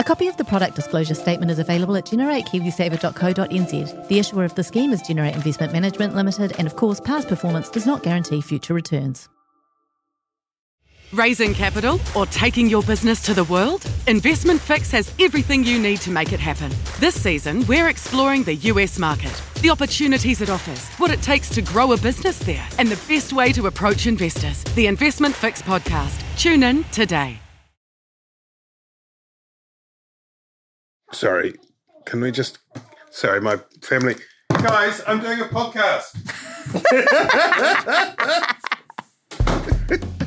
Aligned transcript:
A 0.00 0.04
copy 0.04 0.28
of 0.28 0.36
the 0.36 0.44
product 0.44 0.76
disclosure 0.76 1.14
statement 1.14 1.50
is 1.50 1.58
available 1.58 1.96
at 1.96 2.06
generatekiwisaver.co.nz. 2.06 4.08
The 4.08 4.18
issuer 4.20 4.44
of 4.44 4.54
the 4.54 4.62
scheme 4.62 4.92
is 4.92 5.02
Generate 5.02 5.34
Investment 5.34 5.72
Management 5.72 6.14
Limited, 6.14 6.52
and 6.56 6.68
of 6.68 6.76
course, 6.76 7.00
past 7.00 7.26
performance 7.26 7.68
does 7.68 7.84
not 7.84 8.04
guarantee 8.04 8.40
future 8.40 8.74
returns. 8.74 9.28
Raising 11.12 11.52
capital 11.52 11.98
or 12.14 12.26
taking 12.26 12.68
your 12.68 12.84
business 12.84 13.20
to 13.22 13.34
the 13.34 13.42
world? 13.44 13.90
Investment 14.06 14.60
Fix 14.60 14.92
has 14.92 15.12
everything 15.18 15.64
you 15.64 15.80
need 15.80 16.00
to 16.02 16.12
make 16.12 16.32
it 16.32 16.38
happen. 16.38 16.70
This 17.00 17.20
season, 17.20 17.66
we're 17.66 17.88
exploring 17.88 18.44
the 18.44 18.54
US 18.54 19.00
market, 19.00 19.42
the 19.62 19.70
opportunities 19.70 20.40
it 20.42 20.50
offers, 20.50 20.86
what 20.98 21.10
it 21.10 21.22
takes 21.22 21.48
to 21.50 21.62
grow 21.62 21.92
a 21.92 21.96
business 21.96 22.38
there, 22.38 22.64
and 22.78 22.88
the 22.88 23.12
best 23.12 23.32
way 23.32 23.52
to 23.52 23.66
approach 23.66 24.06
investors. 24.06 24.62
The 24.76 24.86
Investment 24.86 25.34
Fix 25.34 25.60
podcast. 25.60 26.22
Tune 26.36 26.62
in 26.62 26.84
today. 26.92 27.40
Sorry, 31.12 31.54
can 32.04 32.20
we 32.20 32.30
just? 32.30 32.58
Sorry, 33.10 33.40
my 33.40 33.58
family. 33.82 34.16
Guys, 34.50 35.02
I'm 35.06 35.20
doing 35.20 35.40
a 35.40 35.44
podcast. 35.44 36.14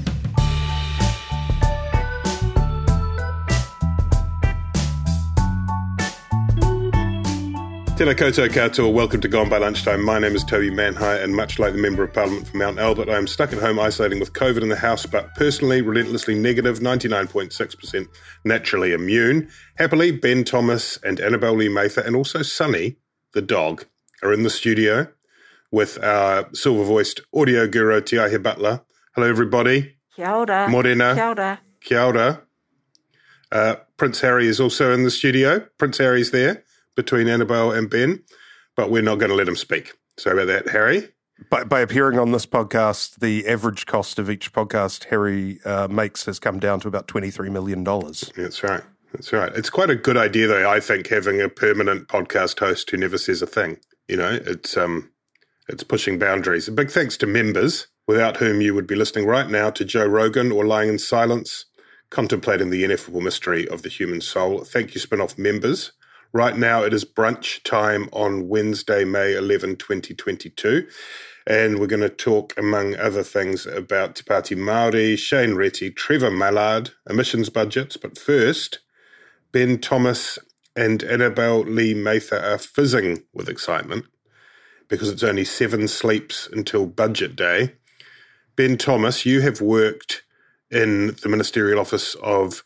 Tēnā 8.01 8.15
koutou 8.15 8.49
katoa, 8.49 8.91
welcome 8.91 9.21
to 9.21 9.27
Gone 9.27 9.47
by 9.47 9.59
Lunchtime. 9.59 10.03
My 10.03 10.17
name 10.17 10.35
is 10.35 10.43
Toby 10.43 10.71
Manhire, 10.71 11.23
and 11.23 11.35
much 11.35 11.59
like 11.59 11.73
the 11.73 11.77
Member 11.77 12.01
of 12.01 12.11
Parliament 12.11 12.47
from 12.47 12.57
Mount 12.57 12.79
Albert, 12.79 13.09
I 13.09 13.15
am 13.15 13.27
stuck 13.27 13.53
at 13.53 13.59
home 13.59 13.77
isolating 13.77 14.19
with 14.19 14.33
COVID 14.33 14.63
in 14.63 14.69
the 14.69 14.75
house, 14.75 15.05
but 15.05 15.35
personally, 15.35 15.83
relentlessly 15.83 16.33
negative, 16.33 16.79
99.6% 16.79 18.07
naturally 18.43 18.93
immune. 18.93 19.47
Happily, 19.77 20.09
Ben 20.09 20.43
Thomas 20.43 20.97
and 21.03 21.19
Annabelle 21.19 21.53
Lee 21.53 21.69
Mather, 21.69 22.01
and 22.01 22.15
also 22.15 22.41
Sunny, 22.41 22.95
the 23.33 23.41
dog, 23.43 23.85
are 24.23 24.33
in 24.33 24.41
the 24.41 24.49
studio 24.49 25.07
with 25.69 26.03
our 26.03 26.49
silver 26.55 26.83
voiced 26.83 27.21
audio 27.35 27.67
guru, 27.67 28.01
Tiahe 28.01 28.41
Butler. 28.41 28.81
Hello, 29.13 29.27
everybody. 29.27 29.95
Kia 30.15 30.31
ora. 30.31 30.67
Morena. 30.67 31.13
Kia 31.13 31.27
ora. 31.27 31.59
Kia 31.81 32.03
ora. 32.03 32.41
Uh, 33.51 33.75
Prince 33.97 34.21
Harry 34.21 34.47
is 34.47 34.59
also 34.59 34.91
in 34.91 35.03
the 35.03 35.11
studio. 35.11 35.59
Prince 35.77 35.99
Harry's 35.99 36.31
there 36.31 36.63
between 36.95 37.27
Annabelle 37.27 37.71
and 37.71 37.89
Ben, 37.89 38.23
but 38.75 38.89
we're 38.89 39.01
not 39.01 39.19
going 39.19 39.29
to 39.29 39.35
let 39.35 39.47
him 39.47 39.55
speak. 39.55 39.93
Sorry 40.17 40.41
about 40.41 40.65
that, 40.65 40.71
Harry. 40.71 41.09
By, 41.49 41.63
by 41.63 41.79
appearing 41.79 42.19
on 42.19 42.31
this 42.31 42.45
podcast, 42.45 43.19
the 43.19 43.47
average 43.47 43.85
cost 43.85 44.19
of 44.19 44.29
each 44.29 44.53
podcast 44.53 45.05
Harry 45.05 45.59
uh, 45.65 45.87
makes 45.87 46.25
has 46.25 46.39
come 46.39 46.59
down 46.59 46.79
to 46.81 46.87
about 46.87 47.07
$23 47.07 47.51
million. 47.51 47.83
That's 47.83 48.63
right. 48.63 48.83
That's 49.11 49.33
right. 49.33 49.51
It's 49.55 49.69
quite 49.69 49.89
a 49.89 49.95
good 49.95 50.17
idea, 50.17 50.47
though, 50.47 50.69
I 50.69 50.79
think, 50.79 51.07
having 51.07 51.41
a 51.41 51.49
permanent 51.49 52.07
podcast 52.07 52.59
host 52.59 52.89
who 52.89 52.97
never 52.97 53.17
says 53.17 53.41
a 53.41 53.47
thing. 53.47 53.77
You 54.07 54.17
know, 54.17 54.39
it's 54.45 54.77
um, 54.77 55.11
it's 55.67 55.83
pushing 55.83 56.19
boundaries. 56.19 56.67
A 56.67 56.71
big 56.71 56.91
thanks 56.91 57.17
to 57.17 57.27
members, 57.27 57.87
without 58.07 58.37
whom 58.37 58.61
you 58.61 58.73
would 58.73 58.87
be 58.87 58.95
listening 58.95 59.25
right 59.25 59.49
now 59.49 59.69
to 59.71 59.85
Joe 59.85 60.05
Rogan 60.05 60.51
or 60.51 60.65
lying 60.65 60.89
in 60.89 60.99
silence, 60.99 61.65
contemplating 62.09 62.69
the 62.69 62.83
ineffable 62.83 63.21
mystery 63.21 63.67
of 63.67 63.81
the 63.81 63.89
human 63.89 64.21
soul. 64.21 64.63
Thank 64.63 64.93
you, 64.93 65.01
spin 65.01 65.21
off 65.21 65.37
members. 65.37 65.91
Right 66.33 66.55
now, 66.55 66.83
it 66.83 66.93
is 66.93 67.03
brunch 67.03 67.61
time 67.63 68.07
on 68.13 68.47
Wednesday, 68.47 69.03
May 69.03 69.35
11, 69.35 69.75
2022. 69.75 70.87
And 71.45 71.77
we're 71.77 71.87
going 71.87 71.99
to 72.01 72.09
talk, 72.09 72.53
among 72.57 72.95
other 72.95 73.21
things, 73.21 73.65
about 73.65 74.15
Te 74.15 74.23
Pāti 74.23 74.55
Māori, 74.55 75.17
Shane 75.17 75.55
Reti, 75.55 75.93
Trevor 75.93 76.31
Mallard, 76.31 76.91
emissions 77.09 77.49
budgets. 77.49 77.97
But 77.97 78.17
first, 78.17 78.79
Ben 79.51 79.77
Thomas 79.77 80.39
and 80.73 81.03
Annabelle 81.03 81.63
Lee 81.63 81.93
Mather 81.93 82.39
are 82.39 82.57
fizzing 82.57 83.23
with 83.33 83.49
excitement 83.49 84.05
because 84.87 85.09
it's 85.09 85.23
only 85.23 85.43
seven 85.43 85.89
sleeps 85.89 86.47
until 86.49 86.85
budget 86.85 87.35
day. 87.35 87.73
Ben 88.55 88.77
Thomas, 88.77 89.25
you 89.25 89.41
have 89.41 89.59
worked 89.59 90.23
in 90.69 91.07
the 91.23 91.29
ministerial 91.29 91.79
office 91.79 92.15
of 92.15 92.63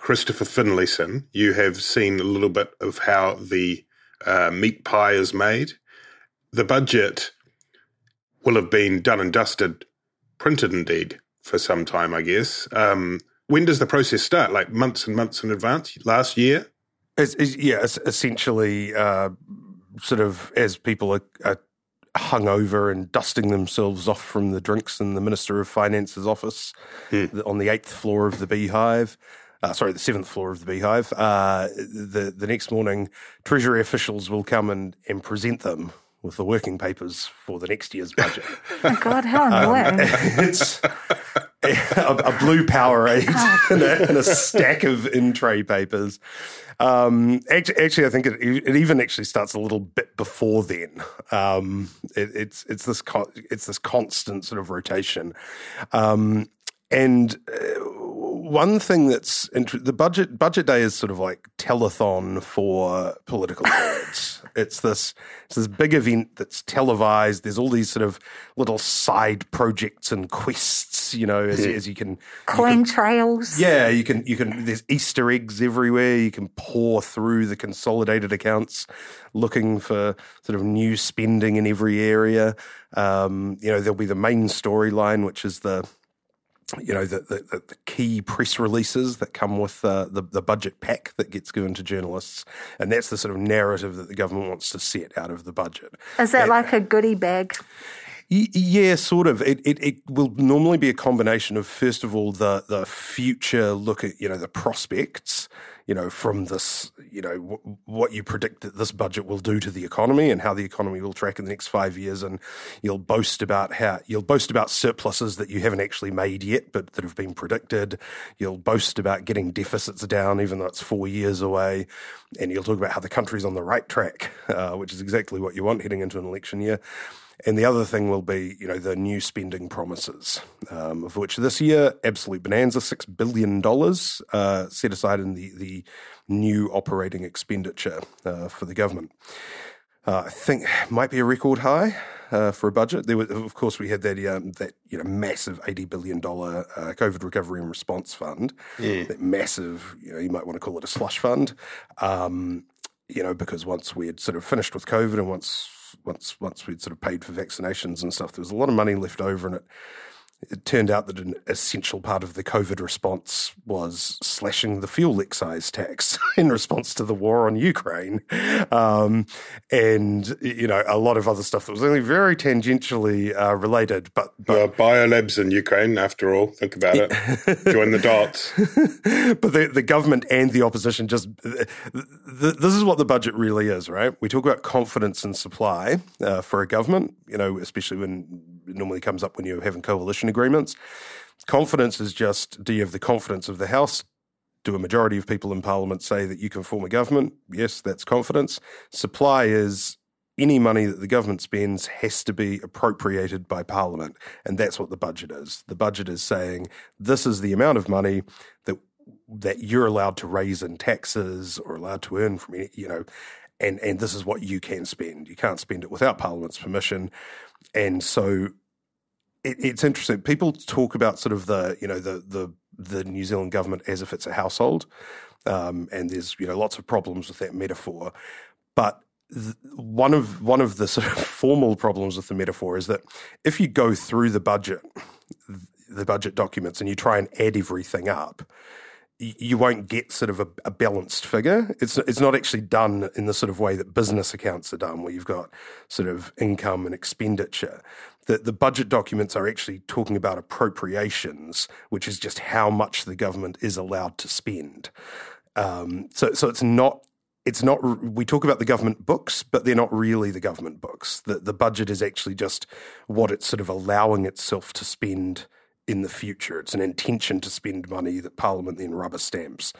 Christopher 0.00 0.44
Finlayson, 0.44 1.26
you 1.32 1.52
have 1.54 1.82
seen 1.82 2.20
a 2.20 2.24
little 2.24 2.48
bit 2.48 2.70
of 2.80 2.98
how 2.98 3.34
the 3.34 3.84
uh, 4.24 4.50
meat 4.50 4.84
pie 4.84 5.12
is 5.12 5.34
made. 5.34 5.72
The 6.52 6.64
budget 6.64 7.32
will 8.44 8.54
have 8.54 8.70
been 8.70 9.02
done 9.02 9.20
and 9.20 9.32
dusted, 9.32 9.84
printed 10.38 10.72
indeed, 10.72 11.18
for 11.42 11.58
some 11.58 11.84
time, 11.84 12.14
I 12.14 12.22
guess. 12.22 12.68
Um, 12.72 13.20
when 13.48 13.64
does 13.64 13.80
the 13.80 13.86
process 13.86 14.22
start? 14.22 14.52
Like 14.52 14.70
months 14.72 15.06
and 15.06 15.16
months 15.16 15.42
in 15.42 15.50
advance? 15.50 15.98
Last 16.06 16.36
year? 16.36 16.68
It's, 17.16 17.34
it's, 17.34 17.56
yeah, 17.56 17.80
it's 17.82 17.98
essentially 18.06 18.94
uh, 18.94 19.30
sort 20.00 20.20
of 20.20 20.52
as 20.56 20.76
people 20.76 21.12
are, 21.12 21.22
are 21.44 21.60
hungover 22.16 22.90
and 22.90 23.10
dusting 23.10 23.48
themselves 23.50 24.06
off 24.08 24.22
from 24.22 24.52
the 24.52 24.60
drinks 24.60 25.00
in 25.00 25.14
the 25.14 25.20
Minister 25.20 25.60
of 25.60 25.68
Finance's 25.68 26.26
office 26.26 26.72
Hmm. 27.10 27.26
on 27.44 27.58
the 27.58 27.68
eighth 27.68 27.92
floor 27.92 28.28
of 28.28 28.38
the 28.38 28.46
Beehive. 28.46 29.18
Uh, 29.62 29.72
sorry, 29.72 29.92
the 29.92 29.98
seventh 29.98 30.28
floor 30.28 30.50
of 30.50 30.60
the 30.60 30.66
Beehive. 30.66 31.12
Uh, 31.12 31.68
the 31.76 32.32
the 32.36 32.46
next 32.46 32.70
morning, 32.70 33.08
Treasury 33.44 33.80
officials 33.80 34.30
will 34.30 34.44
come 34.44 34.70
and, 34.70 34.96
and 35.08 35.22
present 35.22 35.60
them 35.60 35.92
with 36.22 36.36
the 36.36 36.44
working 36.44 36.78
papers 36.78 37.26
for 37.26 37.58
the 37.58 37.66
next 37.66 37.94
year's 37.94 38.12
budget. 38.12 38.44
Oh 38.84 38.96
God, 39.00 39.24
how 39.24 39.46
annoying. 39.46 39.96
it's 39.98 40.80
a, 41.64 42.22
a 42.24 42.38
blue 42.38 42.64
Powerade 42.64 43.26
and, 43.70 43.82
a, 43.82 44.08
and 44.08 44.16
a 44.16 44.22
stack 44.22 44.84
of 44.84 45.06
in 45.08 45.32
tray 45.32 45.64
papers. 45.64 46.20
Um, 46.78 47.40
actually, 47.50 47.84
actually, 47.84 48.06
I 48.06 48.10
think 48.10 48.26
it, 48.26 48.40
it 48.40 48.76
even 48.76 49.00
actually 49.00 49.24
starts 49.24 49.54
a 49.54 49.58
little 49.58 49.80
bit 49.80 50.16
before 50.16 50.62
then. 50.62 51.02
Um, 51.32 51.90
it, 52.14 52.30
it's 52.34 52.64
it's 52.68 52.84
this 52.84 53.02
con- 53.02 53.32
it's 53.50 53.66
this 53.66 53.80
constant 53.80 54.44
sort 54.44 54.60
of 54.60 54.70
rotation, 54.70 55.34
um, 55.92 56.48
and. 56.90 57.36
Uh, 57.52 58.07
one 58.48 58.78
thing 58.80 59.08
that's 59.08 59.48
inter- 59.48 59.78
the 59.78 59.92
budget 59.92 60.38
budget 60.38 60.66
day 60.66 60.82
is 60.82 60.94
sort 60.94 61.10
of 61.10 61.18
like 61.18 61.48
telethon 61.58 62.42
for 62.42 63.16
political 63.26 63.64
nerds. 63.66 64.42
it's 64.56 64.80
this 64.80 65.14
it's 65.46 65.56
this 65.56 65.66
big 65.68 65.94
event 65.94 66.36
that's 66.36 66.62
televised. 66.62 67.44
There's 67.44 67.58
all 67.58 67.68
these 67.68 67.90
sort 67.90 68.04
of 68.04 68.18
little 68.56 68.78
side 68.78 69.50
projects 69.50 70.10
and 70.12 70.30
quests, 70.30 71.14
you 71.14 71.26
know, 71.26 71.44
as, 71.44 71.60
as 71.60 71.86
you 71.86 71.94
can 71.94 72.10
you 72.10 72.18
Coin 72.46 72.84
trails. 72.84 73.58
yeah, 73.58 73.88
you 73.88 74.04
can 74.04 74.26
you 74.26 74.36
can 74.36 74.64
there's 74.64 74.82
Easter 74.88 75.30
eggs 75.30 75.62
everywhere. 75.62 76.16
You 76.16 76.30
can 76.30 76.48
pour 76.56 77.00
through 77.02 77.46
the 77.46 77.56
consolidated 77.56 78.32
accounts 78.32 78.86
looking 79.34 79.78
for 79.78 80.16
sort 80.42 80.56
of 80.56 80.62
new 80.62 80.96
spending 80.96 81.56
in 81.56 81.66
every 81.66 82.00
area. 82.00 82.56
Um, 82.94 83.56
you 83.60 83.70
know, 83.70 83.80
there'll 83.80 83.94
be 83.94 84.06
the 84.06 84.14
main 84.14 84.48
storyline, 84.48 85.24
which 85.24 85.44
is 85.44 85.60
the 85.60 85.88
you 86.82 86.92
know 86.92 87.06
the, 87.06 87.20
the, 87.20 87.62
the 87.68 87.76
key 87.86 88.20
press 88.20 88.58
releases 88.58 89.18
that 89.18 89.32
come 89.32 89.58
with 89.58 89.84
uh, 89.84 90.06
the 90.10 90.22
the 90.22 90.42
budget 90.42 90.80
pack 90.80 91.14
that 91.16 91.30
gets 91.30 91.50
given 91.50 91.74
to 91.74 91.82
journalists, 91.82 92.44
and 92.78 92.92
that's 92.92 93.10
the 93.10 93.16
sort 93.16 93.34
of 93.34 93.40
narrative 93.40 93.96
that 93.96 94.08
the 94.08 94.14
government 94.14 94.48
wants 94.48 94.68
to 94.70 94.78
set 94.78 95.16
out 95.16 95.30
of 95.30 95.44
the 95.44 95.52
budget. 95.52 95.94
Is 96.18 96.32
that 96.32 96.48
like 96.48 96.72
a 96.72 96.80
goodie 96.80 97.14
bag? 97.14 97.56
Yeah, 98.28 98.96
sort 98.96 99.26
of. 99.26 99.40
It, 99.40 99.60
it 99.64 99.82
it 99.82 99.96
will 100.10 100.34
normally 100.36 100.76
be 100.76 100.90
a 100.90 100.94
combination 100.94 101.56
of 101.56 101.66
first 101.66 102.04
of 102.04 102.14
all 102.14 102.32
the 102.32 102.62
the 102.68 102.84
future 102.84 103.72
look 103.72 104.04
at 104.04 104.20
you 104.20 104.28
know 104.28 104.36
the 104.36 104.48
prospects, 104.48 105.48
you 105.88 105.94
know 105.94 106.10
from 106.10 106.44
this 106.44 106.92
you 107.10 107.22
know 107.22 107.36
w- 107.38 107.78
what 107.86 108.12
you 108.12 108.22
predict 108.22 108.60
that 108.60 108.76
this 108.76 108.92
budget 108.92 109.26
will 109.26 109.38
do 109.38 109.58
to 109.58 109.70
the 109.70 109.84
economy 109.84 110.30
and 110.30 110.42
how 110.42 110.54
the 110.54 110.64
economy 110.64 111.00
will 111.00 111.14
track 111.14 111.38
in 111.38 111.46
the 111.46 111.50
next 111.50 111.66
five 111.66 111.98
years, 111.98 112.22
and 112.22 112.38
you'll 112.82 112.98
boast 112.98 113.42
about 113.42 113.72
how 113.72 113.98
you'll 114.06 114.22
boast 114.22 114.50
about 114.50 114.70
surpluses 114.70 115.36
that 115.36 115.48
you 115.48 115.60
haven't 115.60 115.80
actually 115.80 116.12
made 116.12 116.44
yet 116.44 116.70
but 116.70 116.92
that 116.92 117.02
have 117.02 117.16
been 117.16 117.34
predicted. 117.34 117.98
You'll 118.38 118.58
boast 118.58 118.98
about 118.98 119.24
getting 119.24 119.50
deficits 119.50 120.06
down 120.06 120.40
even 120.40 120.58
though 120.58 120.66
it's 120.66 120.82
four 120.82 121.08
years 121.08 121.40
away, 121.40 121.86
and 122.38 122.52
you'll 122.52 122.62
talk 122.62 122.78
about 122.78 122.92
how 122.92 123.00
the 123.00 123.08
country's 123.08 123.44
on 123.44 123.54
the 123.54 123.62
right 123.62 123.88
track, 123.88 124.30
uh, 124.48 124.72
which 124.72 124.92
is 124.92 125.00
exactly 125.00 125.40
what 125.40 125.56
you 125.56 125.64
want 125.64 125.82
heading 125.82 126.00
into 126.00 126.18
an 126.18 126.26
election 126.26 126.60
year. 126.60 126.80
And 127.46 127.56
the 127.56 127.64
other 127.64 127.84
thing 127.84 128.10
will 128.10 128.22
be, 128.22 128.56
you 128.58 128.66
know, 128.66 128.78
the 128.78 128.96
new 128.96 129.20
spending 129.20 129.68
promises, 129.68 130.40
um, 130.70 131.04
of 131.04 131.16
which 131.16 131.36
this 131.36 131.60
year, 131.60 131.94
absolute 132.02 132.42
bonanza, 132.42 132.80
six 132.80 133.06
billion 133.06 133.60
dollars 133.60 134.20
uh, 134.32 134.68
set 134.68 134.92
aside 134.92 135.20
in 135.20 135.34
the 135.34 135.52
the 135.56 135.84
new 136.26 136.68
operating 136.72 137.24
expenditure 137.24 138.00
uh, 138.24 138.48
for 138.48 138.66
the 138.66 138.74
government. 138.74 139.12
Uh, 140.04 140.24
I 140.26 140.30
think 140.30 140.66
might 140.90 141.10
be 141.10 141.20
a 141.20 141.24
record 141.24 141.60
high. 141.60 141.96
uh, 142.30 142.52
for 142.52 142.68
a 142.68 142.72
budget. 142.72 143.06
There, 143.06 143.16
was, 143.16 143.30
of 143.30 143.54
course, 143.54 143.78
we 143.78 143.88
had 143.88 144.02
that 144.02 144.18
um, 144.26 144.52
that 144.52 144.72
you 144.88 144.98
know 144.98 145.04
massive 145.04 145.60
eighty 145.66 145.84
billion 145.84 146.20
dollar 146.20 146.66
uh, 146.76 146.92
COVID 146.92 147.22
recovery 147.22 147.60
and 147.60 147.68
response 147.68 148.14
fund. 148.14 148.52
Yeah. 148.78 149.04
That 149.04 149.20
massive, 149.20 149.96
you 150.00 150.12
know, 150.12 150.18
you 150.18 150.30
might 150.30 150.46
want 150.46 150.56
to 150.56 150.60
call 150.60 150.76
it 150.78 150.84
a 150.84 150.88
slush 150.88 151.18
fund. 151.18 151.54
Um, 151.98 152.64
you 153.08 153.22
know, 153.22 153.32
because 153.32 153.64
once 153.64 153.96
we 153.96 154.06
had 154.06 154.20
sort 154.20 154.36
of 154.36 154.44
finished 154.44 154.74
with 154.74 154.86
COVID 154.86 155.14
and 155.14 155.28
once 155.28 155.68
once 156.04 156.40
once 156.40 156.66
we'd 156.66 156.80
sort 156.82 156.92
of 156.92 157.00
paid 157.00 157.24
for 157.24 157.32
vaccinations 157.32 158.02
and 158.02 158.12
stuff, 158.12 158.32
there 158.32 158.42
was 158.42 158.50
a 158.50 158.56
lot 158.56 158.68
of 158.68 158.74
money 158.74 158.94
left 158.94 159.20
over, 159.20 159.46
and 159.46 159.56
it 159.56 159.64
it 160.42 160.64
turned 160.64 160.90
out 160.90 161.06
that 161.08 161.18
an 161.18 161.34
essential 161.46 162.00
part 162.00 162.22
of 162.22 162.34
the 162.34 162.44
COVID 162.44 162.80
response 162.80 163.54
was 163.66 164.18
slashing 164.22 164.80
the 164.80 164.86
fuel 164.86 165.20
excise 165.20 165.70
tax 165.70 166.18
in 166.36 166.48
response 166.48 166.94
to 166.94 167.04
the 167.04 167.14
war 167.14 167.46
on 167.46 167.56
Ukraine. 167.56 168.22
Um, 168.70 169.26
and, 169.72 170.36
you 170.40 170.68
know, 170.68 170.82
a 170.86 170.96
lot 170.96 171.16
of 171.16 171.26
other 171.26 171.42
stuff 171.42 171.66
that 171.66 171.72
was 171.72 171.82
only 171.82 172.00
very 172.00 172.36
tangentially 172.36 173.36
uh, 173.36 173.56
related. 173.56 174.10
But, 174.14 174.32
but 174.38 174.58
Uh, 174.58 174.68
biolabs 174.68 175.38
in 175.38 175.50
Ukraine, 175.50 175.98
after 175.98 176.34
all. 176.34 176.48
Think 176.48 176.76
about 176.76 176.96
it. 176.96 177.10
Join 177.72 177.90
the 177.90 177.98
dots. 177.98 178.52
but 178.56 179.52
the, 179.52 179.70
the 179.72 179.82
government 179.82 180.24
and 180.30 180.52
the 180.52 180.62
opposition 180.62 181.08
just 181.08 181.28
th- 181.42 181.66
th- 182.40 182.56
this 182.56 182.74
is 182.74 182.84
what 182.84 182.98
the 182.98 183.04
budget 183.04 183.34
really 183.34 183.68
is, 183.68 183.88
right? 183.88 184.14
We 184.20 184.28
talk 184.28 184.44
about 184.44 184.62
confidence 184.62 185.24
in 185.24 185.34
supply 185.34 185.98
uh, 186.20 186.42
for 186.42 186.62
a 186.62 186.68
government, 186.68 187.14
you 187.26 187.36
know, 187.36 187.58
especially 187.58 187.96
when 187.96 188.42
normally 188.68 189.00
comes 189.00 189.22
up 189.22 189.36
when 189.36 189.46
you're 189.46 189.62
having 189.62 189.82
coalition 189.82 190.28
agreements. 190.28 190.76
Confidence 191.46 192.00
is 192.00 192.12
just 192.12 192.62
do 192.62 192.72
you 192.72 192.80
have 192.80 192.92
the 192.92 192.98
confidence 192.98 193.48
of 193.48 193.58
the 193.58 193.68
House? 193.68 194.04
Do 194.64 194.74
a 194.74 194.78
majority 194.78 195.16
of 195.16 195.26
people 195.26 195.52
in 195.52 195.62
Parliament 195.62 196.02
say 196.02 196.26
that 196.26 196.40
you 196.40 196.50
can 196.50 196.62
form 196.62 196.84
a 196.84 196.88
government? 196.88 197.32
Yes, 197.50 197.80
that's 197.80 198.04
confidence. 198.04 198.60
Supply 198.90 199.44
is 199.44 199.96
any 200.38 200.58
money 200.58 200.86
that 200.86 201.00
the 201.00 201.06
government 201.06 201.40
spends 201.40 201.86
has 201.86 202.22
to 202.24 202.32
be 202.32 202.60
appropriated 202.62 203.48
by 203.48 203.62
Parliament. 203.62 204.16
And 204.44 204.56
that's 204.56 204.78
what 204.78 204.90
the 204.90 204.96
budget 204.96 205.32
is. 205.32 205.64
The 205.66 205.74
budget 205.74 206.08
is 206.08 206.22
saying 206.22 206.68
this 206.98 207.26
is 207.26 207.40
the 207.40 207.52
amount 207.52 207.78
of 207.78 207.88
money 207.88 208.22
that 208.64 208.78
that 209.26 209.60
you're 209.60 209.86
allowed 209.86 210.16
to 210.18 210.26
raise 210.26 210.62
in 210.62 210.76
taxes 210.76 211.58
or 211.58 211.76
allowed 211.76 212.02
to 212.02 212.18
earn 212.18 212.38
from 212.38 212.56
any, 212.56 212.70
you 212.74 212.88
know, 212.88 213.04
and, 213.60 213.78
and 213.80 213.98
this 213.98 214.14
is 214.14 214.24
what 214.24 214.42
you 214.42 214.60
can 214.60 214.84
spend. 214.84 215.28
You 215.28 215.36
can't 215.36 215.58
spend 215.58 215.82
it 215.82 215.90
without 215.90 216.18
Parliament's 216.18 216.58
permission. 216.58 217.10
And 217.74 218.02
so 218.02 218.48
it, 219.44 219.56
it's 219.58 219.84
interesting. 219.84 220.20
People 220.20 220.52
talk 220.52 220.94
about 220.94 221.18
sort 221.18 221.32
of 221.32 221.46
the, 221.46 221.76
you 221.80 221.88
know, 221.88 221.98
the 221.98 222.22
the 222.26 222.52
the 222.78 223.04
New 223.04 223.24
Zealand 223.24 223.52
government 223.52 223.82
as 223.86 224.02
if 224.02 224.12
it's 224.12 224.26
a 224.26 224.32
household. 224.32 224.86
Um, 225.46 225.88
and 225.92 226.10
there's, 226.10 226.36
you 226.38 226.46
know, 226.46 226.58
lots 226.58 226.78
of 226.78 226.86
problems 226.86 227.28
with 227.28 227.38
that 227.38 227.54
metaphor. 227.54 228.12
But 228.74 229.00
th- 229.32 229.56
one 229.74 230.14
of 230.14 230.42
one 230.42 230.60
of 230.60 230.76
the 230.76 230.88
sort 230.88 231.06
of 231.06 231.12
formal 231.18 231.76
problems 231.76 232.16
with 232.16 232.28
the 232.28 232.34
metaphor 232.34 232.76
is 232.76 232.86
that 232.86 233.00
if 233.44 233.60
you 233.60 233.68
go 233.68 233.94
through 233.94 234.30
the 234.30 234.40
budget, 234.40 234.80
the 235.88 236.04
budget 236.04 236.34
documents, 236.34 236.80
and 236.80 236.88
you 236.88 236.94
try 236.94 237.18
and 237.18 237.28
add 237.40 237.56
everything 237.56 238.08
up, 238.08 238.42
you 239.18 239.58
won't 239.58 239.88
get 239.88 240.12
sort 240.12 240.30
of 240.30 240.38
a, 240.38 240.46
a 240.64 240.70
balanced 240.70 241.26
figure. 241.26 241.74
It's 241.80 241.98
it's 241.98 242.20
not 242.20 242.34
actually 242.34 242.60
done 242.60 243.10
in 243.16 243.26
the 243.26 243.34
sort 243.34 243.50
of 243.50 243.58
way 243.58 243.74
that 243.76 243.92
business 243.92 244.32
accounts 244.32 244.72
are 244.72 244.76
done, 244.78 245.02
where 245.02 245.12
you've 245.12 245.24
got 245.24 245.50
sort 245.88 246.08
of 246.08 246.32
income 246.38 246.86
and 246.86 246.94
expenditure. 246.94 247.82
The 248.26 248.38
the 248.38 248.52
budget 248.52 248.88
documents 248.88 249.34
are 249.34 249.48
actually 249.48 249.80
talking 249.80 250.16
about 250.16 250.38
appropriations, 250.38 251.66
which 251.90 252.06
is 252.06 252.18
just 252.18 252.38
how 252.38 252.70
much 252.70 253.04
the 253.04 253.16
government 253.16 253.58
is 253.60 253.76
allowed 253.76 254.18
to 254.18 254.28
spend. 254.28 254.90
Um, 255.56 256.08
so 256.12 256.32
so 256.32 256.48
it's 256.48 256.62
not 256.62 257.00
it's 257.44 257.62
not 257.62 257.82
we 258.02 258.24
talk 258.24 258.44
about 258.44 258.58
the 258.58 258.64
government 258.64 259.06
books 259.06 259.42
but 259.42 259.64
they're 259.64 259.74
not 259.74 259.92
really 259.92 260.30
the 260.30 260.38
government 260.38 260.82
books 260.82 261.22
the 261.22 261.38
the 261.38 261.54
budget 261.54 261.88
is 261.88 262.02
actually 262.02 262.34
just 262.34 262.66
what 263.06 263.30
it's 263.30 263.46
sort 263.46 263.60
of 263.60 263.70
allowing 263.70 264.26
itself 264.26 264.72
to 264.74 264.84
spend 264.84 265.46
in 265.88 266.02
the 266.02 266.08
future 266.08 266.60
it's 266.60 266.74
an 266.74 266.80
intention 266.80 267.40
to 267.40 267.50
spend 267.50 267.88
money 267.88 268.20
that 268.20 268.36
parliament 268.36 268.78
then 268.78 268.94
rubber 268.94 269.18
stamps 269.18 269.72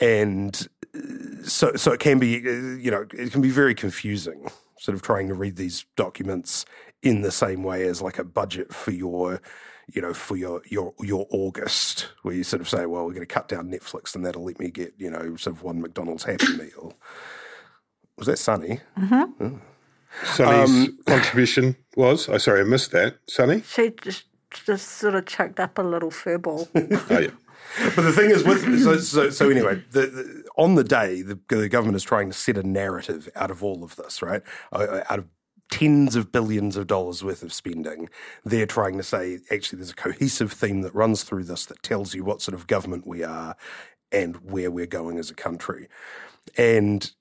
and 0.00 0.68
uh, 0.94 1.42
so 1.42 1.74
so 1.74 1.92
it 1.92 2.00
can 2.00 2.18
be 2.18 2.36
uh, 2.46 2.76
you 2.76 2.90
know 2.90 3.06
it 3.12 3.32
can 3.32 3.40
be 3.40 3.50
very 3.50 3.74
confusing 3.74 4.50
sort 4.78 4.94
of 4.94 5.02
trying 5.02 5.28
to 5.28 5.34
read 5.34 5.56
these 5.56 5.86
documents 5.96 6.64
in 7.02 7.22
the 7.22 7.32
same 7.32 7.62
way 7.62 7.84
as 7.84 8.02
like 8.02 8.18
a 8.18 8.24
budget 8.24 8.74
for 8.74 8.90
your 8.90 9.40
you 9.92 10.02
know, 10.02 10.12
for 10.12 10.36
your 10.36 10.62
your 10.66 10.92
your 11.00 11.26
August, 11.30 12.08
where 12.22 12.34
you 12.34 12.44
sort 12.44 12.60
of 12.60 12.68
say, 12.68 12.84
well, 12.86 13.06
we're 13.06 13.14
going 13.14 13.26
to 13.26 13.26
cut 13.26 13.48
down 13.48 13.70
Netflix, 13.70 14.14
and 14.14 14.24
that'll 14.24 14.44
let 14.44 14.60
me 14.60 14.70
get 14.70 14.92
you 14.98 15.10
know 15.10 15.36
sort 15.36 15.56
of 15.56 15.62
one 15.62 15.80
McDonald's 15.80 16.24
Happy 16.24 16.56
Meal. 16.56 16.94
Was 18.16 18.26
that 18.26 18.38
Sunny? 18.38 18.80
Sunny's 20.24 20.90
contribution 21.06 21.76
was. 21.96 22.28
Oh, 22.28 22.38
sorry, 22.38 22.60
I 22.60 22.64
missed 22.64 22.92
that. 22.92 23.18
Sunny? 23.28 23.62
She 23.62 23.94
just 24.50 24.88
sort 24.88 25.14
of 25.14 25.26
choked 25.26 25.60
up 25.60 25.78
a 25.78 25.82
little 25.82 26.10
furball. 26.10 26.68
Oh, 27.10 27.18
yeah. 27.18 27.30
But 27.94 28.02
the 28.02 28.12
thing 28.12 28.30
is, 28.30 28.44
with 28.44 28.62
so 28.82 28.98
so, 28.98 29.30
so 29.30 29.50
anyway, 29.50 29.82
the, 29.90 30.06
the, 30.06 30.44
on 30.56 30.74
the 30.76 30.84
day, 30.84 31.22
the, 31.22 31.38
the 31.48 31.68
government 31.68 31.96
is 31.96 32.02
trying 32.02 32.30
to 32.30 32.36
set 32.36 32.56
a 32.56 32.62
narrative 32.62 33.28
out 33.36 33.50
of 33.50 33.62
all 33.62 33.84
of 33.84 33.96
this, 33.96 34.22
right? 34.22 34.42
Uh, 34.72 35.00
Out 35.10 35.18
of 35.18 35.26
tens 35.70 36.16
of 36.16 36.32
billions 36.32 36.76
of 36.76 36.86
dollars 36.86 37.22
worth 37.22 37.42
of 37.42 37.52
spending, 37.52 38.08
they're 38.44 38.64
trying 38.66 38.96
to 38.96 39.02
say 39.02 39.40
actually 39.50 39.76
there's 39.78 39.90
a 39.90 39.94
cohesive 39.94 40.52
theme 40.52 40.80
that 40.82 40.94
runs 40.94 41.24
through 41.24 41.44
this 41.44 41.66
that 41.66 41.82
tells 41.82 42.14
you 42.14 42.24
what 42.24 42.40
sort 42.40 42.54
of 42.54 42.66
government 42.66 43.06
we 43.06 43.22
are 43.22 43.54
and 44.10 44.36
where 44.36 44.70
we're 44.70 44.86
going 44.86 45.18
as 45.18 45.30
a 45.30 45.34
country, 45.34 45.88
and. 46.56 47.12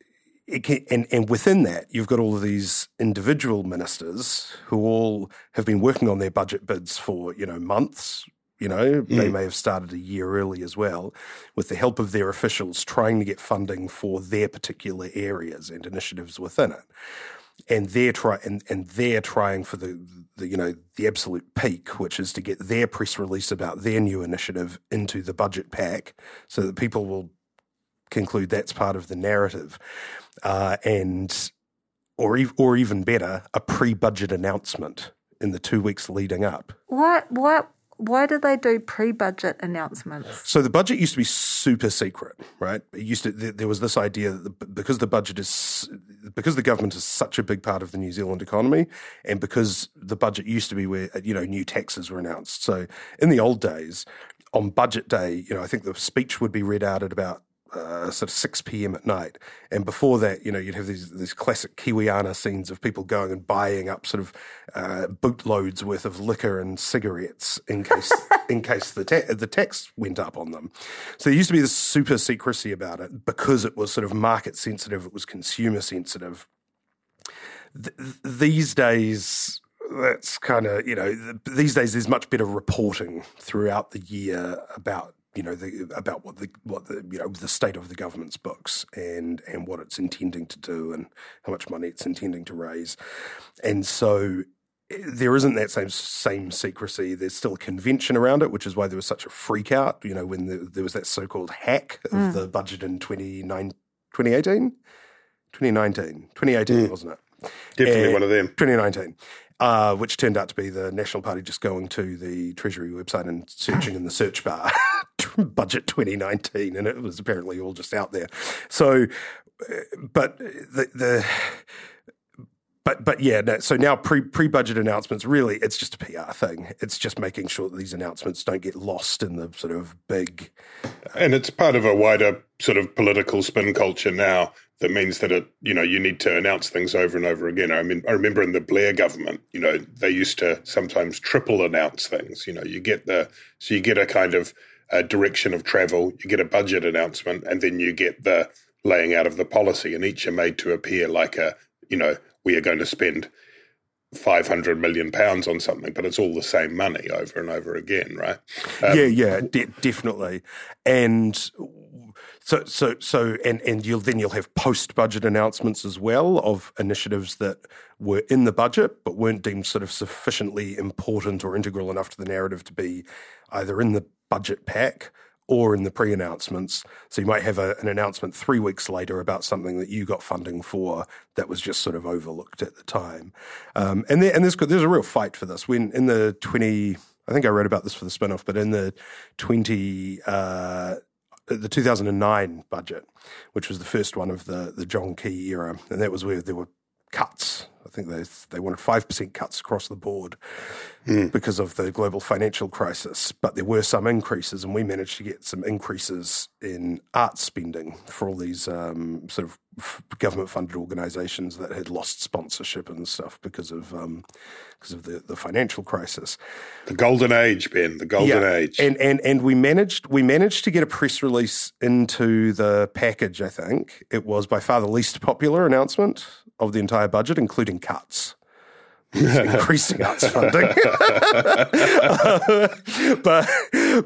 It 0.47 0.63
can, 0.63 0.85
and, 0.89 1.05
and 1.11 1.29
within 1.29 1.63
that, 1.63 1.87
you've 1.89 2.07
got 2.07 2.19
all 2.19 2.35
of 2.35 2.41
these 2.41 2.87
individual 2.99 3.63
ministers 3.63 4.55
who 4.67 4.85
all 4.85 5.29
have 5.53 5.65
been 5.65 5.81
working 5.81 6.07
on 6.07 6.19
their 6.19 6.31
budget 6.31 6.65
bids 6.65 6.97
for, 6.97 7.33
you 7.33 7.45
know, 7.45 7.59
months, 7.59 8.25
you 8.59 8.67
know, 8.67 9.01
they 9.01 9.27
mm. 9.27 9.31
may 9.33 9.43
have 9.43 9.53
started 9.53 9.93
a 9.93 9.99
year 9.99 10.37
early 10.37 10.63
as 10.63 10.75
well, 10.75 11.13
with 11.55 11.69
the 11.69 11.75
help 11.75 11.99
of 11.99 12.11
their 12.11 12.29
officials 12.29 12.83
trying 12.83 13.19
to 13.19 13.25
get 13.25 13.39
funding 13.39 13.87
for 13.87 14.19
their 14.19 14.47
particular 14.47 15.09
areas 15.13 15.69
and 15.69 15.85
initiatives 15.85 16.39
within 16.39 16.71
it. 16.71 16.83
And 17.69 17.89
they're 17.89 18.13
try 18.13 18.37
and, 18.43 18.63
and 18.69 18.87
they're 18.87 19.21
trying 19.21 19.63
for 19.63 19.77
the, 19.77 19.99
the 20.37 20.47
you 20.47 20.57
know 20.57 20.75
the 20.95 21.07
absolute 21.07 21.55
peak, 21.55 21.99
which 21.99 22.19
is 22.19 22.31
to 22.33 22.41
get 22.41 22.59
their 22.59 22.87
press 22.87 23.19
release 23.19 23.51
about 23.51 23.81
their 23.81 23.99
new 23.99 24.21
initiative 24.21 24.79
into 24.91 25.21
the 25.21 25.33
budget 25.33 25.71
pack, 25.71 26.13
so 26.47 26.61
that 26.61 26.75
people 26.75 27.05
will 27.05 27.29
conclude 28.09 28.49
that's 28.49 28.73
part 28.73 28.95
of 28.95 29.07
the 29.07 29.15
narrative, 29.15 29.77
uh, 30.43 30.77
and 30.83 31.51
or 32.17 32.37
ev- 32.37 32.53
or 32.57 32.77
even 32.77 33.03
better, 33.03 33.43
a 33.53 33.59
pre-budget 33.59 34.31
announcement 34.31 35.11
in 35.39 35.51
the 35.51 35.59
two 35.59 35.81
weeks 35.81 36.09
leading 36.09 36.43
up. 36.43 36.73
why 36.87 37.23
why 37.29 37.61
why 37.97 38.27
do 38.27 38.37
they 38.37 38.55
do 38.55 38.79
pre-budget 38.79 39.57
announcements? 39.59 40.29
So 40.47 40.61
the 40.61 40.69
budget 40.69 40.99
used 40.99 41.13
to 41.13 41.17
be 41.17 41.23
super 41.23 41.89
secret, 41.89 42.35
right? 42.59 42.81
It 42.93 43.01
used 43.01 43.23
to. 43.23 43.31
There 43.31 43.51
there 43.51 43.67
was 43.67 43.79
this 43.79 43.97
idea 43.97 44.31
that 44.31 44.59
the, 44.59 44.65
because 44.67 44.99
the 44.99 45.07
budget 45.07 45.39
is 45.39 45.89
because 46.35 46.55
the 46.55 46.61
government 46.61 46.95
is 46.95 47.03
such 47.03 47.39
a 47.39 47.43
big 47.43 47.63
part 47.63 47.81
of 47.81 47.91
the 47.91 47.97
New 47.97 48.11
Zealand 48.11 48.41
economy, 48.41 48.87
and 49.25 49.39
because 49.39 49.89
the 49.95 50.15
budget 50.15 50.45
used 50.45 50.69
to 50.69 50.75
be 50.75 50.85
where 50.85 51.09
you 51.23 51.33
know 51.33 51.43
new 51.43 51.65
taxes 51.65 52.11
were 52.11 52.19
announced. 52.19 52.63
So 52.63 52.85
in 53.19 53.29
the 53.29 53.39
old 53.39 53.61
days, 53.61 54.05
on 54.53 54.69
budget 54.69 55.07
day, 55.07 55.45
you 55.47 55.55
know, 55.55 55.61
I 55.61 55.67
think 55.67 55.83
the 55.83 55.95
speech 55.95 56.39
would 56.39 56.51
be 56.51 56.63
read 56.63 56.83
out 56.83 57.03
at 57.03 57.11
about. 57.11 57.43
Uh, 57.73 58.09
sort 58.09 58.29
of 58.29 58.31
6 58.31 58.61
p.m. 58.61 58.95
at 58.95 59.05
night, 59.05 59.37
and 59.71 59.83
before 59.83 60.17
that, 60.19 60.45
you 60.45 60.51
know, 60.51 60.59
you'd 60.59 60.75
have 60.75 60.87
these 60.87 61.11
these 61.11 61.33
classic 61.33 61.75
Kiwiana 61.75 62.35
scenes 62.35 62.71
of 62.71 62.79
people 62.79 63.03
going 63.03 63.31
and 63.31 63.45
buying 63.45 63.89
up 63.89 64.05
sort 64.05 64.21
of 64.21 64.33
uh, 64.73 65.07
bootloads 65.07 65.83
worth 65.83 66.05
of 66.05 66.19
liquor 66.19 66.59
and 66.59 66.79
cigarettes 66.79 67.59
in 67.67 67.83
case 67.83 68.11
in 68.49 68.61
case 68.61 68.91
the 68.91 69.03
ta- 69.03 69.33
the 69.33 69.47
tax 69.47 69.91
went 69.97 70.17
up 70.17 70.37
on 70.37 70.51
them. 70.51 70.71
So 71.17 71.29
there 71.29 71.37
used 71.37 71.49
to 71.49 71.53
be 71.53 71.61
this 71.61 71.75
super 71.75 72.17
secrecy 72.17 72.71
about 72.71 72.99
it 72.99 73.25
because 73.25 73.65
it 73.65 73.75
was 73.75 73.91
sort 73.91 74.05
of 74.05 74.13
market 74.13 74.55
sensitive, 74.55 75.05
it 75.05 75.13
was 75.13 75.25
consumer 75.25 75.81
sensitive. 75.81 76.47
Th- 77.75 77.95
these 78.23 78.73
days, 78.73 79.61
that's 79.91 80.37
kind 80.37 80.65
of 80.65 80.87
you 80.87 80.95
know 80.95 81.13
th- 81.13 81.57
these 81.57 81.73
days 81.73 81.93
there's 81.93 82.07
much 82.07 82.29
better 82.29 82.45
reporting 82.45 83.23
throughout 83.37 83.91
the 83.91 83.99
year 83.99 84.61
about 84.75 85.15
you 85.37 85.43
know 85.43 85.55
the, 85.55 85.87
about 85.95 86.25
what 86.25 86.37
the 86.37 86.49
what 86.63 86.87
the 86.87 87.05
you 87.11 87.19
know 87.19 87.27
the 87.27 87.47
state 87.47 87.77
of 87.77 87.89
the 87.89 87.95
government's 87.95 88.37
books 88.37 88.85
and 88.95 89.41
and 89.47 89.67
what 89.67 89.79
it's 89.79 89.99
intending 89.99 90.47
to 90.47 90.59
do 90.59 90.91
and 90.91 91.05
how 91.43 91.51
much 91.51 91.69
money 91.69 91.87
it's 91.87 92.05
intending 92.05 92.43
to 92.45 92.53
raise, 92.53 92.97
and 93.63 93.85
so 93.85 94.43
there 94.89 95.35
isn't 95.35 95.55
that 95.55 95.69
same 95.69 95.89
same 95.89 96.49
secrecy. 96.49 97.13
There's 97.13 97.35
still 97.35 97.53
a 97.53 97.57
convention 97.57 98.17
around 98.17 98.41
it, 98.41 98.51
which 98.51 98.65
is 98.65 98.75
why 98.75 98.87
there 98.87 98.95
was 98.95 99.05
such 99.05 99.25
a 99.25 99.29
freak 99.29 99.71
out. 99.71 99.99
You 100.03 100.15
know, 100.15 100.25
when 100.25 100.47
the, 100.47 100.57
there 100.57 100.83
was 100.83 100.93
that 100.93 101.05
so-called 101.05 101.51
hack 101.51 101.99
of 102.11 102.33
the 102.33 102.47
budget 102.47 102.83
in 102.83 102.99
29 102.99 103.71
2018? 104.13 104.71
2019, 105.53 106.29
2018, 106.35 106.89
wasn't 106.89 107.13
it? 107.13 107.19
Definitely 107.75 108.09
Eh, 108.09 108.13
one 108.13 108.23
of 108.23 108.29
them. 108.29 108.47
2019, 108.57 109.15
uh, 109.59 109.95
which 109.95 110.17
turned 110.17 110.37
out 110.37 110.49
to 110.49 110.55
be 110.55 110.69
the 110.69 110.91
National 110.91 111.23
Party 111.23 111.41
just 111.41 111.61
going 111.61 111.87
to 111.89 112.15
the 112.17 112.53
Treasury 112.53 112.91
website 112.91 113.27
and 113.27 113.49
searching 113.49 113.95
in 113.95 114.03
the 114.03 114.11
search 114.11 114.43
bar 114.43 114.71
budget 115.37 115.87
2019, 115.87 116.75
and 116.75 116.87
it 116.87 117.01
was 117.01 117.19
apparently 117.19 117.59
all 117.59 117.73
just 117.73 117.93
out 117.93 118.11
there. 118.11 118.27
So, 118.69 119.07
uh, 119.69 119.73
but 120.13 120.37
the, 120.37 120.89
the 120.93 121.25
but 122.87 123.03
but 123.03 123.19
yeah, 123.19 123.41
no, 123.41 123.59
so 123.59 123.75
now 123.75 123.97
pre 123.97 124.21
pre 124.21 124.47
budget 124.47 124.77
announcements 124.77 125.25
really 125.25 125.57
it's 125.57 125.77
just 125.77 125.95
a 125.95 125.97
PR 125.97 126.31
thing. 126.31 126.73
It's 126.79 126.97
just 126.97 127.19
making 127.19 127.47
sure 127.47 127.67
that 127.67 127.75
these 127.75 127.93
announcements 127.93 128.45
don't 128.45 128.61
get 128.61 128.75
lost 128.75 129.23
in 129.23 129.35
the 129.35 129.51
sort 129.57 129.73
of 129.73 129.97
big. 130.07 130.51
And 131.13 131.33
it's 131.33 131.49
part 131.49 131.75
of 131.75 131.83
a 131.83 131.93
wider 131.93 132.43
sort 132.59 132.77
of 132.77 132.95
political 132.95 133.43
spin 133.43 133.73
culture 133.73 134.11
now 134.11 134.53
that 134.79 134.91
means 134.91 135.19
that 135.19 135.31
it 135.31 135.47
you 135.61 135.73
know 135.73 135.81
you 135.81 135.99
need 135.99 136.19
to 136.21 136.37
announce 136.37 136.69
things 136.69 136.93
over 136.93 137.17
and 137.17 137.25
over 137.25 137.47
again. 137.47 137.71
I 137.71 137.83
mean 137.83 138.03
I 138.07 138.11
remember 138.11 138.41
in 138.41 138.51
the 138.51 138.61
Blair 138.61 138.93
government, 138.93 139.41
you 139.51 139.59
know, 139.59 139.77
they 139.77 140.09
used 140.09 140.39
to 140.39 140.59
sometimes 140.63 141.19
triple 141.19 141.63
announce 141.63 142.07
things. 142.07 142.45
You 142.45 142.53
know, 142.53 142.63
you 142.63 142.79
get 142.79 143.05
the 143.05 143.29
so 143.59 143.73
you 143.73 143.81
get 143.81 143.97
a 143.97 144.05
kind 144.05 144.33
of 144.33 144.53
a 144.89 145.03
direction 145.03 145.53
of 145.53 145.63
travel, 145.63 146.13
you 146.23 146.29
get 146.29 146.39
a 146.39 146.45
budget 146.45 146.85
announcement, 146.85 147.43
and 147.45 147.61
then 147.61 147.79
you 147.79 147.91
get 147.91 148.23
the 148.23 148.49
laying 148.83 149.13
out 149.13 149.27
of 149.27 149.37
the 149.37 149.45
policy, 149.45 149.93
and 149.93 150.05
each 150.05 150.25
are 150.27 150.31
made 150.31 150.57
to 150.59 150.71
appear 150.71 151.07
like 151.07 151.37
a 151.37 151.55
you 151.89 151.97
know 151.97 152.15
we 152.45 152.55
are 152.55 152.61
going 152.61 152.79
to 152.79 152.85
spend 152.85 153.29
500 154.15 154.79
million 154.79 155.11
pounds 155.11 155.47
on 155.47 155.59
something, 155.59 155.91
but 155.91 156.05
it's 156.05 156.17
all 156.17 156.33
the 156.33 156.41
same 156.41 156.75
money 156.75 157.09
over 157.09 157.39
and 157.39 157.49
over 157.49 157.75
again, 157.75 158.15
right? 158.15 158.37
Um, 158.81 158.97
yeah, 158.97 159.05
yeah, 159.05 159.41
de- 159.41 159.65
definitely. 159.81 160.43
And 160.85 161.51
so, 162.47 162.63
so, 162.63 162.95
so, 163.01 163.35
and 163.43 163.59
and 163.63 163.85
you'll 163.85 163.99
then 163.99 164.19
you'll 164.19 164.29
have 164.29 164.55
post 164.55 164.95
budget 164.95 165.25
announcements 165.25 165.83
as 165.83 165.99
well 165.99 166.39
of 166.39 166.71
initiatives 166.79 167.35
that 167.35 167.57
were 167.99 168.23
in 168.29 168.45
the 168.45 168.53
budget 168.53 169.03
but 169.03 169.17
weren't 169.17 169.41
deemed 169.41 169.65
sort 169.65 169.83
of 169.83 169.91
sufficiently 169.91 170.77
important 170.77 171.43
or 171.43 171.57
integral 171.57 171.91
enough 171.91 172.09
to 172.11 172.17
the 172.17 172.23
narrative 172.23 172.63
to 172.63 172.71
be 172.71 173.03
either 173.51 173.81
in 173.81 173.91
the 173.91 174.05
budget 174.29 174.65
pack 174.65 175.11
or 175.49 175.75
in 175.75 175.83
the 175.83 175.91
pre 175.91 176.13
announcements. 176.13 176.85
So 177.09 177.19
you 177.19 177.27
might 177.27 177.43
have 177.43 177.57
a, 177.57 177.75
an 177.81 177.89
announcement 177.89 178.33
three 178.33 178.59
weeks 178.59 178.89
later 178.89 179.19
about 179.19 179.43
something 179.43 179.77
that 179.79 179.89
you 179.89 180.05
got 180.05 180.23
funding 180.23 180.61
for 180.61 181.05
that 181.35 181.49
was 181.49 181.59
just 181.59 181.81
sort 181.81 181.97
of 181.97 182.05
overlooked 182.05 182.61
at 182.61 182.77
the 182.77 182.83
time. 182.83 183.33
Um, 183.75 184.05
and 184.07 184.23
there, 184.23 184.33
and 184.33 184.45
there's, 184.45 184.55
there's 184.55 184.83
a 184.83 184.87
real 184.87 185.03
fight 185.03 185.35
for 185.35 185.47
this. 185.47 185.67
When 185.67 185.91
in 185.91 186.05
the 186.05 186.37
20, 186.39 186.95
I 187.27 187.33
think 187.33 187.45
I 187.45 187.49
wrote 187.49 187.65
about 187.65 187.83
this 187.83 187.93
for 187.93 188.05
the 188.05 188.11
spin 188.11 188.31
off, 188.31 188.45
but 188.45 188.55
in 188.55 188.71
the 188.71 188.93
20, 189.37 190.19
uh, 190.25 190.95
Uh, 191.49 191.55
the 191.57 191.69
2009 191.69 192.63
budget, 192.69 193.05
which 193.53 193.69
was 193.69 193.79
the 193.79 193.85
first 193.85 194.17
one 194.17 194.29
of 194.29 194.45
the, 194.45 194.73
the 194.75 194.85
John 194.85 195.15
Key 195.15 195.49
era, 195.49 195.79
and 195.89 196.01
that 196.01 196.11
was 196.11 196.25
where 196.25 196.41
there 196.41 196.55
were 196.55 196.69
cuts. 197.11 197.67
I 197.85 197.89
think 197.89 198.09
they 198.09 198.23
they 198.49 198.59
wanted 198.59 198.79
five 198.79 199.07
percent 199.07 199.33
cuts 199.33 199.59
across 199.59 199.87
the 199.87 199.95
board 199.95 200.35
mm. 201.07 201.31
because 201.31 201.57
of 201.57 201.75
the 201.75 201.91
global 201.91 202.19
financial 202.19 202.67
crisis. 202.67 203.31
But 203.31 203.55
there 203.55 203.65
were 203.65 203.81
some 203.81 204.07
increases, 204.07 204.63
and 204.63 204.75
we 204.75 204.83
managed 204.83 205.17
to 205.17 205.23
get 205.23 205.43
some 205.43 205.63
increases 205.63 206.49
in 206.61 207.01
art 207.13 207.37
spending 207.37 207.97
for 208.07 208.27
all 208.27 208.35
these 208.35 208.67
um, 208.67 209.27
sort 209.29 209.47
of 209.47 209.57
government 210.17 210.49
funded 210.49 210.75
organisations 210.75 211.57
that 211.57 211.71
had 211.71 211.89
lost 211.89 212.21
sponsorship 212.21 212.89
and 212.89 213.07
stuff 213.07 213.39
because 213.41 213.71
of 213.71 213.93
um, 213.93 214.25
because 214.71 214.91
of 214.91 215.03
the, 215.03 215.19
the 215.19 215.35
financial 215.35 215.83
crisis. 215.83 216.37
The 216.87 216.93
golden 216.93 217.31
age, 217.31 217.71
Ben. 217.71 217.99
The 217.99 218.05
golden 218.05 218.41
yeah. 218.41 218.53
age. 218.53 218.79
And 218.79 218.97
and 218.97 219.21
and 219.21 219.41
we 219.41 219.55
managed 219.55 220.07
we 220.07 220.23
managed 220.23 220.65
to 220.65 220.71
get 220.71 220.83
a 220.83 220.87
press 220.87 221.23
release 221.23 221.71
into 221.81 222.51
the 222.53 222.89
package. 222.93 223.41
I 223.41 223.49
think 223.49 224.03
it 224.11 224.25
was 224.25 224.45
by 224.45 224.59
far 224.59 224.81
the 224.81 224.89
least 224.89 225.21
popular 225.21 225.65
announcement 225.65 226.27
of 226.59 226.73
the 226.73 226.79
entire 226.79 227.07
budget, 227.07 227.37
including 227.37 227.79
cuts. 227.79 228.35
increasing 229.13 230.01
arts 230.03 230.27
funding, 230.27 230.67
but 233.23 233.47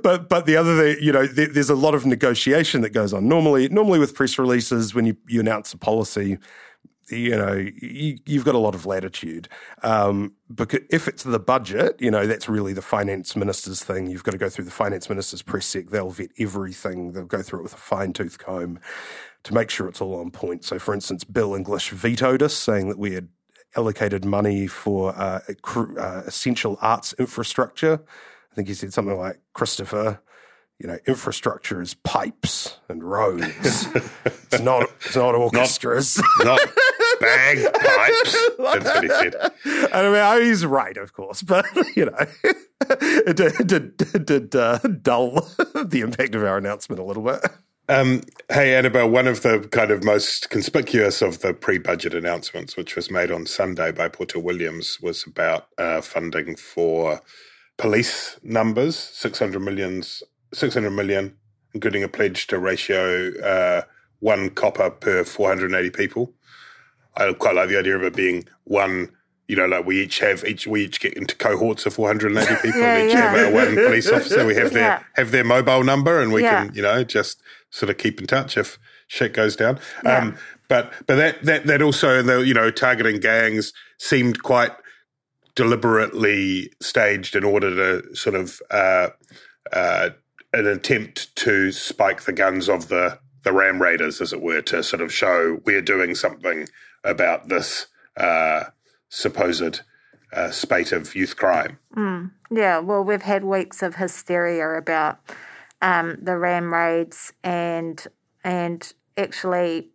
but 0.04 0.30
but 0.30 0.46
the 0.46 0.56
other 0.56 0.78
thing, 0.78 1.04
you 1.04 1.12
know, 1.12 1.26
there's 1.26 1.72
a 1.72 1.76
lot 1.76 1.96
of 1.96 2.06
negotiation 2.06 2.82
that 2.82 2.92
goes 2.92 3.12
on. 3.12 3.28
Normally, 3.28 3.68
normally 3.70 3.98
with 3.98 4.14
press 4.14 4.38
releases, 4.38 4.94
when 4.94 5.08
you, 5.08 5.18
you 5.28 5.40
announce 5.40 5.74
a 5.74 5.78
policy, 5.80 6.38
you 7.12 7.36
know, 7.36 7.54
you, 7.54 8.18
have 8.34 8.46
got 8.46 8.56
a 8.56 8.60
lot 8.60 8.76
of 8.76 8.86
latitude. 8.86 9.48
Um, 9.84 10.34
because 10.54 10.82
if 10.90 11.08
it's 11.08 11.24
the 11.24 11.40
budget, 11.40 11.96
you 12.00 12.12
know, 12.12 12.26
that's 12.28 12.50
really 12.50 12.74
the 12.74 12.82
finance 12.82 13.36
minister's 13.36 13.84
thing. 13.84 14.08
You've 14.08 14.24
got 14.24 14.32
to 14.32 14.38
go 14.38 14.50
through 14.50 14.66
the 14.66 14.72
finance 14.72 15.10
minister's 15.10 15.42
press 15.42 15.66
sec. 15.66 15.88
They'll 15.90 16.10
vet 16.10 16.32
everything. 16.40 17.14
They'll 17.14 17.26
go 17.26 17.42
through 17.42 17.60
it 17.60 17.64
with 17.64 17.74
a 17.74 17.78
fine 17.78 18.14
tooth 18.14 18.38
comb 18.38 18.80
to 19.44 19.54
make 19.54 19.70
sure 19.70 19.88
it's 19.88 20.02
all 20.02 20.20
on 20.20 20.32
point. 20.32 20.64
So, 20.64 20.80
for 20.80 20.94
instance, 20.94 21.24
Bill 21.24 21.56
English 21.56 21.90
vetoed 21.92 22.44
us, 22.44 22.54
saying 22.54 22.90
that 22.90 23.00
we 23.00 23.14
had 23.14 23.30
allocated 23.76 24.26
money 24.26 24.68
for 24.68 25.16
uh, 25.16 25.40
uh, 25.76 26.22
essential 26.26 26.78
arts 26.82 27.14
infrastructure. 27.18 28.02
I 28.52 28.56
think 28.56 28.68
he 28.68 28.74
said 28.74 28.94
something 28.94 29.18
like, 29.18 29.40
Christopher, 29.54 30.22
you 30.78 30.88
know, 30.88 30.98
infrastructure 31.06 31.82
is 31.82 31.94
pipes 31.94 32.78
and 32.90 33.04
roads. 33.04 33.88
it's 34.26 34.60
not, 34.60 34.90
it's 35.06 35.16
not 35.16 35.36
orchestras. 35.36 36.22
Not, 36.40 36.60
not 36.60 36.70
bagpipes. 37.22 38.50
That's 38.58 38.86
what 38.86 39.04
he 39.04 39.10
said. 39.10 39.36
I 39.94 40.38
mean, 40.40 40.46
he's 40.48 40.66
right, 40.66 40.98
of 40.98 41.14
course, 41.14 41.42
but, 41.42 41.66
you 41.96 42.06
know, 42.06 42.18
it 42.82 43.36
did, 43.36 43.98
did, 43.98 44.26
did 44.26 44.56
uh, 44.56 44.80
dull 44.80 45.48
the 45.86 46.02
impact 46.02 46.36
of 46.36 46.44
our 46.44 46.58
announcement 46.58 47.00
a 47.00 47.04
little 47.04 47.24
bit. 47.24 47.40
Um, 47.90 48.22
hey, 48.50 48.76
Annabelle, 48.76 49.10
one 49.10 49.28
of 49.28 49.42
the 49.42 49.68
kind 49.72 49.92
of 49.92 50.04
most 50.04 50.50
conspicuous 50.50 51.22
of 51.22 51.42
the 51.42 51.54
pre 51.54 51.78
budget 51.78 52.14
announcements, 52.14 52.78
which 52.78 52.96
was 52.96 53.12
made 53.12 53.32
on 53.32 53.46
Sunday 53.46 53.92
by 53.92 54.08
Poto 54.08 54.40
Williams, 54.40 55.00
was 55.02 55.26
about 55.28 55.68
uh, 55.78 56.00
funding 56.00 56.56
for 56.56 57.22
police 57.78 58.40
numbers 58.44 58.96
600, 58.96 59.60
millions, 59.60 60.24
600 60.54 60.90
million, 60.92 61.36
including 61.74 62.04
a 62.04 62.08
pledge 62.08 62.48
to 62.48 62.60
ratio 62.60 63.32
uh, 63.42 63.82
one 64.20 64.52
copper 64.52 64.90
per 64.90 65.24
480 65.24 65.90
people. 65.90 66.34
I 67.16 67.32
quite 67.34 67.56
like 67.56 67.70
the 67.70 67.78
idea 67.78 67.96
of 67.96 68.04
it 68.04 68.16
being 68.16 68.48
one 68.64 69.12
you 69.52 69.58
know, 69.58 69.66
like 69.66 69.86
we 69.86 70.02
each 70.02 70.20
have 70.20 70.46
each 70.46 70.66
we 70.66 70.86
each 70.86 71.02
get 71.02 71.14
into 71.16 71.36
cohorts 71.36 71.86
of 71.86 71.94
480 71.94 72.56
people, 72.62 72.80
yeah, 72.80 72.96
and 72.96 73.10
each 73.10 73.14
yeah. 73.14 73.32
have 73.32 73.48
our 73.48 73.52
one 73.52 73.76
police 73.76 74.10
officer. 74.10 74.46
We 74.46 74.56
have 74.56 74.72
their 74.72 74.82
yeah. 74.82 75.04
have 75.16 75.32
their 75.32 75.44
mobile 75.44 75.84
number, 75.84 76.22
and 76.22 76.32
we 76.32 76.42
can 76.42 76.74
you 76.74 76.82
know 76.82 77.04
just 77.04 77.42
sort 77.70 77.90
of 77.90 77.98
keep 77.98 78.22
in 78.22 78.28
touch 78.28 78.56
if 78.56 78.80
shit 79.08 79.34
goes 79.34 79.58
down. 79.58 79.78
Um, 80.06 80.38
but 80.70 80.94
but 81.06 81.16
that 81.16 81.44
that 81.44 81.66
that 81.68 81.82
also 81.82 82.22
the 82.22 82.40
you 82.40 82.54
know 82.54 82.72
targeting 82.72 83.20
gangs 83.20 83.74
seemed 84.00 84.42
quite 84.42 84.72
deliberately 85.56 86.72
staged 86.82 87.36
in 87.36 87.44
order 87.44 87.76
to 87.76 88.16
sort 88.16 88.36
of 88.36 88.62
uh, 88.72 89.10
uh, 89.74 90.12
an 90.54 90.66
attempt 90.66 91.36
to 91.36 91.74
spike 91.74 92.22
the 92.22 92.32
guns 92.32 92.70
of 92.70 92.88
the 92.88 93.20
the 93.44 93.52
ram 93.52 93.82
raiders, 93.82 94.22
as 94.22 94.32
it 94.32 94.42
were, 94.42 94.62
to 94.62 94.82
sort 94.82 95.02
of 95.02 95.14
show 95.14 95.60
we're 95.66 95.82
doing 95.82 96.16
something 96.16 96.70
about 97.04 97.50
this. 97.50 97.88
Uh, 98.18 98.66
supposed 99.12 99.82
uh, 100.34 100.50
spate 100.50 100.92
of 100.92 101.14
youth 101.14 101.36
crime. 101.36 101.78
Mm. 101.96 102.32
Yeah, 102.50 102.80
well, 102.80 103.04
we've 103.04 103.22
had 103.22 103.44
weeks 103.44 103.84
of 103.84 103.96
hysteria 103.96 104.70
about 104.70 105.20
um, 105.82 106.18
the 106.22 106.38
ram 106.38 106.74
raids 106.74 107.34
and 107.44 108.06
and 108.44 108.94
actually 109.18 109.90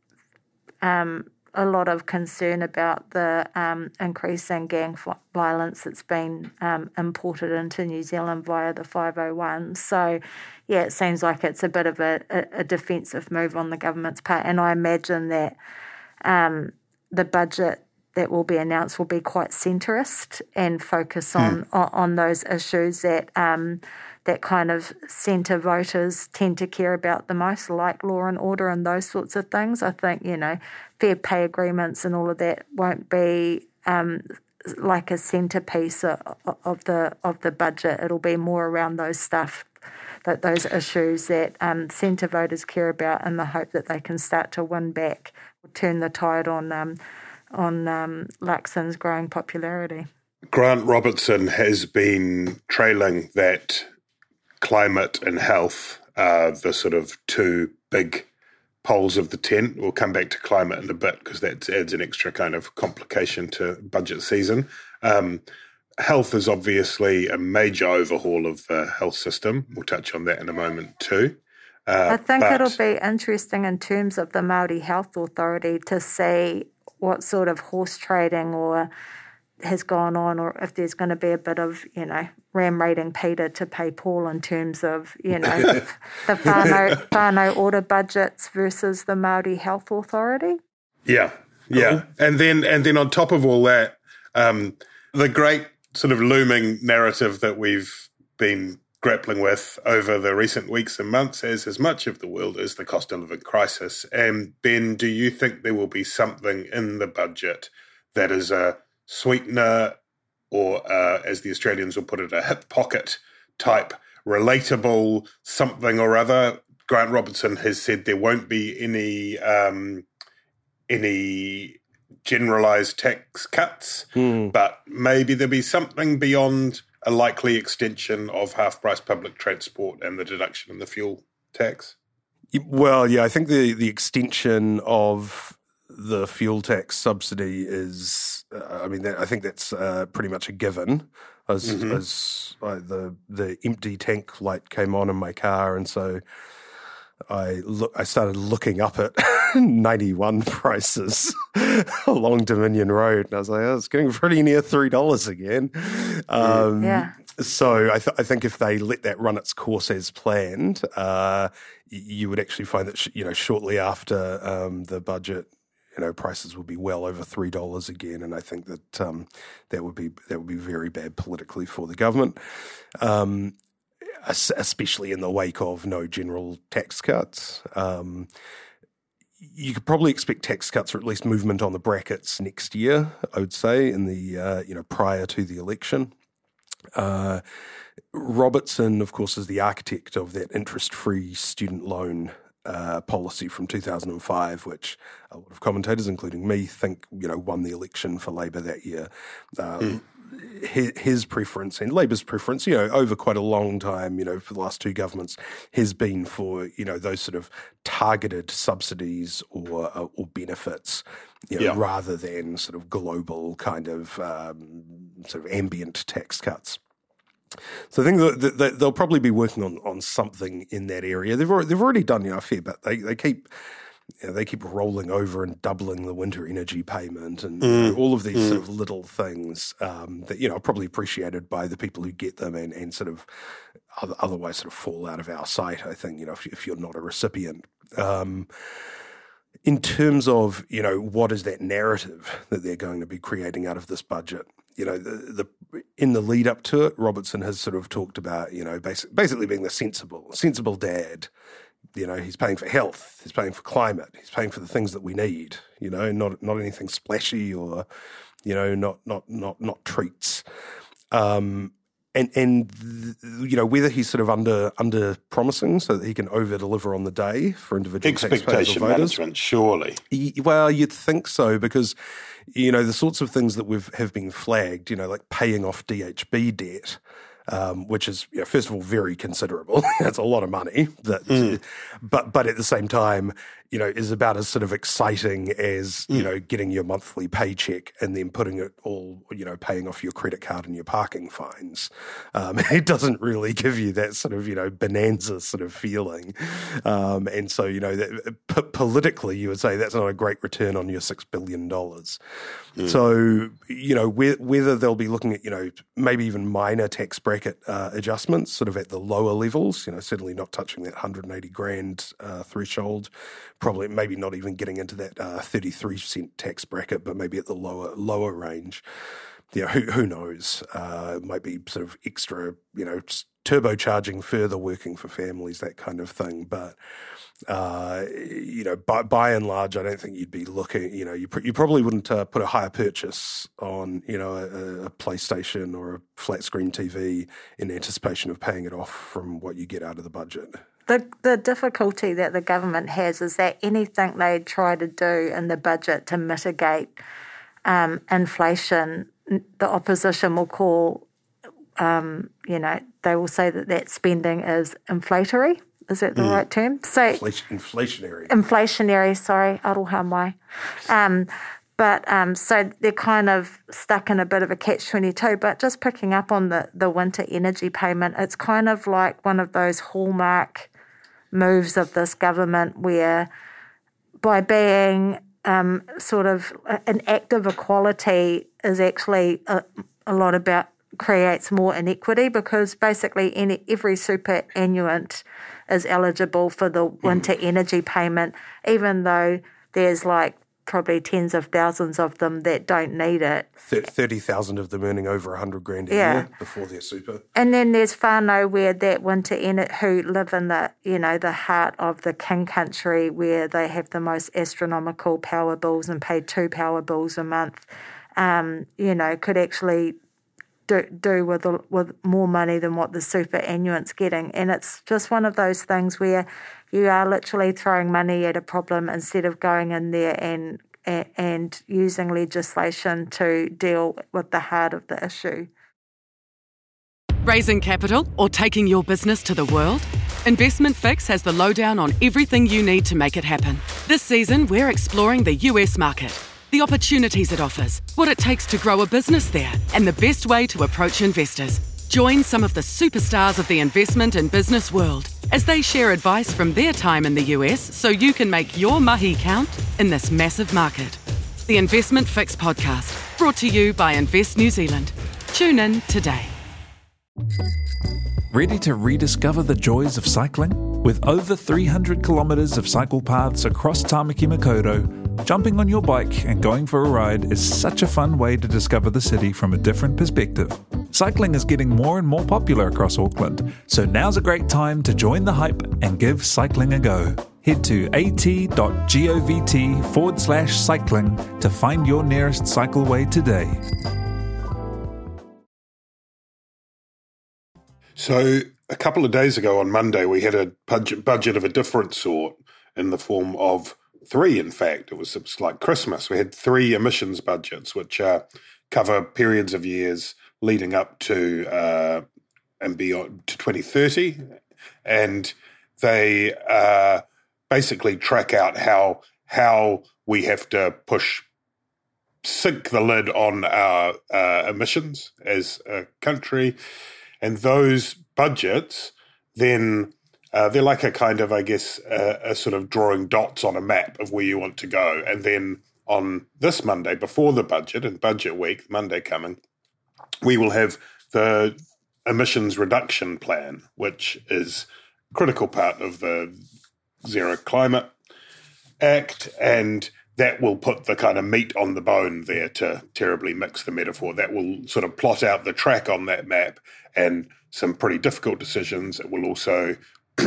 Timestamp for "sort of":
56.73-57.19, 77.23-77.61, 95.95-96.21, 207.21-207.51, 212.57-212.89, 215.27-215.53, 228.49-228.69, 232.95-233.27, 234.59-234.75, 247.59-247.89, 264.09-264.31, 284.49-284.73, 294.15-294.47, 295.41-295.73, 308.53-308.77, 321.67-321.97, 375.99-376.53, 522.35-522.69, 544.67-544.97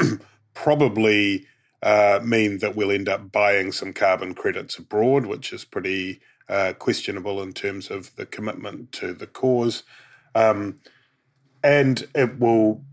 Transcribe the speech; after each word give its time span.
probably 0.53 1.47
uh, 1.81 2.19
mean 2.23 2.59
that 2.59 2.75
we'll 2.75 2.91
end 2.91 3.09
up 3.09 3.31
buying 3.31 3.71
some 3.71 3.93
carbon 3.93 4.35
credits 4.35 4.77
abroad, 4.77 5.25
which 5.25 5.51
is 5.51 5.65
pretty 5.65 6.19
uh, 6.49 6.73
questionable 6.73 7.41
in 7.41 7.53
terms 7.53 7.89
of 7.89 8.15
the 8.15 8.25
commitment 8.25 8.91
to 8.93 9.13
the 9.13 9.27
cause. 9.27 9.83
Um, 10.35 10.79
and 11.63 12.07
it 12.15 12.39
will 12.39 12.83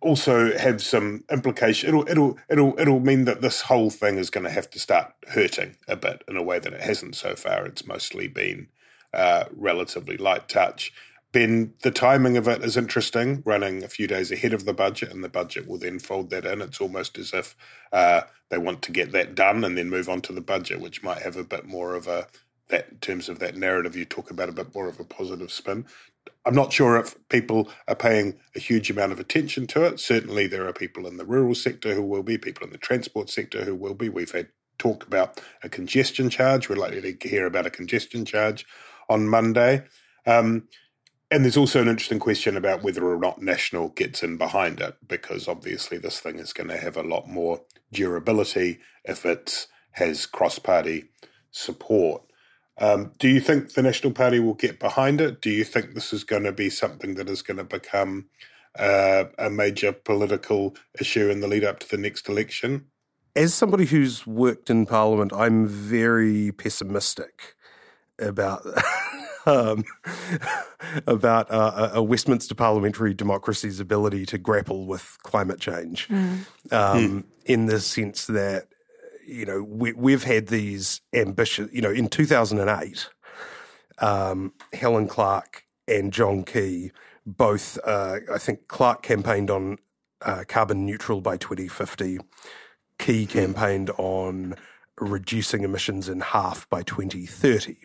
also 0.00 0.56
have 0.58 0.82
some 0.82 1.24
implication. 1.30 1.88
It'll 1.88 2.08
it'll 2.08 2.38
it'll 2.50 2.78
it'll 2.78 3.00
mean 3.00 3.24
that 3.24 3.40
this 3.40 3.62
whole 3.62 3.90
thing 3.90 4.18
is 4.18 4.30
going 4.30 4.44
to 4.44 4.50
have 4.50 4.68
to 4.70 4.78
start 4.78 5.12
hurting 5.28 5.76
a 5.88 5.96
bit 5.96 6.22
in 6.28 6.36
a 6.36 6.42
way 6.42 6.58
that 6.58 6.72
it 6.72 6.80
hasn't 6.80 7.14
so 7.16 7.34
far. 7.36 7.64
It's 7.66 7.86
mostly 7.86 8.28
been 8.28 8.68
uh, 9.14 9.44
relatively 9.54 10.16
light 10.16 10.48
touch. 10.48 10.92
Ben, 11.32 11.72
the 11.82 11.90
timing 11.90 12.36
of 12.36 12.46
it 12.46 12.62
is 12.62 12.76
interesting, 12.76 13.42
running 13.46 13.82
a 13.82 13.88
few 13.88 14.06
days 14.06 14.30
ahead 14.30 14.52
of 14.52 14.66
the 14.66 14.74
budget, 14.74 15.10
and 15.10 15.24
the 15.24 15.30
budget 15.30 15.66
will 15.66 15.78
then 15.78 15.98
fold 15.98 16.30
that 16.30 16.44
in. 16.44 16.60
It's 16.60 16.80
almost 16.80 17.18
as 17.18 17.32
if 17.32 17.56
uh, 17.90 18.22
they 18.50 18.58
want 18.58 18.82
to 18.82 18.92
get 18.92 19.12
that 19.12 19.34
done 19.34 19.64
and 19.64 19.76
then 19.76 19.88
move 19.88 20.10
on 20.10 20.20
to 20.22 20.32
the 20.32 20.42
budget, 20.42 20.80
which 20.80 21.02
might 21.02 21.22
have 21.22 21.36
a 21.36 21.44
bit 21.44 21.64
more 21.64 21.94
of 21.94 22.06
a 22.06 22.26
that 22.68 22.88
in 22.90 22.98
terms 22.98 23.28
of 23.28 23.38
that 23.38 23.56
narrative 23.56 23.94
you 23.94 24.04
talk 24.04 24.30
about 24.30 24.48
a 24.48 24.52
bit 24.52 24.74
more 24.74 24.88
of 24.88 24.98
a 24.98 25.04
positive 25.04 25.52
spin. 25.52 25.84
I'm 26.46 26.54
not 26.54 26.72
sure 26.72 26.96
if 26.96 27.16
people 27.28 27.68
are 27.86 27.94
paying 27.94 28.38
a 28.56 28.60
huge 28.60 28.90
amount 28.90 29.12
of 29.12 29.20
attention 29.20 29.66
to 29.68 29.84
it. 29.84 30.00
Certainly, 30.00 30.46
there 30.48 30.66
are 30.66 30.72
people 30.72 31.06
in 31.06 31.16
the 31.16 31.24
rural 31.24 31.54
sector 31.54 31.94
who 31.94 32.02
will 32.02 32.22
be, 32.22 32.38
people 32.38 32.64
in 32.64 32.72
the 32.72 32.78
transport 32.78 33.30
sector 33.30 33.64
who 33.64 33.74
will 33.74 33.94
be. 33.94 34.08
We've 34.08 34.30
had 34.30 34.48
talk 34.78 35.06
about 35.06 35.40
a 35.62 35.68
congestion 35.68 36.30
charge. 36.30 36.68
We're 36.68 36.76
likely 36.76 37.14
to 37.14 37.28
hear 37.28 37.46
about 37.46 37.66
a 37.66 37.70
congestion 37.70 38.24
charge 38.24 38.66
on 39.08 39.28
Monday. 39.28 39.84
Um, 40.26 40.68
and 41.32 41.44
there's 41.44 41.56
also 41.56 41.80
an 41.80 41.88
interesting 41.88 42.18
question 42.18 42.56
about 42.56 42.82
whether 42.82 43.04
or 43.04 43.16
not 43.16 43.40
National 43.40 43.88
gets 43.88 44.22
in 44.22 44.36
behind 44.36 44.80
it, 44.80 44.96
because 45.08 45.48
obviously 45.48 45.96
this 45.96 46.20
thing 46.20 46.38
is 46.38 46.52
going 46.52 46.68
to 46.68 46.76
have 46.76 46.96
a 46.96 47.02
lot 47.02 47.26
more 47.26 47.62
durability 47.90 48.78
if 49.04 49.24
it 49.24 49.66
has 49.92 50.26
cross 50.26 50.58
party 50.58 51.04
support. 51.50 52.22
Um, 52.78 53.12
do 53.18 53.28
you 53.28 53.40
think 53.40 53.72
the 53.72 53.82
National 53.82 54.12
Party 54.12 54.40
will 54.40 54.54
get 54.54 54.78
behind 54.78 55.20
it? 55.20 55.40
Do 55.40 55.50
you 55.50 55.64
think 55.64 55.94
this 55.94 56.12
is 56.12 56.24
going 56.24 56.44
to 56.44 56.52
be 56.52 56.70
something 56.70 57.14
that 57.14 57.28
is 57.28 57.42
going 57.42 57.58
to 57.58 57.64
become 57.64 58.26
uh, 58.78 59.24
a 59.38 59.50
major 59.50 59.92
political 59.92 60.74
issue 61.00 61.30
in 61.30 61.40
the 61.40 61.48
lead 61.48 61.64
up 61.64 61.80
to 61.80 61.88
the 61.88 61.98
next 61.98 62.28
election? 62.28 62.86
As 63.34 63.54
somebody 63.54 63.86
who's 63.86 64.26
worked 64.26 64.68
in 64.68 64.84
Parliament, 64.84 65.32
I'm 65.32 65.66
very 65.66 66.52
pessimistic 66.52 67.54
about 68.18 68.66
um, 69.46 69.84
about 71.06 71.50
uh, 71.50 71.90
a 71.94 72.02
Westminster 72.02 72.54
parliamentary 72.54 73.14
democracy's 73.14 73.80
ability 73.80 74.26
to 74.26 74.38
grapple 74.38 74.86
with 74.86 75.16
climate 75.22 75.60
change, 75.60 76.08
mm. 76.08 76.46
Um, 76.70 77.22
mm. 77.22 77.24
in 77.44 77.66
the 77.66 77.80
sense 77.80 78.26
that 78.26 78.68
you 79.26 79.44
know 79.44 79.62
we, 79.62 80.12
have 80.12 80.24
had 80.24 80.48
these 80.48 81.00
ambitious. 81.12 81.68
You 81.72 81.82
know, 81.82 81.90
in 81.90 82.08
two 82.08 82.26
thousand 82.26 82.58
and 82.58 82.70
eight, 82.82 83.08
um, 83.98 84.52
Helen 84.72 85.08
Clark 85.08 85.64
and 85.88 86.12
John 86.12 86.44
Key 86.44 86.92
both. 87.26 87.78
Uh, 87.84 88.18
I 88.32 88.38
think 88.38 88.68
Clark 88.68 89.02
campaigned 89.02 89.50
on 89.50 89.78
uh, 90.22 90.44
carbon 90.48 90.86
neutral 90.86 91.20
by 91.20 91.36
twenty 91.36 91.68
fifty. 91.68 92.18
Key 92.98 93.24
hmm. 93.24 93.32
campaigned 93.32 93.90
on 93.98 94.54
reducing 95.00 95.64
emissions 95.64 96.08
in 96.08 96.20
half 96.20 96.68
by 96.68 96.82
2030. 96.82 97.76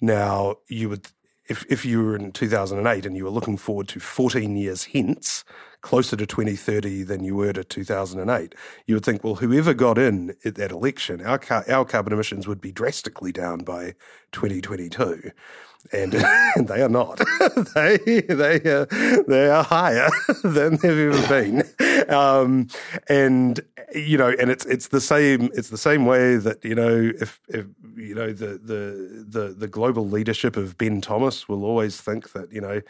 Now, 0.00 0.56
you 0.68 0.88
would 0.88 1.08
if 1.46 1.64
if 1.68 1.84
you 1.84 2.02
were 2.02 2.16
in 2.16 2.32
2008 2.32 3.04
and 3.04 3.16
you 3.16 3.24
were 3.24 3.30
looking 3.30 3.56
forward 3.56 3.88
to 3.88 4.00
14 4.00 4.56
years 4.56 4.84
hence, 4.84 5.44
closer 5.82 6.16
to 6.16 6.26
2030 6.26 7.02
than 7.02 7.22
you 7.22 7.36
were 7.36 7.52
to 7.52 7.62
2008, 7.62 8.54
you 8.86 8.94
would 8.94 9.04
think, 9.04 9.22
well, 9.22 9.36
whoever 9.36 9.74
got 9.74 9.98
in 9.98 10.34
at 10.44 10.54
that 10.54 10.72
election, 10.72 11.20
our 11.20 11.38
car, 11.38 11.64
our 11.68 11.84
carbon 11.84 12.12
emissions 12.12 12.48
would 12.48 12.60
be 12.60 12.72
drastically 12.72 13.32
down 13.32 13.58
by 13.58 13.94
2022 14.32 15.30
and, 15.92 16.12
they 16.68 16.82
are 16.82 16.88
not. 16.88 17.18
they 17.74 17.98
they 18.28 18.60
uh, 18.64 18.86
they 19.26 19.48
are 19.48 19.64
higher 19.64 20.08
than 20.44 20.76
they've 20.76 21.14
ever 21.14 21.28
been, 21.28 22.10
um, 22.10 22.68
and 23.08 23.60
you 23.94 24.18
know, 24.18 24.34
and 24.40 24.50
it's 24.50 24.64
it's 24.66 24.88
the 24.88 25.00
same 25.00 25.50
it's 25.54 25.70
the 25.70 25.78
same 25.78 26.06
way 26.06 26.36
that 26.36 26.64
you 26.64 26.74
know 26.74 27.12
if, 27.20 27.40
if 27.48 27.66
you 27.96 28.14
know 28.14 28.32
the 28.32 28.58
the 28.58 29.24
the 29.28 29.54
the 29.56 29.68
global 29.68 30.08
leadership 30.08 30.56
of 30.56 30.76
Ben 30.78 31.00
Thomas 31.00 31.48
will 31.48 31.64
always 31.64 32.00
think 32.00 32.32
that 32.32 32.52
you 32.52 32.60
know 32.60 32.80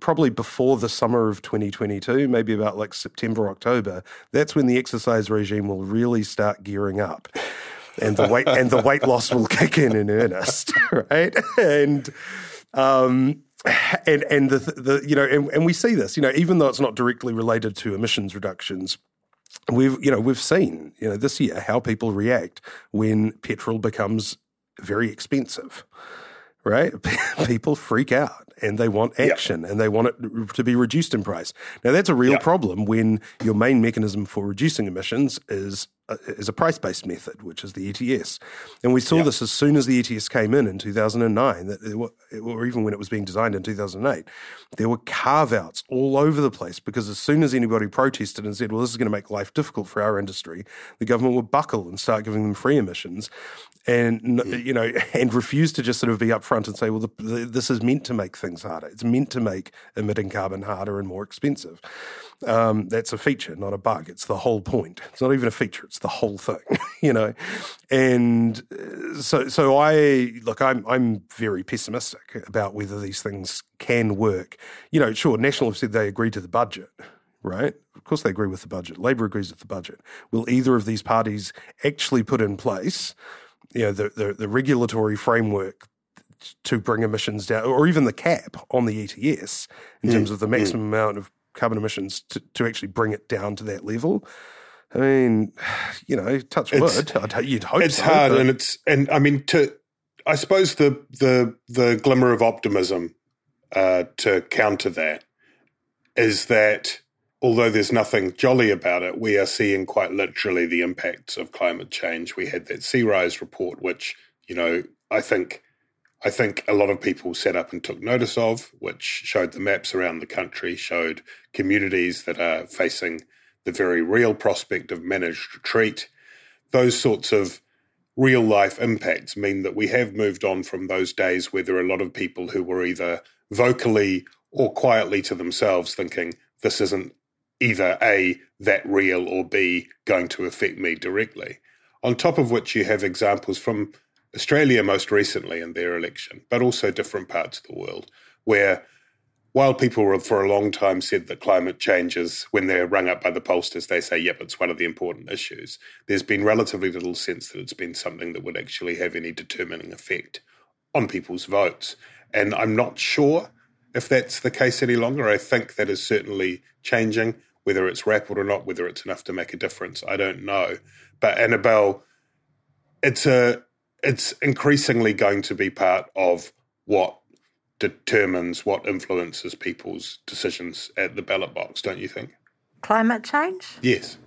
probably 0.00 0.30
before 0.30 0.78
the 0.78 0.88
summer 0.88 1.28
of 1.28 1.42
2022, 1.42 2.28
maybe 2.28 2.54
about 2.54 2.78
like 2.78 2.94
September 2.94 3.50
October, 3.50 4.02
that's 4.32 4.54
when 4.54 4.66
the 4.66 4.78
exercise 4.78 5.28
regime 5.28 5.68
will 5.68 5.82
really 5.82 6.22
start 6.22 6.62
gearing 6.64 6.98
up 6.98 7.28
and 8.00 8.16
the 8.16 8.28
weight 8.28 8.48
and 8.48 8.70
the 8.70 8.82
weight 8.82 9.06
loss 9.06 9.32
will 9.32 9.46
kick 9.46 9.78
in 9.78 9.94
in 9.94 10.10
earnest, 10.10 10.72
right? 11.10 11.34
And 11.58 12.08
um, 12.74 13.42
and 14.06 14.22
and 14.24 14.50
the 14.50 14.58
the 14.58 15.04
you 15.06 15.16
know 15.16 15.24
and, 15.24 15.48
and 15.50 15.64
we 15.64 15.72
see 15.72 15.94
this, 15.94 16.16
you 16.16 16.22
know, 16.22 16.32
even 16.34 16.58
though 16.58 16.68
it's 16.68 16.80
not 16.80 16.94
directly 16.94 17.32
related 17.32 17.76
to 17.78 17.94
emissions 17.94 18.34
reductions, 18.34 18.98
we've 19.70 20.02
you 20.04 20.10
know 20.10 20.20
we've 20.20 20.40
seen 20.40 20.92
you 20.98 21.08
know 21.08 21.16
this 21.16 21.40
year 21.40 21.60
how 21.60 21.80
people 21.80 22.12
react 22.12 22.60
when 22.90 23.32
petrol 23.38 23.78
becomes 23.78 24.36
very 24.80 25.10
expensive 25.10 25.84
right 26.64 26.92
people 27.46 27.76
freak 27.76 28.12
out 28.12 28.48
and 28.62 28.78
they 28.78 28.88
want 28.88 29.18
action 29.18 29.62
yep. 29.62 29.70
and 29.70 29.80
they 29.80 29.88
want 29.88 30.08
it 30.08 30.54
to 30.54 30.62
be 30.62 30.74
reduced 30.74 31.14
in 31.14 31.22
price 31.22 31.52
now 31.84 31.92
that's 31.92 32.08
a 32.08 32.14
real 32.14 32.32
yep. 32.32 32.42
problem 32.42 32.84
when 32.84 33.20
your 33.42 33.54
main 33.54 33.80
mechanism 33.80 34.24
for 34.24 34.46
reducing 34.46 34.86
emissions 34.86 35.40
is 35.48 35.88
is 36.26 36.48
a 36.48 36.52
price 36.52 36.78
based 36.78 37.06
method, 37.06 37.42
which 37.42 37.64
is 37.64 37.74
the 37.74 37.88
ETS. 37.88 38.38
And 38.82 38.92
we 38.92 39.00
saw 39.00 39.16
yep. 39.16 39.26
this 39.26 39.42
as 39.42 39.50
soon 39.50 39.76
as 39.76 39.86
the 39.86 39.98
ETS 39.98 40.28
came 40.28 40.54
in 40.54 40.66
in 40.66 40.78
2009, 40.78 41.66
that 41.66 42.10
or 42.42 42.66
even 42.66 42.84
when 42.84 42.92
it 42.92 42.98
was 42.98 43.08
being 43.08 43.24
designed 43.24 43.54
in 43.54 43.62
2008, 43.62 44.24
there 44.76 44.88
were 44.88 44.98
carve 44.98 45.52
outs 45.52 45.84
all 45.88 46.16
over 46.16 46.40
the 46.40 46.50
place 46.50 46.78
because 46.80 47.08
as 47.08 47.18
soon 47.18 47.42
as 47.42 47.54
anybody 47.54 47.86
protested 47.86 48.44
and 48.44 48.56
said, 48.56 48.72
well, 48.72 48.80
this 48.80 48.90
is 48.90 48.96
going 48.96 49.06
to 49.06 49.10
make 49.10 49.30
life 49.30 49.52
difficult 49.54 49.88
for 49.88 50.02
our 50.02 50.18
industry, 50.18 50.64
the 50.98 51.04
government 51.04 51.36
would 51.36 51.50
buckle 51.50 51.88
and 51.88 51.98
start 51.98 52.24
giving 52.24 52.42
them 52.42 52.54
free 52.54 52.76
emissions 52.76 53.30
and 53.86 54.20
mm. 54.22 54.64
you 54.64 54.72
know 54.72 54.92
and 55.14 55.32
refuse 55.34 55.72
to 55.72 55.82
just 55.82 56.00
sort 56.00 56.10
of 56.10 56.18
be 56.18 56.26
upfront 56.26 56.66
and 56.66 56.76
say 56.76 56.90
well 56.90 57.00
the, 57.00 57.10
the, 57.18 57.44
this 57.46 57.70
is 57.70 57.82
meant 57.82 58.04
to 58.04 58.14
make 58.14 58.36
things 58.36 58.62
harder 58.62 58.86
it's 58.86 59.04
meant 59.04 59.30
to 59.30 59.40
make 59.40 59.72
emitting 59.96 60.28
carbon 60.28 60.62
harder 60.62 60.98
and 60.98 61.08
more 61.08 61.22
expensive 61.22 61.80
um, 62.46 62.88
that's 62.88 63.12
a 63.12 63.18
feature 63.18 63.54
not 63.56 63.72
a 63.72 63.78
bug 63.78 64.08
it's 64.08 64.26
the 64.26 64.38
whole 64.38 64.60
point 64.60 65.00
it's 65.12 65.20
not 65.20 65.32
even 65.32 65.48
a 65.48 65.52
feature 65.52 65.84
it's 65.84 65.98
the 65.98 66.08
whole 66.08 66.38
thing 66.38 66.56
you 67.02 67.12
know 67.12 67.34
and 67.90 68.62
uh, 68.72 69.20
so 69.20 69.48
so 69.48 69.76
i 69.76 70.32
look 70.42 70.60
i'm 70.62 70.84
i'm 70.86 71.22
very 71.36 71.62
pessimistic 71.62 72.42
about 72.46 72.74
whether 72.74 72.98
these 73.00 73.22
things 73.22 73.62
can 73.78 74.16
work 74.16 74.56
you 74.90 75.00
know 75.00 75.12
sure 75.12 75.36
national 75.36 75.70
have 75.70 75.76
said 75.76 75.92
they 75.92 76.08
agree 76.08 76.30
to 76.30 76.40
the 76.40 76.48
budget 76.48 76.90
right? 77.42 77.72
Of 77.96 78.04
course, 78.04 78.20
they 78.20 78.28
agree 78.28 78.48
with 78.48 78.60
the 78.60 78.68
budget. 78.68 78.98
Labor 78.98 79.24
agrees 79.24 79.48
with 79.48 79.60
the 79.60 79.66
budget. 79.66 80.02
Will 80.30 80.46
either 80.50 80.76
of 80.76 80.84
these 80.84 81.00
parties 81.00 81.54
actually 81.82 82.22
put 82.22 82.42
in 82.42 82.58
place 82.58 83.14
you 83.74 83.82
know, 83.82 83.92
the, 83.92 84.10
the, 84.10 84.34
the 84.34 84.48
regulatory 84.48 85.16
framework 85.16 85.88
to 86.64 86.78
bring 86.78 87.02
emissions 87.02 87.46
down, 87.46 87.64
or 87.64 87.86
even 87.86 88.04
the 88.04 88.12
cap 88.12 88.56
on 88.70 88.86
the 88.86 89.02
ETS 89.02 89.68
in 90.02 90.10
mm. 90.10 90.12
terms 90.12 90.30
of 90.30 90.38
the 90.38 90.46
mm. 90.46 90.50
maximum 90.50 90.82
mm. 90.82 90.88
amount 90.88 91.18
of 91.18 91.30
carbon 91.54 91.78
emissions 91.78 92.22
to, 92.30 92.40
to 92.54 92.66
actually 92.66 92.88
bring 92.88 93.12
it 93.12 93.28
down 93.28 93.56
to 93.56 93.64
that 93.64 93.84
level. 93.84 94.26
I 94.94 94.98
mean, 94.98 95.52
you 96.06 96.16
know, 96.16 96.40
touch 96.40 96.72
wood. 96.72 97.12
You'd 97.42 97.64
hope 97.64 97.82
it's 97.82 97.96
so, 97.96 98.04
hard, 98.04 98.32
and 98.32 98.50
it's 98.50 98.78
and 98.86 99.08
I 99.10 99.18
mean, 99.18 99.44
to 99.46 99.72
I 100.26 100.34
suppose 100.34 100.76
the 100.76 101.04
the 101.10 101.56
the 101.68 101.96
glimmer 102.02 102.32
of 102.32 102.42
optimism 102.42 103.14
uh, 103.74 104.04
to 104.18 104.42
counter 104.42 104.90
that 104.90 105.24
is 106.16 106.46
that 106.46 107.00
although 107.42 107.70
there's 107.70 107.92
nothing 107.92 108.34
jolly 108.36 108.70
about 108.70 109.02
it, 109.02 109.18
we 109.18 109.38
are 109.38 109.46
seeing 109.46 109.86
quite 109.86 110.12
literally 110.12 110.66
the 110.66 110.82
impacts 110.82 111.36
of 111.36 111.52
climate 111.52 111.90
change. 111.90 112.36
We 112.36 112.46
had 112.46 112.66
that 112.66 112.82
sea 112.82 113.02
rise 113.02 113.40
report, 113.40 113.80
which 113.80 114.16
you 114.48 114.54
know 114.54 114.82
I 115.10 115.20
think 115.20 115.62
I 116.22 116.30
think 116.30 116.64
a 116.68 116.74
lot 116.74 116.90
of 116.90 117.00
people 117.00 117.34
set 117.34 117.56
up 117.56 117.72
and 117.72 117.82
took 117.82 118.02
notice 118.02 118.36
of, 118.36 118.72
which 118.78 119.02
showed 119.02 119.52
the 119.52 119.60
maps 119.60 119.94
around 119.94 120.18
the 120.18 120.26
country, 120.26 120.76
showed 120.76 121.22
communities 121.54 122.24
that 122.24 122.38
are 122.38 122.66
facing 122.66 123.22
the 123.64 123.72
very 123.72 124.02
real 124.02 124.34
prospect 124.34 124.92
of 124.92 125.02
managed 125.02 125.54
retreat. 125.54 126.08
Those 126.72 126.98
sorts 126.98 127.32
of 127.32 127.60
real 128.16 128.42
life 128.42 128.78
impacts 128.80 129.36
mean 129.36 129.62
that 129.62 129.74
we 129.74 129.88
have 129.88 130.14
moved 130.14 130.44
on 130.44 130.62
from 130.62 130.86
those 130.86 131.12
days 131.12 131.52
where 131.52 131.62
there 131.62 131.76
are 131.76 131.80
a 131.80 131.88
lot 131.88 132.02
of 132.02 132.12
people 132.12 132.48
who 132.48 132.62
were 132.62 132.84
either 132.84 133.22
vocally 133.50 134.26
or 134.50 134.72
quietly 134.72 135.22
to 135.22 135.34
themselves 135.34 135.94
thinking, 135.94 136.34
this 136.62 136.80
isn't 136.80 137.14
either 137.60 137.96
A, 138.02 138.38
that 138.58 138.84
real, 138.84 139.26
or 139.26 139.44
B, 139.44 139.88
going 140.04 140.28
to 140.28 140.44
affect 140.44 140.78
me 140.78 140.94
directly. 140.94 141.58
On 142.02 142.14
top 142.14 142.38
of 142.38 142.50
which, 142.50 142.74
you 142.74 142.84
have 142.84 143.04
examples 143.04 143.58
from 143.58 143.92
Australia 144.34 144.82
most 144.82 145.10
recently 145.10 145.60
in 145.60 145.72
their 145.72 145.96
election, 145.96 146.42
but 146.50 146.62
also 146.62 146.90
different 146.90 147.28
parts 147.28 147.58
of 147.58 147.64
the 147.64 147.78
world, 147.78 148.10
where 148.44 148.86
while 149.52 149.74
people 149.74 150.16
for 150.20 150.44
a 150.44 150.48
long 150.48 150.70
time 150.70 151.00
said 151.00 151.26
that 151.26 151.40
climate 151.40 151.80
change 151.80 152.16
is, 152.16 152.46
when 152.52 152.68
they're 152.68 152.86
rung 152.86 153.08
up 153.08 153.20
by 153.20 153.30
the 153.30 153.40
pollsters, 153.40 153.88
they 153.88 154.00
say, 154.00 154.16
yep, 154.16 154.40
it's 154.40 154.60
one 154.60 154.70
of 154.70 154.78
the 154.78 154.84
important 154.84 155.28
issues. 155.28 155.78
There's 156.06 156.22
been 156.22 156.44
relatively 156.44 156.92
little 156.92 157.16
sense 157.16 157.48
that 157.48 157.58
it's 157.58 157.72
been 157.72 157.94
something 157.94 158.32
that 158.32 158.44
would 158.44 158.56
actually 158.56 158.96
have 158.96 159.16
any 159.16 159.32
determining 159.32 159.92
effect 159.92 160.40
on 160.94 161.08
people's 161.08 161.46
votes. 161.46 161.96
And 162.32 162.54
I'm 162.54 162.76
not 162.76 163.00
sure 163.00 163.50
if 163.92 164.08
that's 164.08 164.38
the 164.38 164.52
case 164.52 164.84
any 164.84 164.94
longer. 164.94 165.28
I 165.28 165.36
think 165.36 165.74
that 165.74 165.90
is 165.90 166.06
certainly 166.06 166.62
changing. 166.82 167.34
Whether 167.64 167.88
it's 167.88 168.06
rapid 168.06 168.38
or 168.38 168.44
not, 168.44 168.66
whether 168.66 168.86
it's 168.86 169.04
enough 169.04 169.24
to 169.24 169.32
make 169.32 169.52
a 169.52 169.56
difference, 169.56 170.02
I 170.06 170.16
don't 170.16 170.44
know. 170.44 170.78
But 171.18 171.38
Annabelle, 171.38 172.04
it's 173.02 173.26
a 173.26 173.62
it's 174.02 174.32
increasingly 174.42 175.12
going 175.12 175.42
to 175.42 175.54
be 175.54 175.70
part 175.70 176.10
of 176.16 176.52
what 176.86 177.18
determines 177.78 178.66
what 178.66 178.86
influences 178.86 179.54
people's 179.54 180.18
decisions 180.26 180.90
at 180.96 181.16
the 181.16 181.22
ballot 181.22 181.54
box, 181.54 181.82
don't 181.82 181.98
you 181.98 182.08
think? 182.08 182.30
Climate 182.82 183.24
change? 183.24 183.78
Yes. 183.82 184.18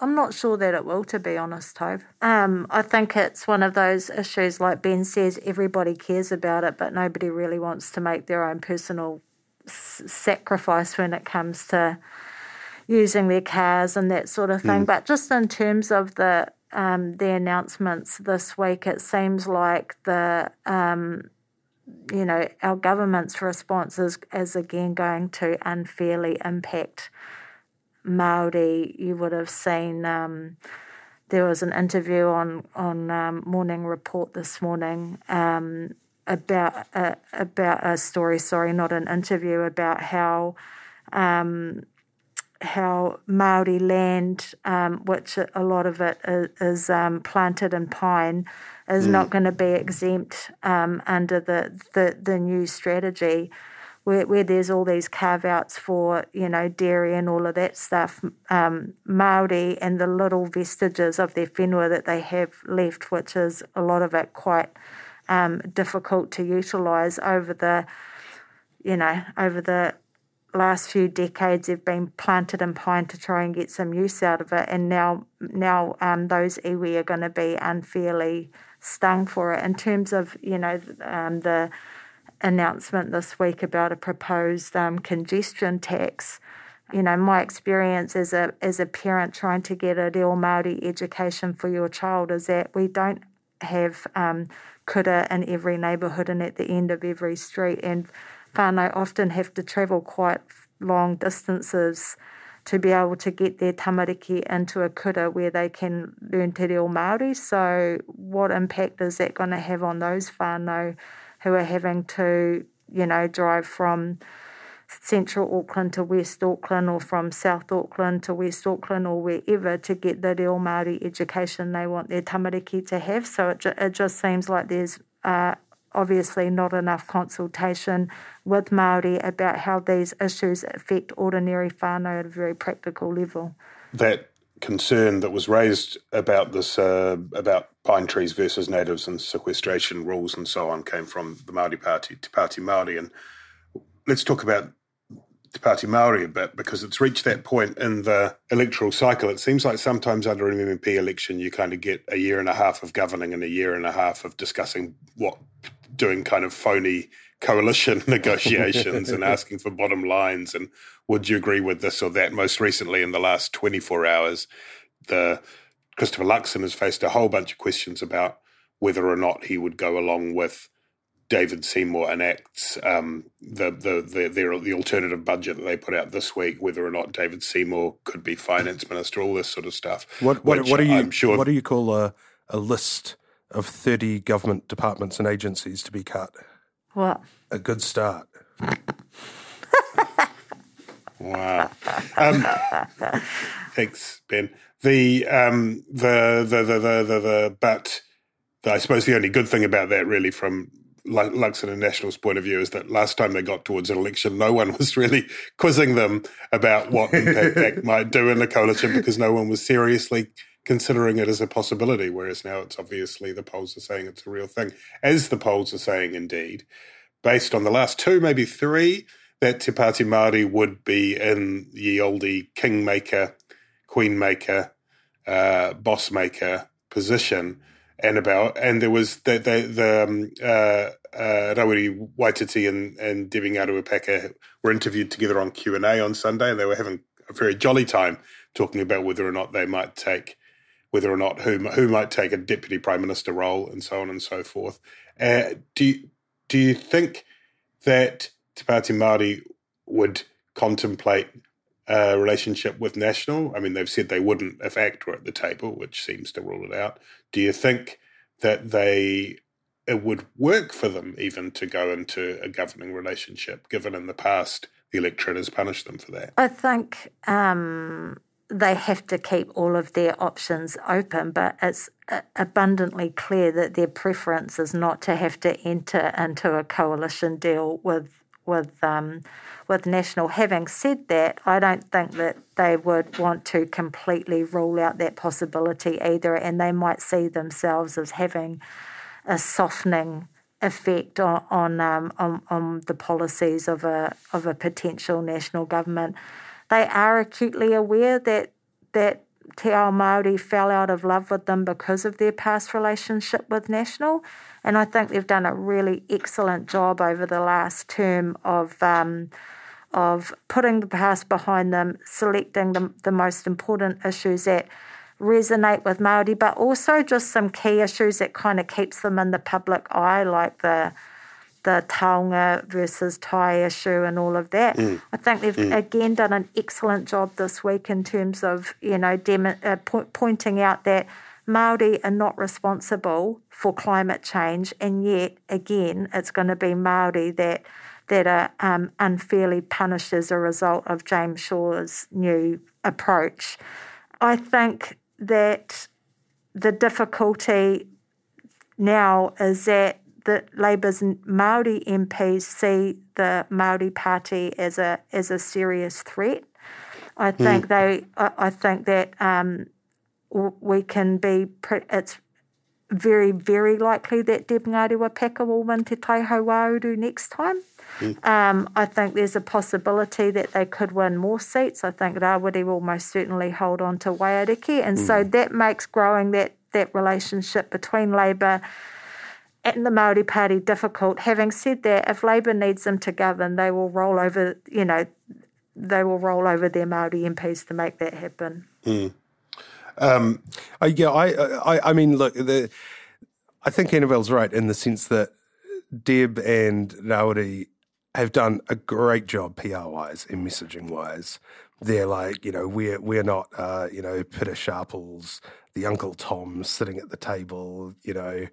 I'm 0.00 0.16
not 0.16 0.34
sure 0.34 0.56
that 0.56 0.74
it 0.74 0.84
will, 0.84 1.04
to 1.04 1.20
be 1.20 1.36
honest, 1.36 1.76
Tobe. 1.76 2.02
Um, 2.20 2.66
I 2.70 2.82
think 2.82 3.16
it's 3.16 3.46
one 3.46 3.62
of 3.62 3.74
those 3.74 4.10
issues, 4.10 4.60
like 4.60 4.82
Ben 4.82 5.04
says, 5.04 5.38
everybody 5.44 5.94
cares 5.94 6.32
about 6.32 6.64
it, 6.64 6.76
but 6.76 6.92
nobody 6.92 7.30
really 7.30 7.60
wants 7.60 7.92
to 7.92 8.00
make 8.00 8.26
their 8.26 8.42
own 8.42 8.58
personal 8.58 9.22
s- 9.64 10.02
sacrifice 10.06 10.98
when 10.98 11.14
it 11.14 11.24
comes 11.24 11.68
to 11.68 11.98
using 12.88 13.28
their 13.28 13.40
cars 13.40 13.96
and 13.96 14.10
that 14.10 14.28
sort 14.28 14.50
of 14.50 14.60
thing. 14.62 14.82
Mm. 14.82 14.86
But 14.86 15.06
just 15.06 15.30
in 15.30 15.46
terms 15.46 15.92
of 15.92 16.16
the 16.16 16.48
um, 16.72 17.16
the 17.16 17.30
announcements 17.30 18.18
this 18.18 18.56
week, 18.56 18.86
it 18.86 19.00
seems 19.00 19.46
like 19.46 19.96
the 20.04 20.50
um, 20.66 21.30
you 22.12 22.24
know 22.24 22.48
our 22.62 22.76
government's 22.76 23.42
response 23.42 23.98
is, 23.98 24.18
is 24.32 24.56
again 24.56 24.94
going 24.94 25.28
to 25.30 25.58
unfairly 25.68 26.38
impact 26.44 27.10
Maori. 28.04 28.94
You 28.98 29.16
would 29.16 29.32
have 29.32 29.50
seen. 29.50 30.04
Um, 30.04 30.56
there 31.28 31.48
was 31.48 31.62
an 31.62 31.72
interview 31.72 32.26
on 32.26 32.66
on 32.74 33.10
um, 33.10 33.42
Morning 33.46 33.86
Report 33.86 34.34
this 34.34 34.60
morning 34.60 35.18
um, 35.28 35.94
about 36.26 36.86
a, 36.94 37.16
about 37.32 37.86
a 37.86 37.96
story. 37.96 38.38
Sorry, 38.38 38.72
not 38.72 38.92
an 38.92 39.08
interview 39.08 39.60
about 39.60 40.02
how 40.02 40.56
um, 41.12 41.84
how 42.62 43.20
Maori 43.26 43.78
land, 43.78 44.54
um, 44.64 45.04
which 45.04 45.38
a 45.54 45.62
lot 45.62 45.86
of 45.86 46.00
it 46.00 46.18
is, 46.26 46.48
is 46.60 46.90
um, 46.90 47.20
planted 47.20 47.74
in 47.74 47.88
pine, 47.88 48.46
is 48.88 49.06
mm. 49.06 49.10
not 49.10 49.30
going 49.30 49.44
to 49.44 49.52
be 49.52 49.66
exempt 49.66 50.50
um, 50.62 51.02
under 51.06 51.40
the, 51.40 51.80
the, 51.94 52.16
the 52.20 52.38
new 52.38 52.66
strategy, 52.66 53.50
where, 54.04 54.26
where 54.26 54.44
there's 54.44 54.70
all 54.70 54.84
these 54.84 55.08
carve 55.08 55.44
outs 55.44 55.78
for 55.78 56.24
you 56.32 56.48
know 56.48 56.68
dairy 56.68 57.14
and 57.14 57.28
all 57.28 57.46
of 57.46 57.54
that 57.54 57.76
stuff. 57.76 58.24
Um, 58.50 58.94
Maori 59.04 59.80
and 59.80 60.00
the 60.00 60.06
little 60.06 60.46
vestiges 60.46 61.18
of 61.18 61.34
their 61.34 61.46
whenua 61.46 61.88
that 61.88 62.04
they 62.04 62.20
have 62.20 62.54
left, 62.66 63.10
which 63.12 63.36
is 63.36 63.62
a 63.74 63.82
lot 63.82 64.02
of 64.02 64.14
it 64.14 64.32
quite 64.32 64.70
um, 65.28 65.60
difficult 65.72 66.30
to 66.32 66.44
utilise 66.44 67.18
over 67.20 67.54
the 67.54 67.86
you 68.84 68.96
know 68.96 69.22
over 69.36 69.60
the 69.60 69.94
last 70.54 70.90
few 70.90 71.08
decades 71.08 71.68
have 71.68 71.84
been 71.84 72.08
planted 72.16 72.60
in 72.60 72.74
pine 72.74 73.06
to 73.06 73.18
try 73.18 73.42
and 73.42 73.54
get 73.54 73.70
some 73.70 73.94
use 73.94 74.22
out 74.22 74.40
of 74.40 74.52
it, 74.52 74.68
and 74.68 74.88
now 74.88 75.26
now 75.40 75.96
um, 76.00 76.28
those 76.28 76.58
iwi 76.58 76.96
are 76.96 77.02
going 77.02 77.20
to 77.20 77.30
be 77.30 77.56
unfairly 77.60 78.50
stung 78.80 79.26
for 79.26 79.52
it. 79.52 79.64
In 79.64 79.74
terms 79.74 80.12
of 80.12 80.36
you 80.42 80.58
know 80.58 80.80
um, 81.02 81.40
the 81.40 81.70
announcement 82.42 83.12
this 83.12 83.38
week 83.38 83.62
about 83.62 83.92
a 83.92 83.96
proposed 83.96 84.76
um, 84.76 84.98
congestion 84.98 85.78
tax. 85.78 86.40
You 86.92 87.02
know, 87.02 87.16
my 87.16 87.40
experience 87.40 88.14
as 88.16 88.32
a 88.32 88.52
as 88.60 88.78
a 88.78 88.86
parent 88.86 89.32
trying 89.34 89.62
to 89.62 89.74
get 89.74 89.96
a 89.96 90.10
Reo 90.14 90.36
Māori 90.36 90.84
education 90.84 91.54
for 91.54 91.68
your 91.68 91.88
child 91.88 92.30
is 92.30 92.46
that 92.46 92.74
we 92.74 92.88
don't 92.88 93.22
have 93.62 94.06
um, 94.14 94.48
in 94.94 95.48
every 95.48 95.78
neighbourhood 95.78 96.28
and 96.28 96.42
at 96.42 96.56
the 96.56 96.64
end 96.64 96.90
of 96.90 97.04
every 97.04 97.36
street, 97.36 97.80
and 97.82 98.08
whānau 98.54 98.94
often 98.94 99.30
have 99.30 99.54
to 99.54 99.62
travel 99.62 100.00
quite 100.00 100.40
long 100.80 101.16
distances 101.16 102.16
to 102.64 102.78
be 102.78 102.90
able 102.90 103.16
to 103.16 103.30
get 103.30 103.58
their 103.58 103.72
tamariki 103.72 104.42
into 104.48 104.82
a 104.82 104.88
kura 104.88 105.30
where 105.30 105.50
they 105.50 105.68
can 105.68 106.14
learn 106.30 106.52
te 106.52 106.66
reo 106.66 106.88
Māori. 106.88 107.36
So 107.36 107.98
what 108.06 108.50
impact 108.50 109.00
is 109.00 109.18
that 109.18 109.34
going 109.34 109.50
to 109.50 109.58
have 109.58 109.82
on 109.82 109.98
those 109.98 110.30
whānau 110.30 110.96
who 111.40 111.54
are 111.54 111.64
having 111.64 112.04
to, 112.04 112.64
you 112.92 113.06
know, 113.06 113.26
drive 113.26 113.66
from 113.66 114.18
central 115.00 115.58
Auckland 115.58 115.92
to 115.94 116.04
West 116.04 116.42
Auckland 116.44 116.88
or 116.88 117.00
from 117.00 117.32
South 117.32 117.72
Auckland 117.72 118.22
to 118.24 118.34
West 118.34 118.66
Auckland 118.66 119.06
or 119.06 119.20
wherever 119.20 119.76
to 119.78 119.94
get 119.94 120.22
the 120.22 120.34
reo 120.34 120.58
Māori 120.58 121.04
education 121.04 121.72
they 121.72 121.86
want 121.86 122.10
their 122.10 122.22
tamariki 122.22 122.86
to 122.88 122.98
have. 122.98 123.26
So 123.26 123.50
it, 123.50 123.58
ju- 123.58 123.74
it 123.76 123.92
just 123.92 124.20
seems 124.20 124.48
like 124.48 124.68
there's 124.68 125.00
uh, 125.24 125.54
obviously 125.94 126.50
not 126.50 126.72
enough 126.72 127.06
consultation 127.06 128.08
with 128.44 128.66
Māori 128.66 129.24
about 129.26 129.58
how 129.60 129.80
these 129.80 130.14
issues 130.20 130.64
affect 130.64 131.12
ordinary 131.16 131.70
whānau 131.70 132.20
at 132.20 132.26
a 132.26 132.28
very 132.28 132.54
practical 132.54 133.14
level. 133.14 133.54
That 133.92 134.30
concern 134.60 135.20
that 135.20 135.30
was 135.30 135.48
raised 135.48 135.98
about 136.12 136.52
this, 136.52 136.78
uh, 136.78 137.16
about 137.34 137.68
pine 137.82 138.06
trees 138.06 138.32
versus 138.32 138.68
natives 138.68 139.06
and 139.06 139.20
sequestration 139.20 140.04
rules 140.06 140.36
and 140.36 140.48
so 140.48 140.70
on, 140.70 140.84
came 140.84 141.04
from 141.04 141.38
the 141.46 141.52
Māori 141.52 141.80
Party, 141.80 142.16
Te 142.16 142.30
Pāti 142.30 142.62
Māori. 142.62 142.98
And 142.98 143.10
let's 144.06 144.24
talk 144.24 144.42
about 144.42 144.72
Te 145.52 145.58
Pāti 145.58 145.86
Māori 145.86 146.24
a 146.24 146.28
bit 146.28 146.56
because 146.56 146.82
it's 146.82 147.00
reached 147.00 147.24
that 147.24 147.44
point 147.44 147.76
in 147.76 148.02
the 148.02 148.36
electoral 148.50 148.92
cycle. 148.92 149.28
It 149.28 149.40
seems 149.40 149.64
like 149.66 149.78
sometimes 149.78 150.26
under 150.26 150.48
an 150.48 150.56
MMP 150.56 150.96
election, 150.96 151.38
you 151.38 151.50
kind 151.50 151.74
of 151.74 151.82
get 151.82 152.02
a 152.08 152.16
year 152.16 152.40
and 152.40 152.48
a 152.48 152.54
half 152.54 152.82
of 152.82 152.94
governing 152.94 153.34
and 153.34 153.42
a 153.42 153.48
year 153.48 153.74
and 153.74 153.84
a 153.84 153.92
half 153.92 154.24
of 154.24 154.36
discussing 154.38 154.94
what 155.16 155.36
doing 155.94 156.24
kind 156.24 156.44
of 156.44 156.52
phony 156.52 157.08
coalition 157.40 158.02
negotiations 158.08 159.10
and 159.10 159.24
asking 159.34 159.58
for 159.58 159.70
bottom 159.70 160.04
lines 160.04 160.54
and 160.54 160.68
would 161.08 161.28
you 161.28 161.36
agree 161.36 161.60
with 161.60 161.80
this 161.80 162.02
or 162.02 162.10
that 162.10 162.32
most 162.32 162.60
recently 162.60 163.02
in 163.02 163.12
the 163.12 163.20
last 163.20 163.52
24 163.52 164.06
hours 164.06 164.46
the 165.08 165.40
christopher 165.96 166.24
luxon 166.24 166.62
has 166.62 166.74
faced 166.74 167.02
a 167.02 167.10
whole 167.10 167.28
bunch 167.28 167.52
of 167.52 167.58
questions 167.58 168.00
about 168.02 168.38
whether 168.78 169.08
or 169.08 169.16
not 169.16 169.44
he 169.44 169.58
would 169.58 169.76
go 169.76 169.98
along 169.98 170.34
with 170.34 170.68
David 171.32 171.64
Seymour 171.64 172.12
enacts 172.12 172.76
um, 172.82 173.24
the, 173.40 173.70
the 173.70 174.02
the 174.02 174.28
the 174.28 174.58
the 174.58 174.74
alternative 174.74 175.24
budget 175.24 175.56
that 175.56 175.62
they 175.62 175.78
put 175.78 175.94
out 175.94 176.10
this 176.10 176.36
week, 176.36 176.60
whether 176.60 176.86
or 176.86 176.90
not 176.90 177.12
David 177.12 177.42
Seymour 177.42 177.96
could 178.04 178.22
be 178.22 178.34
finance 178.34 178.86
minister, 178.90 179.22
all 179.22 179.32
this 179.32 179.48
sort 179.48 179.64
of 179.64 179.72
stuff. 179.72 180.04
What 180.20 180.44
what, 180.44 180.68
what 180.68 180.76
do 180.76 180.84
you 180.84 181.10
sure 181.10 181.38
what 181.38 181.46
do 181.46 181.52
you 181.52 181.62
call 181.62 181.94
a 181.94 182.12
a 182.50 182.58
list 182.58 183.16
of 183.52 183.66
thirty 183.66 184.20
government 184.20 184.68
departments 184.68 185.18
and 185.18 185.28
agencies 185.28 185.82
to 185.84 185.92
be 185.92 186.02
cut? 186.02 186.30
What? 186.94 187.20
A 187.50 187.58
good 187.58 187.82
start. 187.82 188.28
wow. 191.18 191.70
Um, 192.16 192.46
thanks, 193.74 194.20
Ben. 194.28 194.50
The 194.82 195.26
um 195.26 195.84
the 195.90 196.44
the 196.48 196.62
the 196.62 196.78
the 196.78 197.04
the, 197.04 197.20
the 197.20 197.56
but. 197.60 198.02
I 198.64 198.78
suppose 198.78 199.06
the 199.06 199.16
only 199.16 199.28
good 199.28 199.48
thing 199.48 199.64
about 199.64 199.88
that, 199.88 200.06
really, 200.06 200.30
from 200.30 200.70
Luxon 201.06 201.68
and 201.68 201.80
National's 201.80 202.16
point 202.16 202.38
of 202.38 202.44
view 202.44 202.60
is 202.60 202.70
that 202.70 202.90
last 202.90 203.16
time 203.18 203.32
they 203.32 203.42
got 203.42 203.64
towards 203.64 203.90
an 203.90 203.98
election, 203.98 204.38
no 204.38 204.52
one 204.52 204.76
was 204.78 204.96
really 204.96 205.26
quizzing 205.58 205.94
them 205.94 206.22
about 206.52 206.90
what 206.90 207.12
impact 207.12 207.56
that 207.56 207.84
might 207.84 208.10
do 208.10 208.28
in 208.28 208.38
the 208.38 208.46
coalition 208.46 208.92
because 208.92 209.18
no 209.18 209.32
one 209.32 209.48
was 209.48 209.64
seriously 209.64 210.28
considering 210.64 211.18
it 211.18 211.28
as 211.28 211.40
a 211.40 211.46
possibility. 211.46 212.10
Whereas 212.10 212.44
now 212.44 212.60
it's 212.60 212.78
obviously 212.78 213.32
the 213.32 213.42
polls 213.42 213.76
are 213.76 213.80
saying 213.80 214.06
it's 214.06 214.26
a 214.26 214.30
real 214.30 214.46
thing, 214.46 214.72
as 215.02 215.28
the 215.28 215.36
polls 215.36 215.74
are 215.74 215.78
saying 215.78 216.14
indeed, 216.14 216.64
based 217.22 217.54
on 217.54 217.64
the 217.64 217.70
last 217.70 217.98
two, 217.98 218.20
maybe 218.20 218.44
three, 218.44 219.06
that 219.40 219.60
Te 219.60 219.72
Pāti 219.72 220.06
Māori 220.06 220.48
would 220.48 220.84
be 220.84 221.16
in 221.16 221.68
the 221.72 221.98
oldie 221.98 222.48
kingmaker, 222.54 223.36
queenmaker, 223.88 224.70
uh, 225.26 225.74
bossmaker 225.74 226.68
position 226.90 227.60
and 227.98 228.18
about, 228.18 228.58
and 228.58 228.82
there 228.82 228.90
was 228.90 229.18
the 229.20 229.38
the, 229.38 229.62
the 229.62 230.04
um, 230.04 230.30
uh, 230.42 230.90
uh, 231.16 231.54
Rawiri 231.54 232.08
Waititi 232.18 232.68
and, 232.68 232.98
and 232.98 233.30
Debbie 233.30 233.50
Ngarewa-Packer 233.50 234.34
were 234.62 234.72
interviewed 234.72 235.10
together 235.10 235.38
on 235.40 235.50
Q 235.50 235.76
and 235.76 235.84
A 235.84 236.00
on 236.00 236.14
Sunday, 236.14 236.50
and 236.50 236.58
they 236.58 236.64
were 236.64 236.76
having 236.76 237.00
a 237.28 237.32
very 237.32 237.54
jolly 237.54 237.84
time 237.84 238.18
talking 238.54 238.80
about 238.80 239.04
whether 239.04 239.26
or 239.26 239.32
not 239.32 239.52
they 239.52 239.66
might 239.66 239.94
take, 239.94 240.36
whether 240.92 241.10
or 241.10 241.16
not 241.16 241.40
who 241.40 241.58
who 241.58 241.88
might 241.88 242.10
take 242.10 242.32
a 242.32 242.36
deputy 242.36 242.78
prime 242.78 243.00
minister 243.00 243.32
role, 243.32 243.68
and 243.68 243.82
so 243.82 244.00
on 244.00 244.08
and 244.08 244.22
so 244.22 244.44
forth. 244.44 244.78
Uh, 245.18 245.54
do 245.74 245.84
you, 245.86 246.08
do 246.48 246.58
you 246.58 246.74
think 246.74 247.24
that 247.84 248.30
Te 248.54 248.64
Pāti 248.64 248.94
Māori 248.94 249.42
would 249.86 250.22
contemplate 250.54 251.28
a 251.88 252.18
relationship 252.18 252.78
with 252.78 252.96
National? 252.96 253.54
I 253.56 253.60
mean, 253.60 253.72
they've 253.72 253.88
said 253.88 254.08
they 254.08 254.20
wouldn't 254.20 254.60
if 254.62 254.76
ACT 254.76 255.06
were 255.06 255.14
at 255.14 255.24
the 255.24 255.32
table, 255.32 255.70
which 255.70 256.04
seems 256.04 256.30
to 256.32 256.42
rule 256.42 256.64
it 256.64 256.74
out. 256.74 257.00
Do 257.32 257.40
you 257.40 257.52
think 257.52 257.98
that 258.40 258.70
they 258.70 259.38
it 259.86 260.02
would 260.04 260.26
work 260.36 260.72
for 260.72 260.88
them 260.88 261.16
even 261.18 261.50
to 261.52 261.66
go 261.66 261.90
into 261.90 262.38
a 262.42 262.48
governing 262.48 262.92
relationship, 262.92 263.68
given 263.68 263.94
in 263.94 264.06
the 264.06 264.14
past 264.14 264.68
the 264.90 264.98
electorate 264.98 265.38
has 265.38 265.48
punished 265.48 265.86
them 265.86 265.96
for 265.96 266.12
that? 266.12 266.34
I 266.36 266.48
think 266.48 267.12
um, 267.26 268.20
they 268.52 268.74
have 268.74 269.06
to 269.06 269.18
keep 269.18 269.50
all 269.54 269.76
of 269.76 269.94
their 269.94 270.20
options 270.22 270.76
open, 270.86 271.30
but 271.30 271.56
it's 271.62 271.88
abundantly 272.36 273.10
clear 273.10 273.50
that 273.52 273.74
their 273.74 273.86
preference 273.86 274.58
is 274.58 274.74
not 274.74 275.00
to 275.02 275.16
have 275.16 275.40
to 275.40 275.58
enter 275.60 276.12
into 276.18 276.54
a 276.54 276.64
coalition 276.64 277.36
deal 277.36 277.80
with 277.82 278.10
with 278.44 278.72
um, 278.82 279.22
with 279.68 279.86
National. 279.86 280.28
Having 280.28 280.66
said 280.66 281.08
that, 281.08 281.40
I 281.46 281.60
don't 281.60 281.90
think 281.90 282.12
that 282.12 282.36
they 282.56 282.76
would 282.76 283.18
want 283.18 283.44
to 283.46 283.66
completely 283.66 284.42
rule 284.42 284.78
out 284.80 284.98
that 284.98 285.16
possibility 285.16 286.00
either, 286.02 286.34
and 286.34 286.60
they 286.60 286.72
might 286.72 287.00
see 287.00 287.28
themselves 287.28 287.96
as 287.96 288.12
having 288.12 288.60
a 289.24 289.38
softening 289.38 290.28
effect 290.60 291.20
on 291.20 291.44
on, 291.50 291.80
um, 291.80 292.12
on, 292.18 292.42
on 292.50 292.80
the 292.86 292.94
policies 292.94 293.66
of 293.68 293.84
a 293.84 294.14
of 294.32 294.46
a 294.46 294.54
potential 294.54 295.22
national 295.22 295.64
government. 295.64 296.16
They 296.72 296.86
are 296.86 297.20
acutely 297.20 297.74
aware 297.74 298.18
that 298.18 298.52
that 298.92 299.24
Te 299.56 299.72
Ao 299.72 299.90
Māori 299.90 300.40
fell 300.40 300.70
out 300.70 300.88
of 300.88 301.04
love 301.04 301.30
with 301.30 301.44
them 301.44 301.66
because 301.66 302.06
of 302.06 302.16
their 302.16 302.32
past 302.32 302.72
relationship 302.72 303.44
with 303.50 303.68
National. 303.68 304.24
And 304.64 304.78
I 304.78 304.86
think 304.86 305.10
they've 305.10 305.26
done 305.26 305.44
a 305.44 305.54
really 305.54 306.02
excellent 306.08 306.70
job 306.70 307.02
over 307.02 307.26
the 307.26 307.40
last 307.40 307.90
term 307.90 308.38
of 308.42 308.82
um, 308.82 309.28
of 309.92 310.32
putting 310.48 310.80
the 310.80 310.86
past 310.86 311.28
behind 311.28 311.74
them, 311.74 311.98
selecting 312.06 312.72
the, 312.72 312.90
the 313.02 313.12
most 313.12 313.46
important 313.46 314.02
issues 314.06 314.44
that 314.44 314.66
resonate 315.20 315.84
with 315.84 316.00
Maori, 316.00 316.32
but 316.32 316.56
also 316.56 317.02
just 317.02 317.32
some 317.32 317.50
key 317.50 317.82
issues 317.82 318.16
that 318.16 318.32
kind 318.32 318.58
of 318.58 318.66
keeps 318.66 319.02
them 319.02 319.18
in 319.18 319.30
the 319.30 319.38
public 319.38 319.86
eye, 319.90 320.22
like 320.22 320.62
the 320.62 320.94
the 321.64 321.84
taonga 321.88 322.66
versus 322.66 323.18
tai 323.18 323.64
issue 323.64 324.02
and 324.02 324.18
all 324.18 324.36
of 324.36 324.50
that. 324.50 324.76
Mm. 324.76 325.00
I 325.12 325.16
think 325.16 325.40
they've 325.40 325.56
mm. 325.56 325.76
again 325.76 326.14
done 326.14 326.32
an 326.32 326.48
excellent 326.56 327.08
job 327.08 327.36
this 327.36 327.62
week 327.62 327.88
in 327.88 328.04
terms 328.04 328.42
of 328.42 328.74
you 328.80 328.98
know 328.98 329.16
dem- 329.16 329.46
uh, 329.62 329.76
po- 329.84 330.06
pointing 330.12 330.60
out 330.60 330.84
that 330.84 331.06
Maori 331.46 332.02
are 332.04 332.10
not 332.10 332.36
responsible 332.38 333.40
for 333.48 333.72
climate 333.72 334.22
change, 334.22 334.74
and 334.80 335.04
yet 335.04 335.36
again, 335.48 336.08
it's 336.12 336.30
going 336.30 336.48
to 336.48 336.56
be 336.56 336.74
Maori 336.74 337.30
that 337.32 337.64
that 338.08 338.26
are 338.26 338.50
um, 338.60 338.90
unfairly 338.98 339.60
punished 339.60 340.12
as 340.12 340.30
a 340.30 340.38
result 340.38 340.84
of 340.86 341.04
James 341.04 341.40
Shaw's 341.40 342.08
new 342.10 342.60
approach. 342.84 343.56
I 344.20 344.36
think 344.36 344.98
that 345.18 345.88
the 346.54 346.72
difficulty 346.72 347.86
now 348.76 349.32
is 349.40 349.64
that 349.64 350.01
the 350.24 350.44
Labour's 350.56 351.02
Maori 351.24 351.82
MPs 351.86 352.42
see 352.42 352.98
the 353.14 353.46
Maori 353.50 353.90
Party 353.90 354.52
as 354.58 354.78
a 354.78 355.00
as 355.12 355.30
a 355.30 355.38
serious 355.38 356.02
threat. 356.02 356.44
I 357.16 357.30
hmm. 357.30 357.42
think 357.42 357.66
mm. 357.66 357.68
they. 357.68 358.06
I, 358.16 358.30
I, 358.38 358.50
think 358.50 358.86
that 358.86 359.14
um, 359.20 359.66
we 360.30 360.82
can 360.82 361.18
be. 361.18 361.46
It's 361.90 362.18
very 362.90 363.32
very 363.32 363.78
likely 363.78 364.22
that 364.22 364.48
Deb 364.48 364.64
Ngarewa-Packer 364.64 365.44
will 365.44 365.62
win 365.62 365.84
Te 365.84 365.96
Tai 365.96 366.22
Hauāuru 366.22 366.96
next 366.96 367.30
time. 367.30 367.62
Mm. 367.98 368.26
Um, 368.26 368.68
I 368.74 368.86
think 368.86 369.14
there's 369.14 369.36
a 369.36 369.40
possibility 369.40 370.30
that 370.30 370.52
they 370.52 370.64
could 370.64 370.92
win 370.92 371.16
more 371.16 371.38
seats. 371.38 371.84
I 371.84 371.90
think 371.90 372.18
Rawiri 372.18 372.64
will 372.64 372.80
most 372.80 373.10
certainly 373.10 373.50
hold 373.50 373.82
on 373.82 373.98
to 374.00 374.12
Waiariki, 374.12 374.82
and 374.82 374.96
mm. 374.96 375.06
so 375.06 375.24
that 375.24 375.52
makes 375.52 375.86
growing 375.86 376.30
that 376.32 376.54
that 376.72 376.94
relationship 376.94 377.70
between 377.70 378.12
Labor 378.12 378.60
and 379.64 379.86
the 379.86 379.90
Maori 379.90 380.24
Party 380.24 380.58
difficult. 380.58 381.20
Having 381.20 381.52
said 381.52 381.82
that, 381.84 382.08
if 382.08 382.24
Labour 382.24 382.54
needs 382.54 382.84
them 382.84 382.98
to 383.00 383.12
govern, 383.12 383.56
they 383.56 383.70
will 383.70 383.90
roll 383.90 384.18
over. 384.18 384.58
You 384.70 384.84
know, 384.84 385.06
they 385.76 386.04
will 386.04 386.18
roll 386.18 386.46
over 386.46 386.68
their 386.68 386.86
Maori 386.86 387.20
MPs 387.20 387.66
to 387.68 387.74
make 387.74 387.98
that 387.98 388.14
happen. 388.14 388.66
Mm. 388.84 389.14
Um, 389.98 390.42
uh, 390.80 390.86
yeah, 390.86 391.10
I, 391.10 391.76
I, 391.76 391.90
I 391.90 391.92
mean, 391.92 392.16
look, 392.16 392.34
the, 392.34 392.70
I 393.62 393.70
think 393.70 393.92
Annabelle's 393.92 394.30
right 394.30 394.52
in 394.52 394.66
the 394.66 394.74
sense 394.74 395.06
that 395.08 395.30
Deb 396.02 396.38
and 396.38 396.90
Rawiri 396.94 397.66
have 398.14 398.32
done 398.32 398.60
a 398.68 398.74
great 398.74 399.26
job 399.26 399.56
PR 399.56 399.86
wise 399.86 400.26
and 400.28 400.46
messaging 400.46 400.90
wise. 400.90 401.38
They're 401.80 402.06
like, 402.06 402.44
you 402.44 402.52
know, 402.52 402.68
we're 402.68 403.00
we're 403.00 403.22
not, 403.22 403.48
uh, 403.56 403.88
you 403.92 404.02
know, 404.02 404.22
Peter 404.22 404.54
Sharples, 404.54 405.40
the 405.74 405.86
Uncle 405.86 406.14
Tom 406.14 406.62
sitting 406.64 406.98
at 406.98 407.10
the 407.10 407.16
table, 407.16 407.94
you 408.02 408.14
know, 408.14 408.46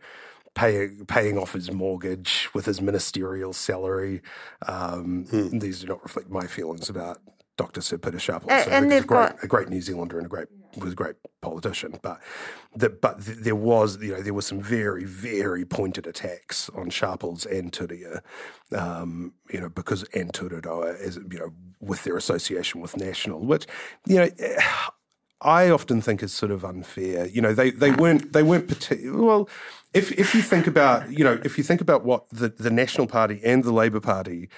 paying 0.59 1.05
paying 1.05 1.37
off 1.37 1.53
his 1.53 1.71
mortgage 1.71 2.49
with 2.53 2.65
his 2.65 2.81
ministerial 2.81 3.53
salary. 3.53 4.21
Um, 4.67 5.25
hmm. 5.29 5.59
These 5.59 5.81
do 5.81 5.87
not 5.87 6.03
reflect 6.03 6.29
my 6.29 6.47
feelings 6.47 6.89
about 6.89 7.19
Dr. 7.55 7.81
Sir 7.81 7.97
Peter 7.97 8.19
Sharples. 8.19 8.51
And, 8.51 8.63
so 8.65 8.71
and 8.71 8.91
they've 8.91 9.03
a 9.03 9.07
great, 9.07 9.29
got 9.29 9.43
a 9.43 9.47
great 9.47 9.69
New 9.69 9.81
Zealander 9.81 10.17
and 10.17 10.25
a 10.25 10.29
great 10.29 10.47
was 10.77 10.93
a 10.93 10.95
great 10.95 11.15
politician, 11.41 11.99
but 12.03 12.21
the, 12.75 12.89
but 12.89 13.15
there 13.19 13.55
was 13.55 14.01
you 14.01 14.11
know 14.11 14.21
there 14.21 14.33
were 14.33 14.41
some 14.41 14.61
very 14.61 15.05
very 15.05 15.65
pointed 15.65 16.05
attacks 16.05 16.69
on 16.69 16.89
Sharples 16.89 17.45
and 17.45 17.71
Turia, 17.71 18.21
um, 18.77 19.33
you 19.51 19.61
know 19.61 19.69
because 19.69 20.03
and 20.13 20.33
Te 20.33 20.45
Ururoa 20.45 20.99
as 20.99 21.15
you 21.15 21.39
know 21.39 21.53
with 21.79 22.03
their 22.03 22.17
association 22.17 22.81
with 22.81 22.97
National, 22.97 23.39
which 23.39 23.65
you 24.05 24.17
know. 24.17 24.29
I 25.41 25.69
often 25.69 26.01
think 26.01 26.21
is 26.21 26.33
sort 26.33 26.51
of 26.51 26.65
unfair. 26.65 27.25
You 27.25 27.41
know, 27.41 27.53
they, 27.53 27.71
they 27.71 27.91
weren't 27.91 28.33
they 28.33 28.43
weren't 28.43 28.67
particular. 28.67 29.21
Well, 29.21 29.49
if 29.93 30.11
if 30.11 30.35
you 30.35 30.41
think 30.41 30.67
about 30.67 31.11
you 31.11 31.23
know 31.23 31.39
if 31.43 31.57
you 31.57 31.63
think 31.63 31.81
about 31.81 32.03
what 32.03 32.29
the, 32.29 32.49
the 32.49 32.69
National 32.69 33.07
Party 33.07 33.39
and 33.43 33.63
the 33.63 33.71
Labour 33.71 33.99
Party 33.99 34.49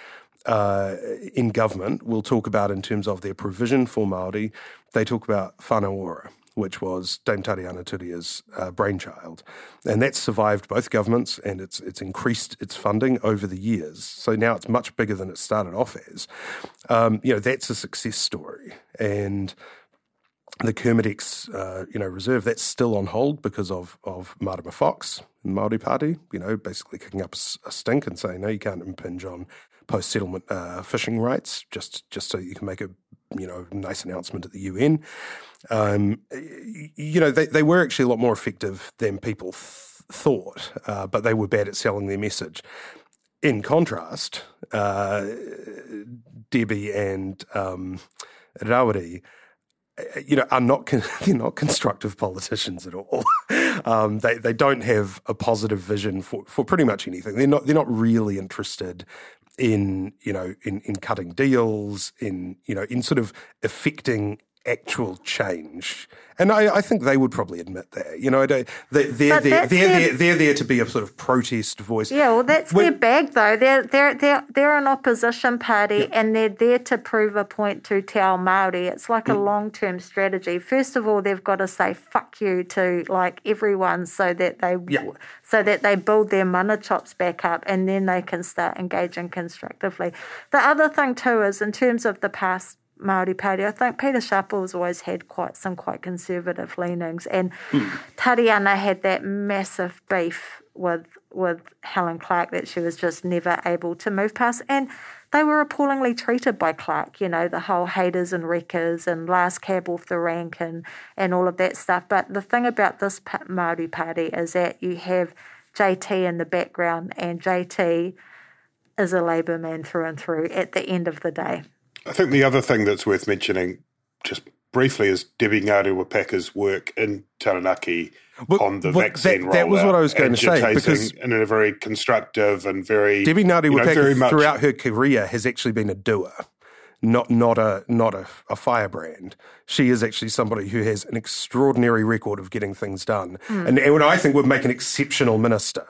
uh, 0.46 0.96
in 1.34 1.50
government 1.50 2.04
will 2.04 2.22
talk 2.22 2.48
about 2.48 2.72
in 2.72 2.82
terms 2.82 3.08
of 3.08 3.22
their 3.22 3.34
provision 3.34 3.86
for 3.86 4.08
Maori. 4.08 4.52
They 4.94 5.06
talk 5.06 5.24
about 5.24 5.58
whānau 5.58 5.92
ora, 5.92 6.32
which 6.56 6.82
was 6.82 7.20
Dame 7.20 7.44
Tariana 7.44 7.86
Turia's 7.86 8.44
uh, 8.58 8.72
brainchild, 8.72 9.44
and 9.86 10.02
that's 10.02 10.20
survived 10.20 10.68
both 10.68 10.90
governments 10.90 11.40
and 11.40 11.62
it's 11.62 11.80
it's 11.80 12.02
increased 12.02 12.58
its 12.60 12.76
funding 12.76 13.20
over 13.24 13.48
the 13.48 13.60
years. 13.60 14.04
So 14.04 14.36
now 14.36 14.56
it's 14.56 14.68
much 14.68 14.96
bigger 14.96 15.16
than 15.16 15.30
it 15.30 15.38
started 15.38 15.74
off 15.74 15.96
as. 16.12 16.28
Um, 16.90 17.22
you 17.24 17.34
know, 17.34 17.40
that's 17.40 17.70
a 17.70 17.76
success 17.76 18.18
story, 18.18 18.74
and 19.00 19.54
the 20.64 20.74
Kermadecs, 20.74 21.54
uh, 21.54 21.86
you 21.94 22.00
know, 22.00 22.06
reserve 22.06 22.44
that's 22.44 22.62
still 22.62 22.98
on 22.98 23.08
hold 23.08 23.42
because 23.42 23.72
of 23.72 23.98
of 24.04 24.36
Marama 24.40 24.72
Fox 24.72 25.20
and 25.44 25.52
the 25.52 25.56
Maori 25.56 25.78
Party, 25.78 26.18
you 26.32 26.40
know, 26.40 26.58
basically 26.58 27.00
kicking 27.00 27.22
up 27.22 27.36
a, 27.36 27.72
stink 27.72 28.08
and 28.08 28.18
saying 28.18 28.42
no, 28.42 28.48
you 28.48 28.60
can't 28.60 28.82
impinge 28.82 29.26
on 29.26 29.48
post 29.88 30.10
settlement 30.10 30.44
uh, 30.50 30.82
fishing 30.82 31.20
rights, 31.20 31.66
just 31.72 32.10
just 32.12 32.30
so 32.30 32.38
you 32.38 32.56
can 32.56 32.66
make 32.66 32.82
a 32.82 32.90
you 33.38 33.48
know 33.48 33.66
nice 33.72 34.04
announcement 34.06 34.46
at 34.46 34.52
the 34.52 34.62
UN. 34.62 35.02
Um, 35.70 36.22
you 36.32 37.20
know, 37.20 37.32
they 37.32 37.46
they 37.46 37.64
were 37.64 37.82
actually 37.82 38.06
a 38.06 38.10
lot 38.10 38.20
more 38.20 38.34
effective 38.34 38.92
than 38.98 39.18
people 39.18 39.52
th- 39.52 39.62
thought, 40.12 40.74
uh, 40.88 41.08
but 41.08 41.24
they 41.24 41.34
were 41.34 41.48
bad 41.48 41.68
at 41.68 41.76
selling 41.76 42.08
their 42.08 42.18
message. 42.18 42.62
In 43.42 43.64
contrast, 43.64 44.44
uh, 44.72 45.26
Debbie 46.52 46.92
and 46.92 47.44
um, 47.56 48.00
you 50.26 50.36
know, 50.36 50.46
are 50.52 50.62
not 50.62 50.86
they're 51.26 51.36
not 51.36 51.56
constructive 51.56 52.18
politicians 52.18 52.88
at 52.88 52.94
all. 52.94 53.24
um, 53.86 54.20
they 54.20 54.36
they 54.38 54.54
don't 54.54 54.82
have 54.82 55.22
a 55.26 55.34
positive 55.34 55.80
vision 55.80 56.22
for, 56.22 56.44
for 56.46 56.64
pretty 56.66 56.84
much 56.84 57.08
anything. 57.08 57.36
They're 57.36 57.48
not 57.48 57.66
they're 57.66 57.76
not 57.76 57.92
really 57.92 58.38
interested 58.38 59.06
in 59.58 60.14
you 60.22 60.34
know 60.34 60.56
in 60.64 60.82
in 60.82 60.96
cutting 60.98 61.32
deals, 61.32 62.14
in 62.20 62.58
you 62.66 62.76
know 62.76 62.86
in 62.90 63.02
sort 63.02 63.20
of 63.20 63.34
affecting 63.64 64.40
actual 64.66 65.18
change. 65.18 66.08
And 66.40 66.52
I, 66.52 66.78
I, 66.78 66.82
think 66.82 67.04
they 67.04 67.18
would 67.18 67.32
probably 67.32 67.60
admit 67.60 67.92
that. 67.92 68.20
You 68.20 68.32
know, 68.32 68.48
they, 68.48 68.66
they're, 68.90 69.12
they're, 69.12 69.40
they're, 69.40 69.68
they're, 69.68 70.14
they're, 70.14 70.36
there 70.36 70.54
to 70.56 70.64
be 70.64 70.80
a 70.80 70.88
sort 70.88 71.04
of 71.04 71.16
protest 71.16 71.80
voice. 71.80 72.12
Yeah, 72.12 72.30
well, 72.30 72.44
that's 72.44 72.74
when, 72.74 72.86
their 72.86 72.98
bag, 72.98 73.34
though. 73.34 73.56
They're, 73.56 73.84
they're, 73.84 74.16
they're, 74.16 74.44
they're 74.50 74.76
an 74.76 74.88
opposition 74.88 75.60
party 75.60 75.98
yeah. 75.98 76.08
and 76.14 76.36
they're 76.36 76.50
there 76.50 76.80
to 76.80 76.98
prove 76.98 77.36
a 77.36 77.46
point 77.46 77.84
to 77.86 78.02
Te 78.02 78.20
Ao 78.20 78.38
Māori. 78.38 78.90
It's 78.92 79.08
like 79.08 79.30
a 79.30 79.34
mm. 79.34 79.46
long 79.46 79.70
term 79.70 80.00
strategy. 80.00 80.58
First 80.58 80.96
of 80.96 81.08
all, 81.08 81.22
they've 81.22 81.44
got 81.44 81.58
to 81.58 81.68
say 81.68 81.94
fuck 81.94 82.42
you 82.42 82.64
to 82.64 83.04
like 83.08 83.42
everyone 83.46 84.08
so 84.08 84.34
that 84.34 84.60
they 84.60 84.78
yeah. 84.90 85.12
so 85.44 85.62
that 85.62 85.84
they 85.84 85.96
build 85.96 86.32
their 86.32 86.46
mana 86.46 86.78
chops 86.78 87.14
back 87.14 87.46
up 87.46 87.64
and 87.68 87.88
then 87.88 88.08
they 88.08 88.24
can 88.24 88.42
start 88.42 88.78
engaging 88.80 89.30
constructively. 89.30 90.12
The 90.50 90.58
other 90.60 90.90
thing, 90.90 91.14
too, 91.14 91.44
is 91.44 91.62
in 91.62 91.72
terms 91.72 92.04
of 92.04 92.22
the 92.22 92.30
past 92.30 92.78
Maori 93.02 93.34
Party. 93.34 93.66
I 93.66 93.72
think 93.72 94.00
Peter 94.00 94.22
Sharples 94.22 94.74
always 94.74 95.02
had 95.02 95.28
quite 95.28 95.58
some 95.58 95.76
quite 95.76 96.02
conservative 96.02 96.78
leanings, 96.78 97.26
and 97.28 97.52
mm. 97.72 97.90
Tariana 98.16 98.76
had 98.76 99.02
that 99.04 99.24
massive 99.24 100.02
beef 100.10 100.62
with 100.74 101.06
with 101.34 101.62
Helen 101.82 102.20
Clark 102.20 102.52
that 102.52 102.68
she 102.68 102.80
was 102.80 102.96
just 102.96 103.24
never 103.24 103.60
able 103.66 103.96
to 103.96 104.12
move 104.12 104.34
past, 104.34 104.62
and 104.68 104.90
they 105.32 105.44
were 105.44 105.62
appallingly 105.62 106.14
treated 106.14 106.60
by 106.60 106.74
Clark. 106.74 107.22
You 107.22 107.30
know, 107.30 107.48
the 107.48 107.62
whole 107.62 107.86
haters 107.86 108.34
and 108.34 108.48
wreckers 108.48 109.08
and 109.08 109.30
last 109.30 109.60
cab 109.60 109.90
off 109.90 110.06
the 110.06 110.20
rank 110.20 110.58
and 110.60 110.86
and 111.18 111.34
all 111.34 111.48
of 111.48 111.58
that 111.58 111.78
stuff. 111.78 112.04
But 112.10 112.34
the 112.34 112.42
thing 112.42 112.66
about 112.66 113.00
this 113.00 113.22
Maori 113.48 113.88
Party 113.88 114.28
is 114.28 114.54
that 114.54 114.82
you 114.82 114.96
have 114.98 115.34
JT 115.76 116.12
in 116.12 116.38
the 116.38 116.46
background, 116.46 117.14
and 117.18 117.42
JT 117.42 118.14
is 118.98 119.14
a 119.14 119.22
Labour 119.22 119.58
man 119.58 119.84
through 119.84 120.06
and 120.06 120.20
through. 120.20 120.46
At 120.46 120.74
the 120.74 120.82
end 120.82 121.08
of 121.08 121.22
the 121.22 121.32
day. 121.32 121.64
I 122.06 122.14
think 122.14 122.32
the 122.32 122.44
other 122.44 122.62
thing 122.62 122.86
that's 122.86 123.06
worth 123.06 123.28
mentioning, 123.28 123.80
just 124.24 124.42
briefly, 124.72 125.08
is 125.08 125.26
Debbie 125.38 125.62
Ngarewa-Packer's 125.62 126.56
work 126.56 126.94
in 126.98 127.24
Taranaki 127.40 128.12
well, 128.48 128.62
on 128.64 128.80
the 128.80 128.92
well, 128.92 129.06
vaccine 129.06 129.46
that, 129.46 129.52
that 129.52 129.70
was 129.70 129.84
what 129.84 129.96
I 129.96 130.00
was 130.00 130.14
going 130.14 130.34
to 130.34 130.38
say 130.38 130.74
because 130.74 131.12
in 131.12 131.32
a 131.32 131.46
very 131.46 131.74
constructive 131.74 132.66
and 132.66 132.86
very 132.86 133.24
Debbie 133.24 133.44
Ngarewa-Packer 133.44 134.10
you 134.10 134.16
know, 134.16 134.30
throughout 134.30 134.62
her 134.62 134.74
career 134.74 135.28
has 135.28 135.46
actually 135.46 135.74
been 135.74 135.90
a 135.90 135.96
doer. 135.96 136.34
Not 137.04 137.32
not 137.32 137.58
a 137.58 137.84
not 137.88 138.14
a, 138.14 138.28
a, 138.48 138.56
firebrand. 138.56 139.36
She 139.66 139.90
is 139.90 140.04
actually 140.04 140.30
somebody 140.30 140.70
who 140.70 140.84
has 140.84 141.04
an 141.06 141.18
extraordinary 141.18 142.04
record 142.04 142.38
of 142.38 142.52
getting 142.52 142.76
things 142.76 143.04
done, 143.04 143.40
mm. 143.48 143.68
and, 143.68 143.80
and 143.80 144.04
I 144.04 144.18
think 144.18 144.36
would 144.36 144.46
make 144.46 144.66
an 144.66 144.70
exceptional 144.70 145.40
minister. 145.40 145.84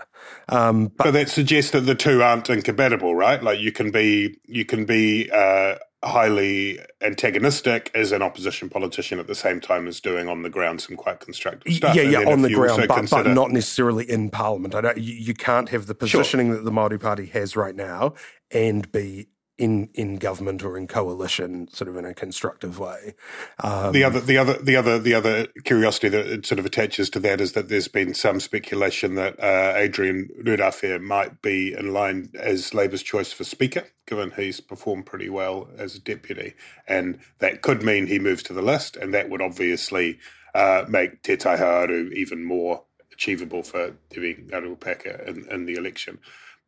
Um, 0.48 0.88
but, 0.88 1.06
but, 1.06 1.12
that 1.12 1.30
suggests 1.30 1.72
that 1.72 1.82
the 1.82 1.96
two 1.96 2.24
aren't 2.24 2.50
incompatible, 2.50 3.14
right? 3.14 3.44
Like 3.44 3.60
you 3.60 3.74
can 3.74 3.92
be 3.92 4.40
you 4.46 4.64
can 4.64 4.86
be 4.86 5.30
uh, 5.30 5.76
highly 6.04 6.80
antagonistic 7.02 7.92
as 7.94 8.12
an 8.12 8.22
opposition 8.22 8.70
politician 8.70 9.20
at 9.20 9.28
the 9.28 9.36
same 9.36 9.62
time 9.62 9.88
as 9.88 10.00
doing 10.00 10.28
on 10.28 10.42
the 10.42 10.50
ground 10.50 10.82
some 10.82 10.96
quite 10.96 11.20
constructive 11.20 11.74
stuff. 11.74 11.96
Yeah, 11.96 12.04
yeah, 12.04 12.30
on 12.30 12.42
the 12.42 12.54
ground, 12.54 12.86
but, 12.88 12.96
consider... 12.96 13.24
but, 13.24 13.34
not 13.34 13.52
necessarily 13.52 14.10
in 14.10 14.30
Parliament. 14.30 14.74
I 14.74 14.82
don't, 14.82 14.98
you, 14.98 15.14
you 15.14 15.34
can't 15.34 15.70
have 15.70 15.86
the 15.86 15.94
positioning 15.94 16.48
sure. 16.48 16.58
that 16.58 16.64
the 16.64 16.72
Māori 16.72 17.00
Party 17.00 17.28
has 17.28 17.56
right 17.56 17.76
now 17.76 18.16
and 18.50 18.92
be 18.92 19.28
in 19.58 19.90
in 19.94 20.16
government 20.16 20.64
or 20.64 20.78
in 20.78 20.88
coalition, 20.88 21.68
sort 21.68 21.88
of 21.88 21.96
in 21.96 22.06
a 22.06 22.14
constructive 22.14 22.80
way. 22.80 23.14
Um, 23.60 23.92
the 23.92 24.04
other, 24.04 24.20
the 24.20 24.38
other, 24.38 24.58
the 24.62 24.76
other, 24.76 24.98
the 24.98 25.14
other 25.14 25.48
curiosity 25.64 26.10
that 26.10 26.46
sort 26.46 26.60
of 26.60 26.66
attaches 26.66 27.10
to 27.12 27.20
that 27.20 27.40
is 27.42 27.52
that 27.54 27.70
there's 27.70 27.88
been 27.88 28.14
some 28.14 28.40
speculation 28.40 29.16
that 29.16 29.40
uh, 29.40 29.74
Adrian 29.76 30.30
Rurawhe 30.42 31.02
might 31.02 31.42
be 31.42 31.74
in 31.74 31.94
line 31.94 32.32
as 32.40 32.74
Labour's 32.74 33.04
choice 33.04 33.32
for 33.32 33.44
Speaker, 33.44 33.88
given 34.08 34.32
he's 34.32 34.62
performed 34.62 35.06
pretty 35.06 35.30
well 35.30 35.70
as 35.78 35.96
a 35.96 36.00
deputy, 36.00 36.54
and 36.88 37.20
that 37.40 37.62
could 37.62 37.84
mean 37.84 38.08
he 38.08 38.20
moves 38.20 38.44
to 38.44 38.54
the 38.54 38.62
list, 38.62 38.98
and 38.98 39.14
that 39.14 39.30
would 39.30 39.42
obviously 39.42 40.18
uh, 40.56 40.86
make 40.88 41.22
Te 41.22 41.38
Tai 41.38 41.58
Hauāuru 41.58 42.12
even 42.14 42.44
more 42.44 42.84
achievable 43.14 43.62
for 43.62 43.96
Debbie 44.10 44.36
Ngarewa-Packer 44.36 45.24
in, 45.28 45.46
in 45.52 45.66
the 45.66 45.76
election. 45.76 46.18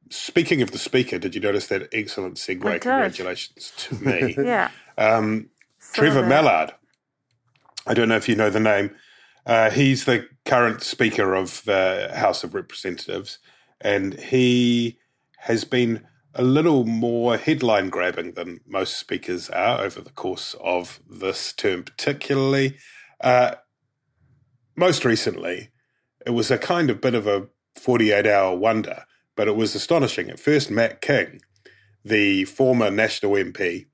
Speaking 0.10 0.62
of 0.62 0.72
the 0.72 0.78
speaker, 0.78 1.18
did 1.18 1.36
you 1.36 1.42
notice 1.42 1.68
that 1.68 1.90
excellent 1.92 2.36
segue? 2.36 2.62
Congratulations 2.62 3.72
to 3.78 3.96
me. 3.96 4.36
yeah. 4.44 4.70
Um, 4.98 5.50
Trevor 5.94 6.26
Mallard. 6.26 6.74
I 7.86 7.94
don't 7.94 8.10
know 8.10 8.16
if 8.16 8.30
you 8.30 8.36
know 8.36 8.50
the 8.50 8.60
name. 8.60 8.96
Uh, 9.46 9.70
he's 9.70 10.06
the 10.06 10.28
current 10.46 10.82
Speaker 10.82 11.34
of 11.34 11.64
the 11.66 12.12
House 12.16 12.44
of 12.44 12.54
Representatives, 12.54 13.40
and 13.82 14.14
he 14.14 14.98
has 15.40 15.66
been 15.66 16.06
a 16.34 16.44
little 16.44 16.86
more 16.86 17.38
headline 17.38 17.90
grabbing 17.90 18.34
than 18.34 18.62
most 18.66 18.98
speakers 18.98 19.50
are 19.50 19.82
over 19.82 20.02
the 20.02 20.12
course 20.12 20.56
of 20.62 21.02
this 21.10 21.54
term, 21.54 21.84
particularly. 21.84 22.78
Uh, 23.22 23.56
most 24.76 25.06
recently, 25.06 25.70
it 26.26 26.32
was 26.32 26.50
a 26.50 26.58
kind 26.58 26.90
of 26.90 27.02
bit 27.02 27.14
of 27.14 27.28
a 27.28 27.48
48 27.76 28.26
hour 28.26 28.56
wonder 28.56 29.06
but 29.36 29.48
it 29.48 29.56
was 29.56 29.76
astonishing. 29.76 30.30
At 30.30 30.40
first, 30.40 30.70
Matt 30.70 31.02
King, 31.02 31.42
the 32.04 32.46
former 32.46 32.92
National 32.92 33.34
MP 33.34 33.88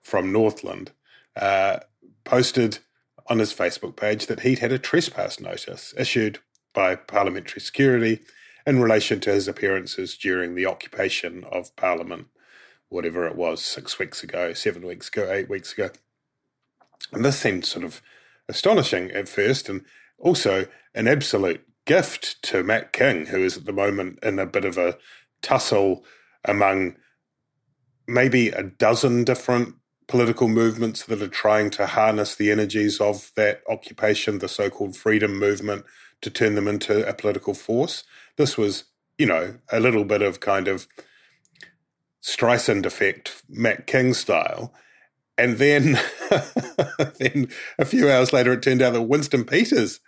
from 0.00 0.32
Northland, 0.32 0.92
uh, 1.36 1.78
posted 2.24 2.78
on 3.26 3.38
his 3.38 3.54
Facebook 3.54 3.96
page 3.96 4.26
that 4.26 4.40
he'd 4.40 4.58
had 4.58 4.72
a 4.72 4.78
trespass 4.78 5.40
notice 5.40 5.94
issued 5.96 6.38
by 6.72 6.94
Parliamentary 6.94 7.60
Security 7.60 8.20
in 8.66 8.80
relation 8.80 9.20
to 9.20 9.32
his 9.32 9.48
appearances 9.48 10.16
during 10.16 10.54
the 10.54 10.66
occupation 10.66 11.44
of 11.44 11.74
Parliament, 11.76 12.26
whatever 12.88 13.26
it 13.26 13.36
was, 13.36 13.62
six 13.62 13.98
weeks 13.98 14.22
ago, 14.22 14.52
seven 14.52 14.86
weeks 14.86 15.08
ago, 15.08 15.30
eight 15.30 15.48
weeks 15.48 15.72
ago. 15.72 15.90
And 17.12 17.24
this 17.24 17.38
seemed 17.38 17.64
sort 17.64 17.84
of 17.84 18.02
astonishing 18.48 19.10
at 19.10 19.28
first, 19.28 19.68
and 19.68 19.84
also 20.18 20.66
an 20.94 21.08
absolute 21.08 21.66
gift 21.84 22.42
to 22.44 22.62
Matt 22.62 22.92
King, 22.92 23.26
who 23.26 23.42
is 23.42 23.56
at 23.56 23.64
the 23.64 23.72
moment 23.72 24.18
in 24.22 24.38
a 24.38 24.46
bit 24.46 24.64
of 24.64 24.78
a 24.78 24.96
tussle 25.42 26.04
among 26.44 26.96
maybe 28.06 28.48
a 28.48 28.62
dozen 28.62 29.24
different 29.24 29.74
political 30.06 30.48
movements 30.48 31.04
that 31.04 31.22
are 31.22 31.28
trying 31.28 31.70
to 31.70 31.86
harness 31.86 32.34
the 32.34 32.50
energies 32.50 33.00
of 33.00 33.32
that 33.36 33.62
occupation, 33.68 34.38
the 34.38 34.48
so 34.48 34.68
called 34.68 34.96
freedom 34.96 35.38
movement, 35.38 35.84
to 36.20 36.30
turn 36.30 36.54
them 36.54 36.68
into 36.68 37.06
a 37.08 37.14
political 37.14 37.54
force. 37.54 38.04
This 38.36 38.56
was, 38.56 38.84
you 39.18 39.26
know, 39.26 39.56
a 39.70 39.80
little 39.80 40.04
bit 40.04 40.22
of 40.22 40.40
kind 40.40 40.68
of 40.68 40.86
Streisand 42.22 42.86
effect, 42.86 43.42
Matt 43.48 43.86
King 43.86 44.14
style. 44.14 44.72
And 45.36 45.58
then, 45.58 45.98
then 47.18 47.48
a 47.78 47.84
few 47.84 48.10
hours 48.10 48.32
later, 48.32 48.52
it 48.52 48.62
turned 48.62 48.82
out 48.82 48.92
that 48.92 49.02
Winston 49.02 49.44
Peters, 49.44 50.00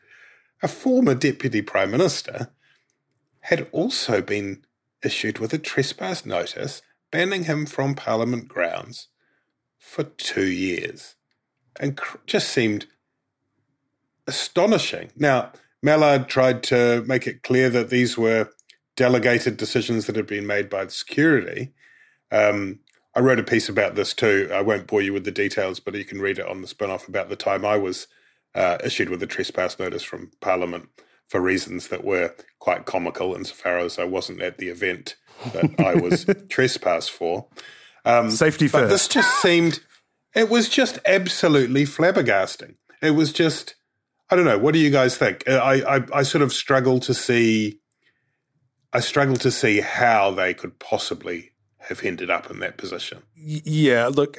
a 0.62 0.68
former 0.68 1.14
deputy 1.14 1.62
prime 1.62 1.90
minister, 1.90 2.50
had 3.40 3.68
also 3.72 4.20
been 4.20 4.64
issued 5.04 5.38
with 5.38 5.52
a 5.52 5.59
trespass 5.59 6.26
notice 6.26 6.82
banning 7.11 7.44
him 7.44 7.66
from 7.66 7.94
Parliament 7.94 8.48
grounds 8.48 9.09
for 9.78 10.04
two 10.04 10.46
years 10.46 11.14
and 11.78 11.98
just 12.26 12.48
seemed 12.48 12.86
astonishing. 14.26 15.11
Now, 15.16 15.52
Mallard 15.82 16.28
tried 16.28 16.62
to 16.64 17.04
make 17.07 17.26
it 17.26 17.42
clear 17.42 17.70
that 17.70 17.90
these 17.90 18.18
were 18.18 18.50
delegated 18.96 19.57
decisions 19.57 20.07
that 20.07 20.16
had 20.16 20.26
been 20.26 20.46
made 20.46 20.68
by 20.68 20.84
the 20.84 20.90
security. 20.90 21.72
Um, 22.32 22.80
I 23.14 23.20
wrote 23.20 23.38
a 23.38 23.44
piece 23.44 23.68
about 23.68 23.94
this 23.94 24.12
too. 24.12 24.50
I 24.52 24.62
won't 24.62 24.86
bore 24.86 25.02
you 25.02 25.12
with 25.12 25.24
the 25.24 25.30
details, 25.30 25.80
but 25.80 25.94
you 25.94 26.04
can 26.04 26.20
read 26.20 26.38
it 26.38 26.48
on 26.48 26.61
the 26.61 26.66
spin 26.66 26.90
off 26.90 27.07
about 27.07 27.28
the 27.28 27.36
time 27.36 27.64
I 27.64 27.76
was 27.76 28.09
uh, 28.57 28.78
issued 28.82 29.11
with 29.11 29.22
a 29.22 29.26
trespass 29.26 29.78
notice 29.78 30.02
from 30.02 30.30
Parliament 30.40 30.88
for 31.28 31.40
reasons 31.40 31.88
that 31.88 32.04
were 32.04 32.34
quite 32.59 32.86
comical 32.86 33.34
insofar 33.34 33.78
as 33.78 33.98
I 33.98 34.04
wasn't 34.04 34.40
at 34.40 34.59
the 34.59 34.68
event 34.68 35.16
that 35.52 35.78
I 35.78 35.94
was 35.94 36.24
trespassed 36.48 37.11
for. 37.11 37.46
Um, 38.04 38.30
Safety 38.30 38.68
first. 38.68 38.84
But 38.84 38.88
this 38.88 39.09
just 39.09 39.42
seemed, 39.42 39.80
it 40.34 40.48
was 40.48 40.68
just 40.68 40.98
absolutely 41.04 41.84
flabbergasting. 41.84 42.76
It 43.02 43.11
was 43.11 43.32
just, 43.32 43.74
I 44.30 44.36
don't 44.36 44.44
know. 44.44 44.59
What 44.59 44.72
do 44.72 44.80
you 44.80 44.90
guys 44.90 45.16
think? 45.16 45.44
Uh, 45.46 45.57
I, 45.57 45.96
I, 45.96 46.00
I 46.14 46.22
sort 46.22 46.42
of 46.42 46.52
struggle 46.52 46.98
to 47.00 47.12
see, 47.12 47.80
I 48.92 49.00
struggle 49.00 49.36
to 49.36 49.50
see 49.50 49.80
how 49.80 50.30
they 50.30 50.54
could 50.54 50.78
possibly 50.78 51.50
have 51.80 52.02
ended 52.04 52.30
up 52.30 52.50
in 52.50 52.61
that 52.61 52.78
position. 52.78 53.22
Yeah, 53.34 54.07
look. 54.07 54.38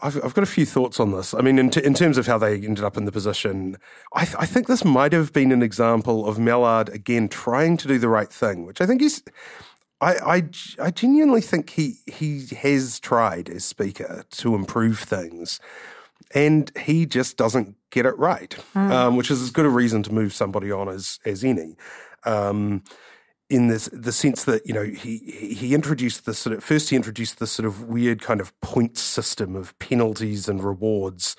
I've, 0.00 0.24
I've, 0.24 0.34
got 0.34 0.42
a 0.42 0.46
few 0.46 0.64
thoughts 0.64 1.00
on 1.00 1.12
this. 1.12 1.34
I 1.34 1.40
mean, 1.40 1.58
in, 1.58 1.70
t- 1.70 1.84
in 1.84 1.94
terms 1.94 2.18
of 2.18 2.26
how 2.26 2.38
they 2.38 2.54
ended 2.54 2.84
up 2.84 2.96
in 2.96 3.04
the 3.04 3.12
position, 3.12 3.76
I, 4.14 4.24
th- 4.24 4.36
I, 4.38 4.46
think 4.46 4.66
this 4.66 4.84
might 4.84 5.12
have 5.12 5.32
been 5.32 5.52
an 5.52 5.62
example 5.62 6.26
of 6.26 6.38
Mallard 6.38 6.88
again 6.88 7.28
trying 7.28 7.76
to 7.78 7.88
do 7.88 7.98
the 7.98 8.08
right 8.08 8.30
thing, 8.30 8.64
which 8.64 8.80
I 8.80 8.86
think 8.86 9.02
is 9.02 9.22
I, 10.02 10.14
I, 10.14 10.42
I 10.82 10.90
genuinely 10.90 11.40
think 11.40 11.70
he 11.70 11.98
he 12.06 12.46
has 12.56 12.98
tried 12.98 13.48
as 13.48 13.64
speaker 13.64 14.24
to 14.30 14.54
improve 14.56 14.98
things, 14.98 15.60
and 16.34 16.70
he 16.76 17.06
just 17.06 17.36
doesn't 17.36 17.76
get 17.90 18.04
it 18.04 18.18
right, 18.18 18.56
mm. 18.74 18.90
um, 18.90 19.16
which 19.16 19.30
is 19.30 19.40
as 19.40 19.52
good 19.52 19.64
a 19.64 19.70
reason 19.70 20.02
to 20.02 20.12
move 20.12 20.34
somebody 20.34 20.72
on 20.72 20.88
as 20.88 21.20
as 21.24 21.44
any. 21.44 21.76
Um, 22.24 22.82
in 23.52 23.68
this 23.68 23.88
the 23.92 24.12
sense 24.12 24.44
that 24.44 24.66
you 24.66 24.72
know 24.72 24.84
he 24.84 25.18
he 25.18 25.74
introduced 25.74 26.26
this 26.26 26.38
sort 26.38 26.56
of 26.56 26.64
first 26.64 26.90
he 26.90 26.96
introduced 26.96 27.38
this 27.38 27.52
sort 27.52 27.66
of 27.66 27.84
weird 27.84 28.22
kind 28.22 28.40
of 28.40 28.58
point 28.60 28.96
system 28.96 29.54
of 29.54 29.78
penalties 29.78 30.48
and 30.48 30.64
rewards 30.64 31.36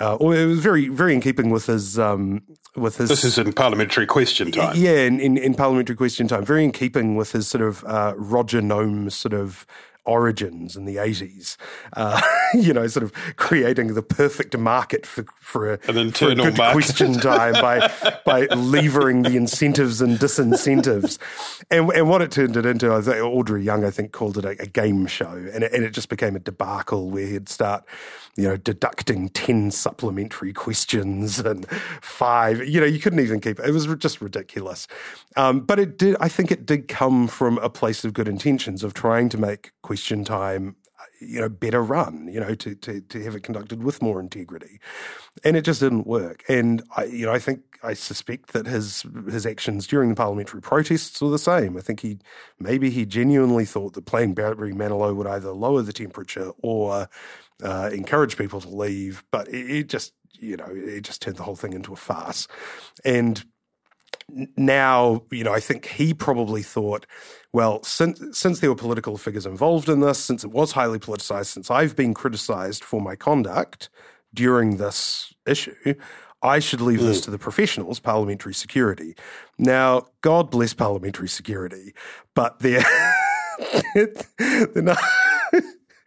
uh, 0.00 0.16
or 0.16 0.34
it 0.34 0.46
was 0.46 0.58
very, 0.58 0.88
very 0.88 1.14
in 1.14 1.20
keeping 1.20 1.50
with 1.50 1.66
his, 1.66 1.98
um, 1.98 2.42
with 2.74 2.96
his. 2.96 3.08
This 3.08 3.24
is 3.24 3.38
in 3.38 3.52
parliamentary 3.52 4.06
question 4.06 4.50
time. 4.50 4.76
Yeah, 4.76 5.02
in, 5.02 5.20
in, 5.20 5.36
in 5.36 5.54
parliamentary 5.54 5.96
question 5.96 6.26
time, 6.26 6.44
very 6.44 6.64
in 6.64 6.72
keeping 6.72 7.16
with 7.16 7.32
his 7.32 7.46
sort 7.46 7.62
of 7.62 7.84
uh, 7.84 8.14
Rogernomics 8.14 9.12
sort 9.12 9.34
of 9.34 9.66
origins 10.06 10.76
in 10.76 10.84
the 10.84 10.96
80s, 10.96 11.56
uh, 11.94 12.20
you 12.54 12.72
know, 12.72 12.86
sort 12.86 13.02
of 13.04 13.12
creating 13.36 13.94
the 13.94 14.02
perfect 14.02 14.56
market 14.56 15.06
for, 15.06 15.24
for 15.40 15.74
a, 15.74 15.78
An 15.88 15.96
internal 15.96 16.36
for 16.36 16.48
a 16.48 16.50
good 16.50 16.58
market. 16.58 16.72
question 16.72 17.14
time 17.14 17.54
by, 17.54 17.92
by 18.24 18.46
levering 18.54 19.22
the 19.22 19.36
incentives 19.36 20.00
and 20.00 20.18
disincentives. 20.18 21.18
And, 21.70 21.90
and 21.92 22.08
what 22.08 22.22
it 22.22 22.30
turned 22.30 22.56
it 22.56 22.66
into, 22.66 22.92
I 22.92 23.00
think 23.00 23.16
Audrey 23.22 23.62
Young, 23.62 23.84
I 23.84 23.90
think, 23.90 24.12
called 24.12 24.38
it 24.38 24.44
a, 24.44 24.50
a 24.62 24.66
game 24.66 25.06
show. 25.06 25.30
And 25.52 25.64
it, 25.64 25.72
and 25.72 25.84
it 25.84 25.90
just 25.90 26.08
became 26.08 26.36
a 26.36 26.40
debacle 26.40 27.10
where 27.10 27.26
he'd 27.26 27.48
start, 27.48 27.84
you 28.36 28.48
know, 28.48 28.56
deducting 28.56 29.28
10 29.30 29.70
supplementary 29.70 30.52
questions 30.52 31.38
and 31.38 31.68
five, 32.00 32.66
you 32.66 32.80
know, 32.80 32.86
you 32.86 32.98
couldn't 32.98 33.20
even 33.20 33.40
keep 33.40 33.58
it. 33.58 33.66
It 33.66 33.72
was 33.72 33.86
just 33.96 34.20
ridiculous. 34.20 34.86
Um, 35.36 35.60
but 35.60 35.78
it 35.78 35.98
did, 35.98 36.16
I 36.20 36.28
think 36.28 36.50
it 36.50 36.66
did 36.66 36.88
come 36.88 37.26
from 37.28 37.58
a 37.58 37.70
place 37.70 38.04
of 38.04 38.12
good 38.12 38.28
intentions 38.28 38.84
of 38.84 38.94
trying 38.94 39.28
to 39.30 39.38
make 39.38 39.72
question 39.94 40.24
time 40.24 40.74
you 41.20 41.40
know 41.40 41.48
better 41.48 41.82
run 41.82 42.28
you 42.32 42.40
know 42.40 42.54
to, 42.56 42.74
to 42.74 43.00
to 43.02 43.22
have 43.22 43.36
it 43.36 43.44
conducted 43.44 43.84
with 43.84 44.02
more 44.02 44.18
integrity. 44.18 44.80
And 45.44 45.56
it 45.56 45.64
just 45.64 45.80
didn't 45.80 46.06
work. 46.06 46.42
And 46.48 46.82
i 46.96 47.04
you 47.04 47.26
know 47.26 47.32
i 47.32 47.38
think 47.38 47.60
i 47.84 47.94
suspect 47.94 48.52
that 48.52 48.66
his 48.66 49.04
his 49.30 49.46
actions 49.46 49.86
during 49.86 50.08
the 50.08 50.16
parliamentary 50.16 50.60
protests 50.60 51.20
were 51.20 51.30
the 51.30 51.38
same. 51.38 51.76
I 51.76 51.80
think 51.80 52.00
he 52.00 52.18
maybe 52.58 52.90
he 52.90 53.06
genuinely 53.06 53.64
thought 53.64 53.92
that 53.92 54.06
playing 54.06 54.34
barry 54.34 54.72
manilow 54.72 55.14
would 55.14 55.28
either 55.28 55.52
lower 55.52 55.82
the 55.82 55.92
temperature 55.92 56.50
or 56.58 57.08
uh, 57.62 57.90
encourage 57.92 58.36
people 58.36 58.60
to 58.60 58.68
leave. 58.68 59.22
But 59.30 59.46
it, 59.48 59.70
it 59.78 59.88
just 59.88 60.12
you 60.40 60.56
know 60.56 60.70
it 60.70 61.02
just 61.02 61.22
turned 61.22 61.36
the 61.36 61.44
whole 61.44 61.60
thing 61.62 61.72
into 61.72 61.92
a 61.92 61.96
farce. 61.96 62.48
And 63.04 63.44
now, 64.56 65.22
you 65.30 65.44
know, 65.44 65.52
I 65.52 65.60
think 65.60 65.86
he 65.86 66.14
probably 66.14 66.62
thought, 66.62 67.06
well, 67.54 67.84
since 67.84 68.36
since 68.36 68.58
there 68.58 68.68
were 68.68 68.74
political 68.74 69.16
figures 69.16 69.46
involved 69.46 69.88
in 69.88 70.00
this, 70.00 70.18
since 70.18 70.42
it 70.42 70.50
was 70.50 70.72
highly 70.72 70.98
politicized, 70.98 71.46
since 71.46 71.70
I've 71.70 71.94
been 71.94 72.12
criticized 72.12 72.82
for 72.82 73.00
my 73.00 73.14
conduct 73.14 73.88
during 74.34 74.78
this 74.78 75.32
issue, 75.46 75.94
I 76.42 76.58
should 76.58 76.80
leave 76.80 76.98
mm. 76.98 77.06
this 77.06 77.20
to 77.20 77.30
the 77.30 77.38
professionals, 77.38 78.00
parliamentary 78.00 78.54
security. 78.54 79.14
Now, 79.56 80.08
God 80.20 80.50
bless 80.50 80.74
parliamentary 80.74 81.28
security, 81.28 81.94
but 82.34 82.58
they're 82.58 82.84
they're 83.94 84.82
not 84.82 84.98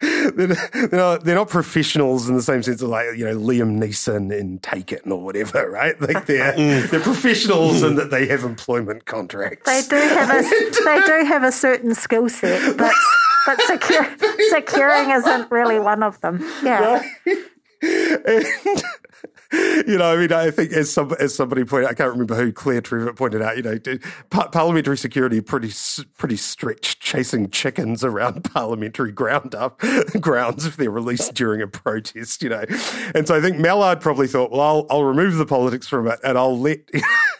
they're, 0.00 0.88
not, 0.92 1.24
they're 1.24 1.34
not 1.34 1.48
professionals 1.48 2.28
in 2.28 2.36
the 2.36 2.42
same 2.42 2.62
sense 2.62 2.80
of 2.82 2.88
like 2.88 3.16
you 3.16 3.24
know 3.24 3.36
Liam 3.36 3.80
Neeson 3.80 4.32
in 4.36 4.60
Taken 4.60 5.10
or 5.10 5.24
whatever, 5.24 5.68
right? 5.70 6.00
Like 6.00 6.26
they're 6.26 6.52
mm. 6.56 6.88
they're 6.88 7.00
professionals 7.00 7.82
and 7.82 7.98
that 7.98 8.10
they 8.10 8.26
have 8.28 8.44
employment 8.44 9.06
contracts. 9.06 9.66
They 9.66 9.82
do 9.88 9.96
have 9.96 10.30
a 10.30 10.42
they 10.42 11.00
do 11.04 11.26
have 11.26 11.42
a 11.42 11.50
certain 11.50 11.96
skill 11.96 12.28
set, 12.28 12.76
but 12.76 12.94
but 13.44 13.60
secure, 13.62 14.06
securing 14.50 15.10
isn't 15.10 15.50
really 15.50 15.80
one 15.80 16.04
of 16.04 16.20
them. 16.20 16.48
Yeah. 16.62 17.02
And, 17.82 18.44
you 19.86 19.96
know, 19.98 20.12
I 20.12 20.16
mean, 20.16 20.32
I 20.32 20.50
think 20.50 20.72
as 20.72 20.92
some 20.92 21.12
as 21.18 21.34
somebody 21.34 21.64
pointed, 21.64 21.88
I 21.88 21.94
can't 21.94 22.10
remember 22.10 22.34
who 22.34 22.52
Claire 22.52 22.82
Trevett 22.82 23.16
pointed 23.16 23.42
out. 23.42 23.56
You 23.56 23.62
know, 23.62 23.78
parliamentary 24.30 24.96
security 24.96 25.40
pretty 25.40 25.72
pretty 26.16 26.36
strict, 26.36 27.00
chasing 27.00 27.50
chickens 27.50 28.04
around 28.04 28.44
parliamentary 28.52 29.12
ground 29.12 29.54
up 29.54 29.80
grounds 30.20 30.66
if 30.66 30.76
they're 30.76 30.90
released 30.90 31.34
during 31.34 31.62
a 31.62 31.66
protest. 31.66 32.42
You 32.42 32.50
know, 32.50 32.64
and 33.14 33.26
so 33.26 33.36
I 33.36 33.40
think 33.40 33.58
Mallard 33.58 34.00
probably 34.00 34.26
thought, 34.26 34.50
well, 34.50 34.60
I'll 34.60 34.86
I'll 34.90 35.04
remove 35.04 35.36
the 35.36 35.46
politics 35.46 35.88
from 35.88 36.06
it 36.08 36.18
and 36.22 36.36
I'll 36.36 36.58
let 36.58 36.80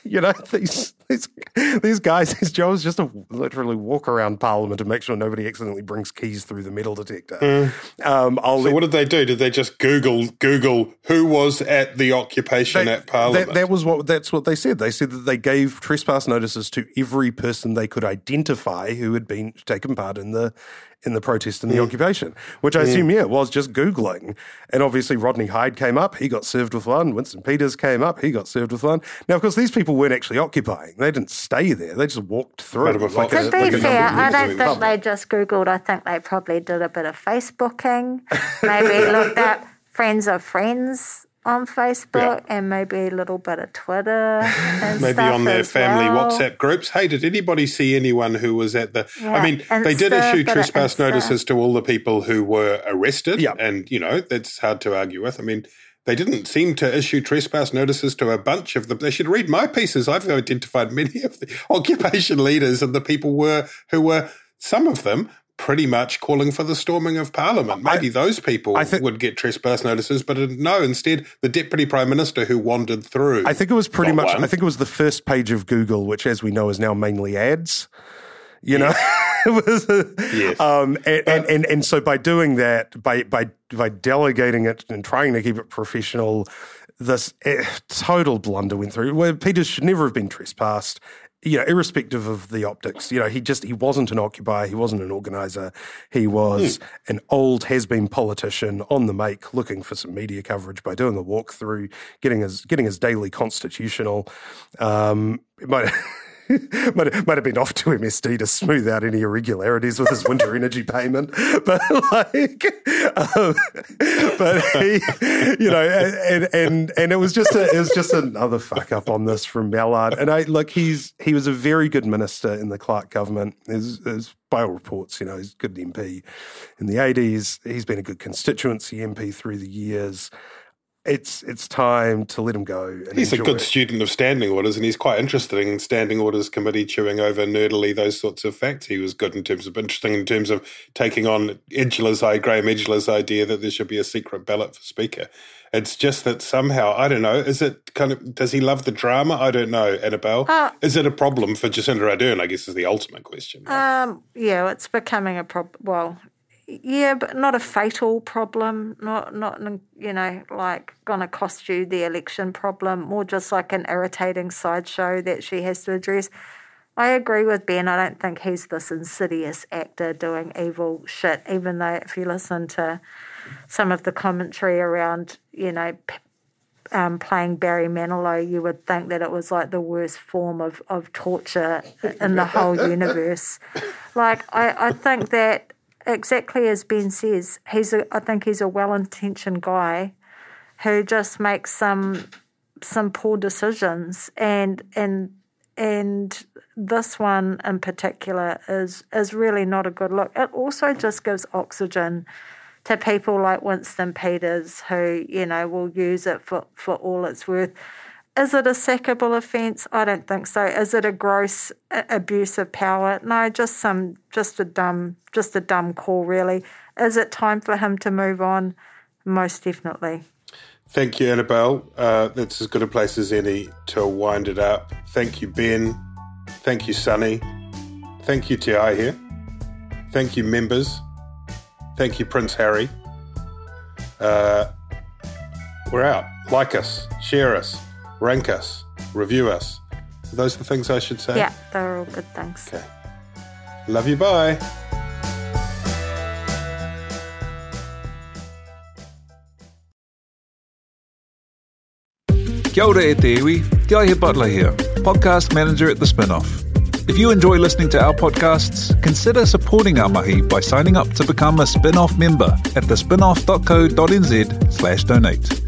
you 0.05 0.20
know 0.20 0.32
these 0.51 0.95
these 1.09 1.28
these 1.82 2.00
guys. 2.00 2.34
these 2.40 2.52
jobs, 2.52 2.82
just 2.82 2.98
to 2.98 3.11
literally 3.30 3.76
walk 3.76 4.09
around 4.09 4.40
Parliament 4.40 4.80
and 4.80 4.88
make 4.88 5.02
sure 5.02 5.16
nobody 5.16 5.46
accidentally 5.46 5.82
brings 5.82 6.12
keys 6.12 6.44
through 6.44 6.62
the 6.62 6.70
metal 6.70 6.94
detector. 6.94 7.38
Mm. 7.40 8.06
Um, 8.06 8.38
so 8.42 8.56
let, 8.56 8.74
what 8.74 8.80
did 8.80 8.92
they 8.92 9.04
do? 9.04 9.24
Did 9.24 9.38
they 9.38 9.50
just 9.50 9.78
Google 9.78 10.26
Google 10.38 10.92
who 11.04 11.24
was 11.24 11.62
at 11.62 11.98
the 11.98 12.12
occupation 12.12 12.84
they, 12.84 12.92
at 12.92 13.06
Parliament. 13.06 13.46
That, 13.46 13.54
that, 13.54 13.70
was 13.70 13.84
what 13.84 14.06
that's 14.06 14.32
what 14.32 14.44
they 14.44 14.54
said. 14.54 14.78
They 14.78 14.90
said 14.90 15.11
that 15.11 15.18
they 15.18 15.36
gave 15.36 15.80
trespass 15.80 16.28
notices 16.28 16.70
to 16.70 16.86
every 16.96 17.30
person 17.30 17.74
they 17.74 17.88
could 17.88 18.04
identify 18.04 18.94
who 18.94 19.14
had 19.14 19.26
been 19.26 19.54
taken 19.64 19.94
part 19.94 20.18
in 20.18 20.32
the 20.32 20.52
in 21.05 21.14
the 21.14 21.20
protest 21.20 21.62
and 21.62 21.70
the 21.70 21.76
mm. 21.76 21.86
occupation, 21.86 22.34
which 22.61 22.74
I 22.74 22.80
mm. 22.80 22.88
assume, 22.88 23.11
yeah, 23.11 23.24
was 23.24 23.51
just 23.51 23.72
Googling. 23.72 24.36
And 24.70 24.82
obviously, 24.82 25.16
Rodney 25.16 25.46
Hide 25.46 25.76
came 25.76 25.96
up, 25.96 26.16
he 26.16 26.28
got 26.28 26.44
served 26.44 26.74
with 26.74 26.86
one. 26.86 27.14
Winston 27.14 27.42
Peters 27.42 27.76
came 27.76 28.03
up, 28.03 28.20
he 28.20 28.30
got 28.30 28.49
served 28.49 28.72
with 28.72 28.82
one. 28.82 29.01
Now, 29.28 29.36
of 29.36 29.42
course, 29.42 29.55
these 29.55 29.70
people 29.70 29.96
weren't 29.96 30.12
actually 30.12 30.38
occupying, 30.38 30.94
they 30.99 31.11
didn't 31.11 31.30
stay 31.30 31.72
there, 31.72 31.94
they 31.94 32.07
just 32.07 32.24
walked 32.24 32.62
through. 32.62 32.99
Like 32.99 33.30
to 33.30 33.51
be 33.51 33.61
like 33.70 33.80
fair, 33.80 34.09
I 34.09 34.30
don't 34.30 34.49
think 34.49 34.61
public. 34.61 34.80
they 34.80 34.96
just 34.99 35.28
Googled, 35.28 35.68
I 35.68 35.78
think 35.78 36.05
they 36.05 36.18
probably 36.18 36.61
did 36.61 36.82
a 36.82 36.88
bit 36.88 37.07
of 37.07 37.22
Facebooking, 37.22 38.20
maybe 38.62 39.11
looked 39.12 39.38
at 39.38 39.66
friends 39.92 40.26
of 40.26 40.42
friends 40.42 41.27
on 41.49 41.66
Facebook 41.66 42.44
yeah. 42.44 42.57
and 42.57 42.68
maybe 42.68 43.07
a 43.07 43.11
little 43.11 43.38
bit 43.38 43.59
of 43.59 43.72
Twitter. 43.72 44.42
maybe 45.01 45.18
on 45.18 45.44
their 45.44 45.64
family 45.64 46.05
well. 46.05 46.30
WhatsApp 46.30 46.59
groups. 46.59 46.90
Hey, 46.90 47.09
did 47.09 47.24
anybody 47.24 47.66
see 47.66 47.96
anyone 47.96 48.34
who 48.34 48.55
was 48.55 48.76
at 48.76 48.92
the? 48.92 49.11
Yeah, 49.20 49.32
I 49.32 49.42
mean, 49.42 49.61
Insta, 49.61 49.84
they 49.84 49.94
did 49.94 50.12
issue 50.12 50.44
trespass 50.44 50.99
notices 50.99 51.44
to 51.44 51.55
all 51.55 51.72
the 51.72 51.82
people 51.82 52.22
who 52.22 52.44
were 52.44 52.82
arrested, 52.86 53.40
yeah. 53.40 53.55
and 53.59 53.90
you 53.90 53.99
know 53.99 54.20
that's 54.20 54.59
hard 54.59 54.80
to 54.82 54.96
argue 54.96 55.22
with. 55.22 55.40
I 55.40 55.42
mean. 55.42 55.66
They 56.05 56.14
didn't 56.14 56.49
seem 56.49 56.74
to 56.76 56.96
issue 56.96 57.20
trespass 57.20 57.74
notices 57.74 58.14
to 58.14 58.30
a 58.30 58.38
bunch 58.38 58.76
of 58.76 58.88
them. 58.88 58.96
They 58.96 59.11
should 59.11 59.28
read 59.28 59.51
my 59.51 59.66
pieces. 59.66 60.09
I've 60.09 60.26
identified 60.26 60.90
many 60.90 61.20
of 61.20 61.38
the 61.38 61.55
occupation 61.70 62.42
leaders 62.42 62.82
and 62.82 62.94
the 62.94 63.03
people 63.03 63.36
were 63.36 63.68
who 63.90 64.01
were 64.01 64.30
some 64.57 64.86
of 64.86 65.03
them 65.03 65.28
pretty 65.59 65.86
much 65.86 66.20
calling 66.20 66.50
for 66.50 66.62
the 66.62 66.74
storming 66.74 67.18
of 67.18 67.32
Parliament. 67.32 67.82
Maybe 67.82 68.06
I, 68.06 68.11
those 68.11 68.40
people 68.40 68.82
th- 68.82 69.02
would 69.02 69.18
get 69.18 69.36
trespass 69.36 69.84
notices, 69.84 70.22
but 70.22 70.38
no, 70.38 70.82
instead, 70.82 71.26
the 71.42 71.48
Deputy 71.48 71.84
Prime 71.84 72.09
Minister 72.09 72.46
who 72.46 72.59
wandered 72.59 73.04
through. 73.04 73.44
I 73.46 73.52
think 73.52 73.70
it 73.70 73.74
was 73.74 73.88
pretty 73.88 74.12
much, 74.12 74.28
one. 74.28 74.42
I 74.42 74.46
think 74.46 74.62
it 74.62 74.64
was 74.64 74.78
the 74.78 74.86
first 74.86 75.26
page 75.26 75.50
of 75.50 75.66
Google, 75.66 76.06
which, 76.06 76.26
as 76.26 76.42
we 76.42 76.50
know, 76.50 76.70
is 76.70 76.80
now 76.80 76.94
mainly 76.94 77.36
ads. 77.36 77.88
You 78.62 78.78
know? 78.78 78.92
was, 79.46 79.86
yes. 80.32 80.59
Um, 80.59 80.96
and, 81.04 81.28
and, 81.28 81.44
and, 81.46 81.66
and 81.66 81.84
so 81.84 82.00
by 82.00 82.16
doing 82.16 82.56
that, 82.56 83.00
by, 83.00 83.24
by, 83.24 83.50
by 83.72 83.88
delegating 83.88 84.64
it 84.64 84.84
and 84.88 85.04
trying 85.04 85.32
to 85.34 85.42
keep 85.42 85.59
it 85.59 85.68
professional, 85.68 86.46
this 86.98 87.34
uh, 87.44 87.64
total 87.88 88.38
blunder 88.38 88.76
went 88.76 88.92
through 88.92 89.14
where 89.14 89.34
Peters 89.34 89.66
should 89.66 89.84
never 89.84 90.04
have 90.04 90.14
been 90.14 90.28
trespassed 90.28 91.00
you 91.43 91.57
know, 91.57 91.64
irrespective 91.64 92.26
of 92.26 92.49
the 92.49 92.64
optics, 92.64 93.12
you 93.12 93.20
know, 93.20 93.28
he 93.28 93.41
just 93.41 93.64
he 93.64 93.72
wasn't 93.72 94.11
an 94.11 94.18
occupier, 94.18 94.66
he 94.66 94.74
wasn't 94.74 95.01
an 95.01 95.11
organizer, 95.11 95.72
he 96.11 96.26
was 96.26 96.78
mm. 96.78 96.82
an 97.09 97.20
old 97.28 97.64
has-been 97.64 98.09
politician 98.09 98.82
on 98.91 99.07
the 99.07 99.14
make, 99.14 99.55
looking 99.55 99.82
for 99.82 99.95
some 99.95 100.14
media 100.14 100.43
coverage 100.43 100.82
by 100.82 100.95
doing 100.95 101.16
a 101.16 101.22
walkthrough, 101.22 101.93
getting 102.20 102.41
his 102.41 102.64
getting 102.64 102.86
his 102.86 102.99
daily 102.99 103.30
constitutional. 103.30 104.26
Um, 104.78 105.41
it 105.61 105.68
might. 105.68 105.93
might, 106.94 107.12
have, 107.12 107.26
might 107.26 107.36
have 107.36 107.44
been 107.44 107.59
off 107.59 107.74
to 107.74 107.90
MSD 107.90 108.38
to 108.38 108.46
smooth 108.46 108.88
out 108.88 109.05
any 109.05 109.20
irregularities 109.20 109.99
with 109.99 110.09
his 110.09 110.26
winter 110.26 110.55
energy 110.57 110.82
payment, 110.82 111.30
but 111.64 111.80
like, 112.12 112.64
um, 113.16 113.55
but 114.38 114.64
he, 114.72 115.01
you 115.61 115.70
know, 115.70 116.14
and 116.28 116.49
and 116.55 116.92
and 116.96 117.12
it 117.12 117.16
was 117.16 117.32
just 117.32 117.55
a, 117.55 117.68
it 117.74 117.78
was 117.78 117.90
just 117.90 118.12
another 118.12 118.59
fuck 118.59 118.92
up 118.92 119.11
on 119.11 119.26
this 119.26 119.44
from 119.44 119.70
Mallard. 119.70 120.14
And 120.14 120.30
I 120.30 120.42
look, 120.42 120.70
he's 120.70 121.12
he 121.22 121.34
was 121.34 121.46
a 121.46 121.53
very 121.53 121.88
good 121.88 122.07
minister 122.07 122.55
in 122.55 122.68
the 122.68 122.78
Clark 122.78 123.11
government. 123.11 123.55
Is 123.66 124.34
by 124.51 124.62
all 124.62 124.70
reports, 124.70 125.20
you 125.20 125.26
know, 125.26 125.36
he's 125.36 125.53
a 125.53 125.57
good 125.57 125.74
MP 125.74 126.22
in 126.78 126.86
the 126.86 126.99
eighties. 126.99 127.61
He's 127.64 127.84
been 127.84 127.99
a 127.99 128.03
good 128.03 128.18
constituency 128.18 128.99
MP 128.99 129.34
through 129.34 129.59
the 129.59 129.68
years 129.68 130.30
it's 131.09 131.42
it's 131.44 131.66
time 131.66 132.26
to 132.26 132.42
let 132.42 132.54
him 132.54 132.64
go. 132.64 133.02
he's 133.14 133.32
a 133.32 133.38
good 133.38 133.56
it. 133.56 133.61
student 133.61 134.02
of 134.02 134.11
standing 134.11 134.50
orders, 134.50 134.76
and 134.76 134.84
he's 134.84 134.96
quite 134.96 135.18
interested 135.18 135.59
in 135.59 135.78
standing 135.78 136.20
orders 136.20 136.48
committee 136.48 136.84
chewing 136.84 137.18
over 137.18 137.46
nerdily 137.46 137.96
those 137.96 138.20
sorts 138.20 138.44
of 138.44 138.54
facts. 138.54 138.86
He 138.86 138.98
was 138.98 139.14
good 139.14 139.34
in 139.34 139.42
terms 139.42 139.66
of 139.66 139.76
interesting 139.76 140.14
in 140.14 140.26
terms 140.26 140.50
of 140.50 140.66
taking 140.94 141.26
on 141.26 141.59
Edgeler's, 141.74 142.20
Graham 142.20 142.68
Edgeler's 142.68 143.09
idea 143.09 143.46
that 143.46 143.61
there 143.61 143.70
should 143.70 143.88
be 143.88 143.98
a 143.98 144.04
secret 144.04 144.44
ballot 144.44 144.76
for 144.76 144.82
speaker. 144.82 145.28
It's 145.72 145.96
just 145.96 146.24
that 146.24 146.42
somehow 146.42 146.94
I 146.96 147.09
don't 147.09 147.22
know. 147.22 147.36
Is 147.36 147.62
it 147.62 147.94
kind 147.94 148.12
of 148.12 148.34
does 148.34 148.52
he 148.52 148.61
love 148.61 148.84
the 148.84 148.92
drama? 148.92 149.36
I 149.36 149.50
don't 149.50 149.70
know. 149.70 149.94
Annabelle, 149.94 150.46
uh, 150.48 150.70
is 150.82 150.96
it 150.96 151.06
a 151.06 151.11
problem 151.11 151.54
for 151.54 151.68
Jacinda 151.68 152.16
Ardern? 152.16 152.40
I 152.40 152.46
guess 152.46 152.68
is 152.68 152.74
the 152.74 152.86
ultimate 152.86 153.24
question. 153.24 153.64
Right? 153.64 154.02
Um, 154.02 154.22
yeah, 154.34 154.70
it's 154.70 154.88
becoming 154.88 155.38
a 155.38 155.44
problem. 155.44 155.74
Well, 155.82 156.18
yeah, 156.68 157.14
but 157.14 157.34
not 157.34 157.54
a 157.54 157.60
fatal 157.60 158.20
problem. 158.20 158.96
Not 159.00 159.34
not 159.34 159.60
you 159.98 160.12
know 160.12 160.42
like 160.50 160.92
going 161.06 161.20
to 161.20 161.28
cost 161.28 161.68
you 161.68 161.86
the 161.86 162.04
election 162.04 162.52
problem. 162.52 163.00
More 163.00 163.24
just 163.24 163.50
like 163.50 163.72
an 163.72 163.86
irritating 163.88 164.50
sideshow 164.50 165.22
that 165.22 165.42
she 165.42 165.62
has 165.62 165.82
to 165.84 165.94
address. 165.94 166.28
I 166.96 167.08
agree 167.08 167.44
with 167.44 167.64
Ben. 167.64 167.88
I 167.88 167.96
don't 167.96 168.20
think 168.20 168.40
he's 168.40 168.66
this 168.66 168.90
insidious 168.90 169.64
actor 169.72 170.12
doing 170.12 170.52
evil 170.60 171.04
shit. 171.06 171.42
Even 171.50 171.78
though 171.78 172.00
if 172.02 172.16
you 172.18 172.26
listen 172.26 172.66
to 172.68 173.00
some 173.66 173.90
of 173.90 174.02
the 174.02 174.12
commentary 174.12 174.78
around 174.78 175.38
you 175.52 175.72
know 175.72 175.96
um, 176.92 177.18
playing 177.18 177.56
Barry 177.56 177.88
Manilow, 177.88 178.46
you 178.46 178.60
would 178.60 178.86
think 178.86 179.08
that 179.08 179.22
it 179.22 179.30
was 179.30 179.50
like 179.50 179.70
the 179.70 179.80
worst 179.80 180.18
form 180.18 180.60
of, 180.60 180.82
of 180.88 181.12
torture 181.12 181.82
in 182.20 182.34
the 182.36 182.44
whole 182.44 182.76
universe. 182.88 183.58
Like, 184.14 184.44
I, 184.54 184.88
I 184.88 184.92
think 184.92 185.30
that 185.30 185.72
exactly 186.09 186.66
as 186.68 186.82
Ben 186.82 187.11
says, 187.11 187.61
he's 187.70 187.92
a, 187.92 188.06
I 188.14 188.18
think 188.18 188.44
he's 188.44 188.61
a 188.61 188.68
well-intentioned 188.68 189.61
guy 189.61 190.14
who 190.82 191.04
just 191.04 191.38
makes 191.38 191.72
some 191.72 192.28
some 192.82 193.11
poor 193.11 193.36
decisions, 193.36 194.30
and 194.36 194.82
and 194.94 195.30
and 195.76 196.46
this 196.76 197.18
one 197.18 197.61
in 197.64 197.78
particular 197.78 198.61
is 198.68 199.04
is 199.12 199.34
really 199.34 199.64
not 199.64 199.86
a 199.86 199.90
good 199.90 200.12
look. 200.12 200.32
It 200.34 200.52
also 200.52 200.94
just 200.94 201.24
gives 201.24 201.44
oxygen 201.52 202.26
to 202.84 202.96
people 202.96 203.40
like 203.40 203.62
Winston 203.62 204.14
Peters, 204.14 204.80
who 204.88 205.24
you 205.28 205.46
know 205.46 205.68
will 205.68 205.90
use 205.90 206.26
it 206.26 206.42
for 206.42 206.66
for 206.74 206.96
all 206.96 207.24
it's 207.24 207.46
worth. 207.46 207.72
Is 208.39 208.55
it 208.55 208.68
a 208.68 208.70
sackable 208.70 209.36
offence? 209.36 209.89
I 209.91 210.05
don't 210.05 210.28
think 210.28 210.47
so. 210.47 210.64
Is 210.64 210.95
it 210.95 211.05
a 211.05 211.11
gross 211.11 211.72
abuse 211.91 212.57
of 212.57 212.70
power? 212.70 213.18
No, 213.24 213.51
just 213.51 213.78
some, 213.78 214.14
just 214.30 214.61
a 214.61 214.64
dumb, 214.64 215.16
just 215.32 215.57
a 215.57 215.61
dumb 215.61 215.93
call, 215.93 216.24
really. 216.24 216.62
Is 217.01 217.16
it 217.16 217.32
time 217.32 217.61
for 217.61 217.76
him 217.76 217.99
to 217.99 218.12
move 218.12 218.41
on? 218.41 218.76
Most 219.24 219.64
definitely. 219.64 220.22
Thank 220.89 221.18
you, 221.18 221.28
Annabelle. 221.28 221.91
Uh, 221.97 222.28
that's 222.28 222.61
as 222.61 222.68
good 222.68 222.80
a 222.80 222.86
place 222.86 223.18
as 223.18 223.32
any 223.32 223.70
to 223.86 224.07
wind 224.07 224.47
it 224.47 224.61
up. 224.61 224.93
Thank 225.09 225.43
you, 225.43 225.49
Ben. 225.49 226.01
Thank 226.62 226.86
you, 226.86 226.95
Sunny. 226.95 227.41
Thank 228.22 228.51
you, 228.51 228.57
Te 228.57 228.70
Aihe. 228.70 229.18
Thank 230.12 230.36
you, 230.36 230.45
members. 230.45 231.01
Thank 231.97 232.20
you, 232.20 232.24
Prince 232.24 232.55
Harry. 232.55 232.89
Uh, 234.20 234.70
we're 235.91 236.05
out. 236.05 236.24
Like 236.53 236.76
us, 236.76 237.09
share 237.20 237.57
us 237.57 237.88
rank 238.20 238.48
us, 238.48 238.84
review 239.14 239.50
us. 239.50 239.80
Are 239.92 240.36
those 240.36 240.56
the 240.56 240.64
things 240.64 240.90
I 240.90 240.98
should 240.98 241.20
say? 241.20 241.36
Yeah, 241.36 241.52
they're 241.72 241.98
all 241.98 242.04
good 242.04 242.26
things. 242.34 242.68
Okay. 242.68 242.84
Love 243.88 244.06
you. 244.06 244.16
Bye. 244.16 244.58
Kia 252.72 252.84
ora 252.86 253.02
e 253.02 253.14
te 253.14 253.34
iwi, 253.34 253.64
Te 253.88 253.94
Aihe 253.96 254.14
Butler 254.14 254.46
here, 254.46 254.72
podcast 255.02 255.52
manager 255.54 255.90
at 255.90 255.98
The 255.98 256.06
Spinoff. 256.06 256.64
If 257.08 257.18
you 257.18 257.30
enjoy 257.30 257.56
listening 257.56 257.88
to 257.90 258.00
our 258.04 258.12
podcasts, 258.14 258.92
consider 259.02 259.46
supporting 259.46 259.98
our 259.98 260.10
mahi 260.10 260.42
by 260.42 260.60
signing 260.60 260.96
up 260.96 261.08
to 261.14 261.24
become 261.24 261.58
a 261.58 261.66
spin-off 261.66 262.16
member 262.18 262.52
at 262.76 262.84
thespinoff.co.nz 262.84 264.72
slash 264.72 265.04
donate. 265.04 265.67